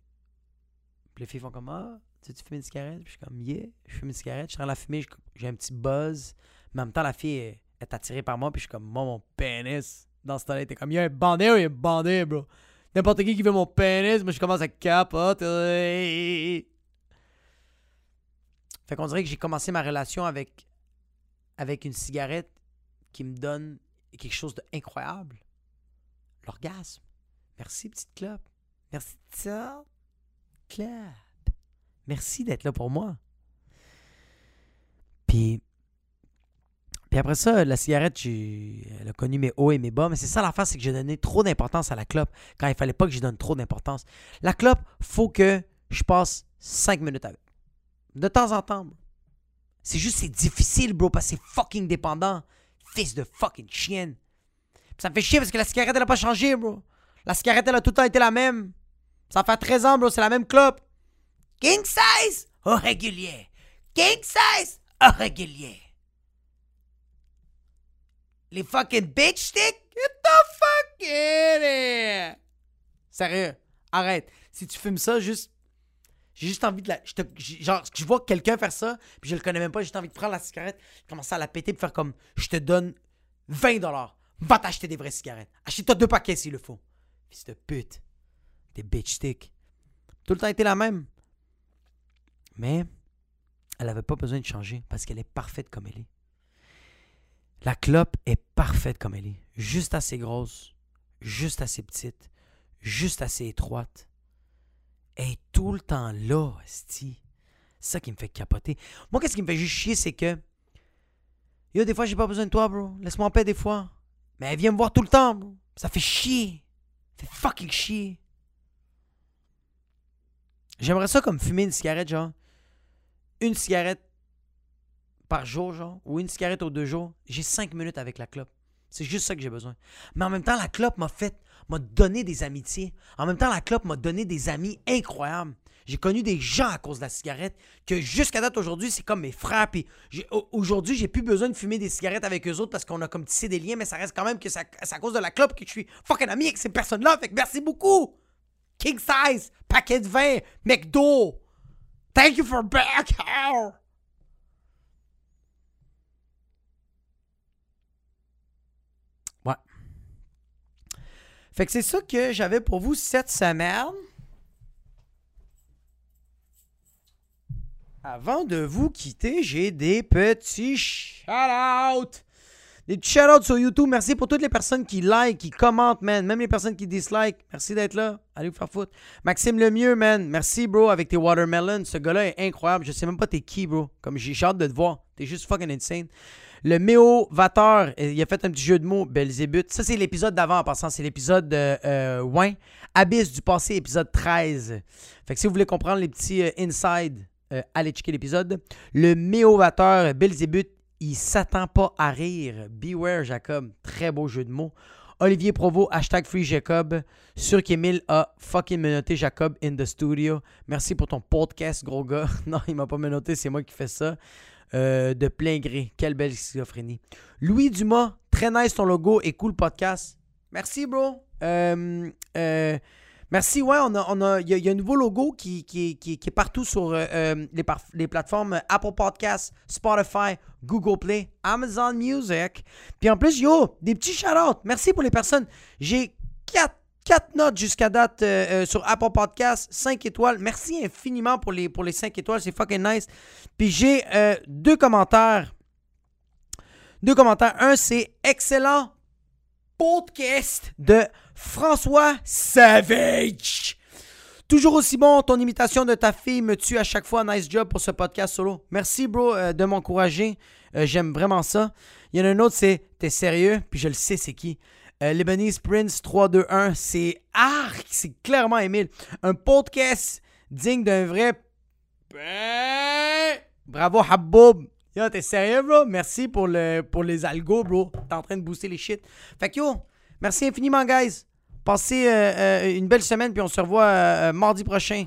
Puis 1.13 1.23
les 1.23 1.27
filles 1.27 1.41
font 1.41 1.51
comme 1.51 1.67
Ah, 1.69 1.99
tu 2.21 2.31
veux 2.31 2.37
fumer 2.37 2.57
une 2.57 2.63
cigarette? 2.63 2.99
Puis 3.03 3.05
je 3.05 3.09
suis 3.11 3.19
comme 3.19 3.41
Yeah, 3.41 3.67
je 3.87 3.95
fume 3.97 4.07
une 4.09 4.13
cigarette. 4.13 4.49
Je 4.49 4.55
suis 4.55 4.63
en 4.63 4.65
la 4.65 4.75
fumer, 4.75 5.01
je- 5.01 5.07
j'ai 5.35 5.47
un 5.47 5.53
petit 5.53 5.73
buzz. 5.73 6.33
Mais 6.73 6.81
en 6.81 6.85
même 6.85 6.93
temps, 6.93 7.03
la 7.03 7.13
fille 7.13 7.37
est, 7.37 7.59
attirée 7.93 8.23
par 8.23 8.37
moi. 8.37 8.51
Puis 8.51 8.61
je 8.61 8.63
suis 8.63 8.71
comme 8.71 8.83
Moi, 8.85 9.03
mon 9.03 9.21
pénis. 9.37 10.07
Dans 10.23 10.39
ce 10.39 10.45
temps-là, 10.45 10.61
était 10.61 10.75
comme 10.75 10.91
Il 10.91 10.95
y 10.95 10.99
a 10.99 11.03
un 11.03 11.09
bandé 11.09 11.51
ou 11.51 11.55
il 11.55 11.61
y 11.61 11.63
a 11.63 11.67
un 11.67 11.69
bandé, 11.69 12.25
bro. 12.25 12.47
N'importe 12.95 13.23
qui 13.23 13.35
qui 13.35 13.43
veut 13.43 13.51
mon 13.51 13.65
pénis, 13.65 14.23
moi 14.23 14.31
je 14.31 14.39
commence 14.39 14.61
à 14.61 14.67
capoter. 14.69 15.45
Fait 18.87 18.95
qu'on 18.95 19.07
dirait 19.07 19.23
que 19.23 19.29
j'ai 19.29 19.35
commencé 19.37 19.71
ma 19.71 19.81
relation 19.83 20.23
avec, 20.25 20.65
avec 21.57 21.83
une 21.85 21.91
cigarette 21.93 22.49
qui 23.11 23.23
me 23.23 23.35
donne 23.35 23.77
quelque 24.17 24.33
chose 24.33 24.55
d'incroyable. 24.55 25.35
L'orgasme. 26.45 27.01
Merci, 27.57 27.89
petite 27.89 28.13
clope. 28.15 28.41
Merci, 28.91 29.15
ça. 29.31 29.83
Clope. 30.69 30.89
Merci 32.07 32.43
d'être 32.43 32.63
là 32.63 32.71
pour 32.71 32.89
moi. 32.89 33.17
Puis, 35.27 35.61
puis 37.09 37.19
après 37.19 37.35
ça, 37.35 37.65
la 37.65 37.77
cigarette, 37.77 38.19
elle 38.25 39.07
a 39.07 39.13
connu 39.13 39.39
mes 39.39 39.51
hauts 39.57 39.71
et 39.71 39.77
mes 39.77 39.91
bas. 39.91 40.09
Mais 40.09 40.15
c'est 40.15 40.27
ça 40.27 40.41
l'affaire, 40.41 40.67
c'est 40.67 40.77
que 40.77 40.83
j'ai 40.83 40.93
donné 40.93 41.17
trop 41.17 41.43
d'importance 41.43 41.91
à 41.91 41.95
la 41.95 42.05
clope 42.05 42.29
quand 42.57 42.67
il 42.67 42.75
fallait 42.75 42.93
pas 42.93 43.05
que 43.05 43.11
j'y 43.11 43.21
donne 43.21 43.37
trop 43.37 43.55
d'importance. 43.55 44.05
La 44.41 44.53
clope, 44.53 44.79
faut 45.01 45.29
que 45.29 45.63
je 45.89 46.03
passe 46.03 46.45
5 46.59 47.01
minutes 47.01 47.25
avec. 47.25 47.39
De 48.13 48.27
temps 48.27 48.51
en 48.51 48.61
temps. 48.61 48.87
C'est 49.81 49.99
juste, 49.99 50.17
c'est 50.17 50.29
difficile, 50.29 50.93
bro, 50.93 51.09
parce 51.09 51.25
que 51.25 51.37
c'est 51.37 51.41
fucking 51.41 51.87
dépendant. 51.87 52.43
Fils 52.93 53.13
de 53.13 53.23
fucking 53.23 53.67
chienne. 53.69 54.15
Ça 54.97 55.09
me 55.09 55.15
fait 55.15 55.21
chier 55.21 55.39
parce 55.39 55.51
que 55.51 55.57
la 55.57 55.65
cigarette, 55.65 55.95
elle 55.95 56.01
a 56.01 56.05
pas 56.05 56.15
changé, 56.15 56.55
bro. 56.55 56.81
La 57.25 57.33
cigarette, 57.33 57.67
elle 57.67 57.75
a 57.75 57.81
tout 57.81 57.89
le 57.91 57.95
temps 57.95 58.03
été 58.03 58.19
la 58.19 58.31
même. 58.31 58.71
Ça 59.29 59.43
fait 59.43 59.57
13 59.57 59.85
ans, 59.85 59.97
bro, 59.97 60.09
c'est 60.09 60.21
la 60.21 60.29
même 60.29 60.45
clope. 60.45 60.81
King 61.59 61.83
size 61.83 62.47
au 62.63 62.75
régulier. 62.75 63.49
King 63.93 64.19
size 64.21 64.79
au 65.01 65.11
régulier. 65.17 65.81
Les 68.51 68.63
fucking 68.63 69.05
bitch 69.05 69.39
sticks? 69.39 69.81
Get 69.95 70.11
the 70.23 70.37
fuck 70.59 71.09
in! 71.09 72.35
Sérieux, 73.09 73.55
arrête. 73.91 74.29
Si 74.51 74.67
tu 74.67 74.77
fumes 74.77 74.97
ça, 74.97 75.19
juste. 75.19 75.51
J'ai 76.33 76.47
juste 76.47 76.65
envie 76.65 76.81
de 76.81 76.89
la. 76.89 76.99
je 77.05 77.63
genre, 77.63 77.81
je 77.95 78.03
vois 78.03 78.25
quelqu'un 78.25 78.57
faire 78.57 78.71
ça, 78.71 78.97
puis 79.21 79.29
je 79.29 79.35
le 79.35 79.41
connais 79.41 79.59
même 79.59 79.71
pas, 79.71 79.79
j'ai 79.79 79.85
juste 79.85 79.95
envie 79.95 80.09
de 80.09 80.13
prendre 80.13 80.33
la 80.33 80.39
cigarette, 80.39 80.77
commencer 81.07 81.33
à 81.33 81.37
la 81.37 81.47
péter, 81.47 81.71
puis 81.71 81.79
faire 81.79 81.93
comme 81.93 82.13
je 82.35 82.47
te 82.49 82.57
donne 82.57 82.93
20 83.47 83.79
dollars. 83.79 84.17
Va 84.39 84.59
t'acheter 84.59 84.87
des 84.87 84.97
vraies 84.97 85.11
cigarettes. 85.11 85.49
Achète-toi 85.65 85.95
deux 85.95 86.07
paquets 86.07 86.35
s'il 86.35 86.51
le 86.51 86.57
faut. 86.57 86.79
Fils 87.29 87.45
de 87.45 87.53
pute. 87.53 88.01
Des 88.75 88.83
bitch 88.83 89.13
sticks. 89.13 89.51
Tout 90.25 90.33
le 90.33 90.39
temps 90.39 90.47
été 90.47 90.63
la 90.63 90.75
même. 90.75 91.05
Mais 92.57 92.85
elle 93.79 93.89
avait 93.89 94.01
pas 94.01 94.15
besoin 94.15 94.39
de 94.39 94.45
changer 94.45 94.83
parce 94.89 95.05
qu'elle 95.05 95.19
est 95.19 95.23
parfaite 95.23 95.69
comme 95.69 95.87
elle 95.87 95.99
est. 95.99 96.07
La 97.63 97.75
clope 97.75 98.15
est 98.25 98.41
parfaite 98.55 98.97
comme 98.97 99.15
elle 99.15 99.27
est. 99.27 99.39
Juste 99.55 99.93
assez 99.93 100.17
grosse, 100.17 100.75
juste 101.21 101.61
assez 101.61 101.81
petite, 101.81 102.29
juste 102.79 103.21
assez 103.21 103.47
étroite. 103.47 104.07
Elle 105.15 105.31
est 105.31 105.39
tout 105.51 105.71
le 105.71 105.79
temps 105.79 106.11
là. 106.11 106.51
C'est 106.65 107.15
ça 107.79 107.99
qui 107.99 108.11
me 108.11 108.17
fait 108.17 108.29
capoter. 108.29 108.77
Moi, 109.11 109.21
qu'est-ce 109.21 109.35
qui 109.35 109.41
me 109.41 109.47
fait 109.47 109.57
juste 109.57 109.73
chier, 109.73 109.95
c'est 109.95 110.13
que. 110.13 110.37
Yo, 111.73 111.83
des 111.85 111.93
fois, 111.93 112.05
j'ai 112.05 112.15
pas 112.15 112.27
besoin 112.27 112.45
de 112.45 112.49
toi, 112.49 112.67
bro. 112.67 112.95
Laisse-moi 113.01 113.27
en 113.27 113.31
paix 113.31 113.43
des 113.43 113.53
fois. 113.53 113.91
Mais 114.39 114.47
elle 114.47 114.59
vient 114.59 114.71
me 114.71 114.77
voir 114.77 114.91
tout 114.91 115.01
le 115.01 115.07
temps. 115.07 115.39
Ça 115.75 115.89
fait 115.89 115.99
chier. 115.99 116.63
Ça 117.19 117.25
fait 117.25 117.35
fucking 117.35 117.71
chier. 117.71 118.19
J'aimerais 120.79 121.07
ça 121.07 121.21
comme 121.21 121.39
fumer 121.39 121.63
une 121.63 121.71
cigarette, 121.71 122.09
genre. 122.09 122.31
Une 123.39 123.53
cigarette 123.53 124.01
par 125.29 125.45
jour, 125.45 125.73
genre. 125.73 126.01
Ou 126.05 126.19
une 126.19 126.27
cigarette 126.27 126.61
aux 126.61 126.69
deux 126.69 126.85
jours. 126.85 127.13
J'ai 127.27 127.43
cinq 127.43 127.73
minutes 127.73 127.97
avec 127.97 128.17
la 128.17 128.27
clope. 128.27 128.51
C'est 128.89 129.05
juste 129.05 129.25
ça 129.25 129.35
que 129.35 129.41
j'ai 129.41 129.49
besoin. 129.49 129.75
Mais 130.15 130.25
en 130.25 130.29
même 130.29 130.43
temps, 130.43 130.57
la 130.57 130.67
clope 130.67 130.97
m'a 130.97 131.09
fait, 131.09 131.37
m'a 131.67 131.79
donné 131.79 132.23
des 132.23 132.43
amitiés. 132.43 132.93
En 133.17 133.25
même 133.25 133.37
temps, 133.37 133.49
la 133.49 133.61
clope 133.61 133.85
m'a 133.85 133.95
donné 133.95 134.25
des 134.25 134.49
amis 134.49 134.79
incroyables. 134.87 135.53
J'ai 135.85 135.97
connu 135.97 136.23
des 136.23 136.39
gens 136.39 136.69
à 136.69 136.77
cause 136.77 136.97
de 136.97 137.03
la 137.03 137.09
cigarette 137.09 137.55
que 137.85 138.01
jusqu'à 138.01 138.41
date 138.41 138.57
aujourd'hui, 138.57 138.89
c'est 138.89 139.03
comme 139.03 139.21
mes 139.21 139.31
frères. 139.31 139.69
Puis 139.69 139.85
aujourd'hui, 140.51 140.95
j'ai 140.95 141.07
plus 141.07 141.21
besoin 141.21 141.49
de 141.49 141.53
fumer 141.55 141.77
des 141.77 141.89
cigarettes 141.89 142.23
avec 142.23 142.47
eux 142.47 142.59
autres 142.59 142.71
parce 142.71 142.85
qu'on 142.85 143.01
a 143.01 143.07
comme 143.07 143.25
tissé 143.25 143.47
des 143.47 143.59
liens, 143.59 143.75
mais 143.75 143.85
ça 143.85 143.97
reste 143.97 144.15
quand 144.15 144.25
même 144.25 144.39
que 144.39 144.49
c'est 144.49 144.59
à 144.59 144.99
cause 144.99 145.13
de 145.13 145.19
la 145.19 145.31
clope 145.31 145.55
que 145.55 145.65
je 145.65 145.71
suis 145.71 145.87
fucking 146.03 146.29
ami 146.29 146.45
avec 146.45 146.57
ces 146.57 146.69
personnes-là. 146.69 147.17
Fait 147.19 147.29
que 147.29 147.35
merci 147.35 147.61
beaucoup. 147.61 148.15
King 148.79 148.99
size, 148.99 149.51
paquet 149.67 149.99
de 149.99 150.07
vin, 150.07 150.37
McDo. 150.65 151.39
Thank 152.13 152.37
you 152.37 152.45
for 152.45 152.63
back 152.63 153.13
Fait 161.55 161.65
que 161.65 161.71
c'est 161.71 161.81
ça 161.81 162.01
que 162.01 162.33
j'avais 162.33 162.59
pour 162.59 162.81
vous 162.81 162.95
cette 162.95 163.31
semaine. 163.31 163.85
Avant 168.07 168.43
de 168.43 168.57
vous 168.57 168.91
quitter, 168.91 169.41
j'ai 169.41 169.71
des 169.71 170.03
petits 170.03 170.77
shout-outs. 170.77 172.23
Des 172.87 172.97
petits 172.97 173.09
shout-outs 173.09 173.41
sur 173.41 173.57
YouTube. 173.57 173.87
Merci 173.89 174.13
pour 174.13 174.27
toutes 174.27 174.43
les 174.43 174.49
personnes 174.49 174.85
qui 174.85 175.01
like, 175.01 175.39
qui 175.39 175.49
commentent, 175.49 176.03
man. 176.03 176.23
Même 176.23 176.39
les 176.39 176.47
personnes 176.47 176.75
qui 176.75 176.85
dislike. 176.85 177.37
Merci 177.51 177.73
d'être 177.73 177.95
là. 177.95 178.19
Allez 178.35 178.49
vous 178.49 178.55
faire 178.55 178.69
foutre. 178.69 178.91
Maxime 179.23 179.57
Lemieux, 179.57 179.95
man. 179.95 180.29
Merci, 180.29 180.67
bro, 180.67 180.89
avec 180.89 181.07
tes 181.07 181.17
watermelons. 181.17 181.83
Ce 181.83 181.97
gars-là 181.97 182.27
est 182.27 182.35
incroyable. 182.37 182.85
Je 182.85 182.91
sais 182.91 183.07
même 183.07 183.17
pas 183.17 183.25
t'es 183.25 183.41
qui, 183.41 183.65
bro. 183.65 183.89
Comme 184.03 184.19
j'ai 184.19 184.35
hâte 184.45 184.59
de 184.59 184.67
te 184.67 184.73
voir. 184.73 184.99
T'es 185.15 185.25
juste 185.25 185.47
fucking 185.47 185.71
insane. 185.71 186.05
Le 186.63 186.77
Méo-Vateur, 186.77 187.91
il 187.97 188.21
a 188.21 188.25
fait 188.27 188.45
un 188.45 188.51
petit 188.51 188.65
jeu 188.65 188.77
de 188.77 188.85
mots, 188.85 189.05
Belzébuth. 189.05 189.73
Ça, 189.73 189.83
c'est 189.83 189.97
l'épisode 189.97 190.35
d'avant 190.35 190.59
en 190.59 190.63
passant. 190.63 190.91
C'est 190.91 191.01
l'épisode 191.01 191.49
de 191.49 191.75
euh. 191.83 192.51
Abyss 192.93 193.31
du 193.31 193.41
passé, 193.41 193.77
épisode 193.77 194.11
13. 194.11 194.81
Fait 195.25 195.33
que 195.33 195.39
si 195.39 195.47
vous 195.47 195.53
voulez 195.53 195.65
comprendre 195.65 196.01
les 196.01 196.07
petits 196.07 196.43
euh, 196.43 196.51
inside, 196.59 197.25
euh, 197.51 197.61
allez 197.73 197.91
checker 197.91 198.11
l'épisode. 198.11 198.61
Le 198.93 199.15
Méo-Vateur, 199.15 200.13
Belzébuth, 200.13 200.69
il 200.99 201.15
s'attend 201.15 201.67
pas 201.67 201.93
à 201.97 202.11
rire. 202.11 202.67
Beware, 202.69 203.23
Jacob. 203.23 203.71
Très 203.83 204.11
beau 204.11 204.27
jeu 204.27 204.43
de 204.43 204.51
mots. 204.51 204.73
Olivier 205.19 205.53
Provo, 205.53 205.87
hashtag 205.91 206.25
Free 206.25 206.43
Jacob. 206.43 207.01
Sur 207.35 207.63
qu'Emile 207.63 208.01
a 208.07 208.33
fucking 208.37 208.79
menotté 208.79 209.15
Jacob 209.15 209.57
in 209.63 209.75
the 209.75 209.85
studio. 209.85 210.41
Merci 210.67 210.95
pour 210.95 211.07
ton 211.07 211.21
podcast, 211.21 211.83
gros 211.83 212.03
gars. 212.03 212.27
Non, 212.45 212.59
il 212.67 212.75
m'a 212.75 212.87
pas 212.87 212.97
menotté, 212.97 213.35
c'est 213.35 213.49
moi 213.49 213.63
qui 213.63 213.73
fais 213.73 213.87
ça. 213.87 214.17
Euh, 214.73 215.13
de 215.13 215.27
plein 215.27 215.59
gré. 215.59 215.93
Quelle 215.95 216.15
belle 216.15 216.33
schizophrénie. 216.33 216.99
Louis 217.39 217.69
Dumas, 217.69 218.17
très 218.31 218.51
nice 218.51 218.73
ton 218.73 218.83
logo 218.83 219.21
et 219.21 219.33
cool 219.33 219.53
podcast. 219.53 220.17
Merci, 220.51 220.85
bro. 220.85 221.23
Euh, 221.43 222.09
euh, 222.35 222.77
merci, 223.31 223.61
ouais, 223.61 223.77
on 223.81 224.21
a, 224.21 224.41
il 224.41 224.49
y, 224.49 224.69
a 224.69 224.71
un 224.71 224.75
nouveau 224.75 224.95
logo 224.95 225.31
qui, 225.31 225.65
est 225.73 226.31
partout 226.31 226.65
sur 226.65 226.93
les, 226.93 227.47
les, 227.93 228.07
plateformes 228.07 228.61
Apple 228.69 228.93
Podcasts, 228.95 229.53
Spotify, 229.67 230.35
Google 230.63 230.97
Play, 230.99 231.29
Amazon 231.43 231.93
Music. 231.93 232.63
Puis 232.99 233.09
en 233.09 233.17
plus, 233.17 233.39
yo, 233.39 233.77
des 233.81 233.95
petits 233.95 234.13
shout 234.13 234.27
Merci 234.63 234.93
pour 234.93 235.03
les 235.03 235.11
personnes. 235.11 235.45
J'ai 235.79 236.15
quatre 236.45 236.75
4 237.05 237.35
notes 237.35 237.57
jusqu'à 237.57 237.87
date 237.87 238.23
euh, 238.23 238.45
euh, 238.49 238.65
sur 238.65 238.85
Apple 238.87 239.11
Podcast, 239.13 239.67
5 239.71 240.03
étoiles. 240.07 240.39
Merci 240.39 240.83
infiniment 240.83 241.37
pour 241.37 241.53
les, 241.53 241.69
pour 241.69 241.83
les 241.83 241.91
5 241.91 242.17
étoiles, 242.17 242.41
c'est 242.41 242.55
fucking 242.55 242.83
nice. 242.83 243.05
Puis 243.57 243.69
j'ai 243.69 244.03
euh, 244.13 244.35
deux 244.47 244.75
commentaires. 244.75 245.53
Deux 247.03 247.13
commentaires. 247.13 247.55
Un, 247.59 247.75
c'est 247.75 248.15
excellent 248.23 248.91
podcast 249.77 250.73
de 250.79 251.03
François 251.33 252.17
Savage. 252.23 253.77
Toujours 254.47 254.73
aussi 254.73 254.97
bon, 254.97 255.21
ton 255.21 255.39
imitation 255.39 255.85
de 255.85 255.95
ta 255.95 256.13
fille 256.13 256.41
me 256.41 256.55
tue 256.55 256.77
à 256.77 256.83
chaque 256.83 257.05
fois. 257.05 257.23
Nice 257.23 257.49
job 257.49 257.67
pour 257.67 257.81
ce 257.81 257.91
podcast 257.91 258.35
solo. 258.35 258.63
Merci, 258.71 259.07
bro, 259.07 259.33
de 259.53 259.65
m'encourager. 259.65 260.37
J'aime 260.73 261.13
vraiment 261.13 261.41
ça. 261.41 261.73
Il 262.13 262.19
y 262.19 262.21
en 262.21 262.25
a 262.25 262.29
un 262.29 262.39
autre, 262.39 262.55
c'est 262.55 262.85
T'es 262.99 263.09
sérieux? 263.09 263.61
Puis 263.69 263.79
je 263.79 263.87
le 263.87 263.93
sais, 263.93 264.17
c'est 264.17 264.33
qui? 264.33 264.57
Euh, 265.03 265.13
Lebanese 265.13 265.59
Prince 265.59 266.01
321, 266.01 266.73
c'est 266.73 267.21
arc, 267.33 267.85
c'est 267.89 268.13
clairement 268.23 268.57
Emile. 268.57 268.87
Un 269.21 269.33
podcast 269.33 270.21
digne 270.49 270.83
d'un 270.85 271.05
vrai. 271.05 271.33
Bravo 273.67 274.01
Haboub. 274.09 274.63
Yo, 274.95 275.09
t'es 275.09 275.21
sérieux, 275.21 275.61
bro? 275.61 275.85
Merci 275.85 276.29
pour, 276.29 276.47
le, 276.47 276.81
pour 276.81 277.03
les 277.03 277.25
algos, 277.25 277.63
bro. 277.65 277.91
T'es 278.07 278.15
en 278.15 278.21
train 278.21 278.37
de 278.37 278.41
booster 278.41 278.69
les 278.69 278.77
shit. 278.77 279.01
Fait 279.37 279.49
que 279.49 279.57
yo, 279.57 279.75
merci 280.21 280.45
infiniment, 280.45 280.85
guys. 280.85 281.25
Passez 281.65 282.07
euh, 282.07 282.11
euh, 282.11 282.77
une 282.77 282.87
belle 282.87 283.01
semaine, 283.01 283.33
puis 283.33 283.41
on 283.41 283.47
se 283.47 283.59
revoit 283.59 284.31
mardi 284.31 284.63
prochain. 284.63 285.05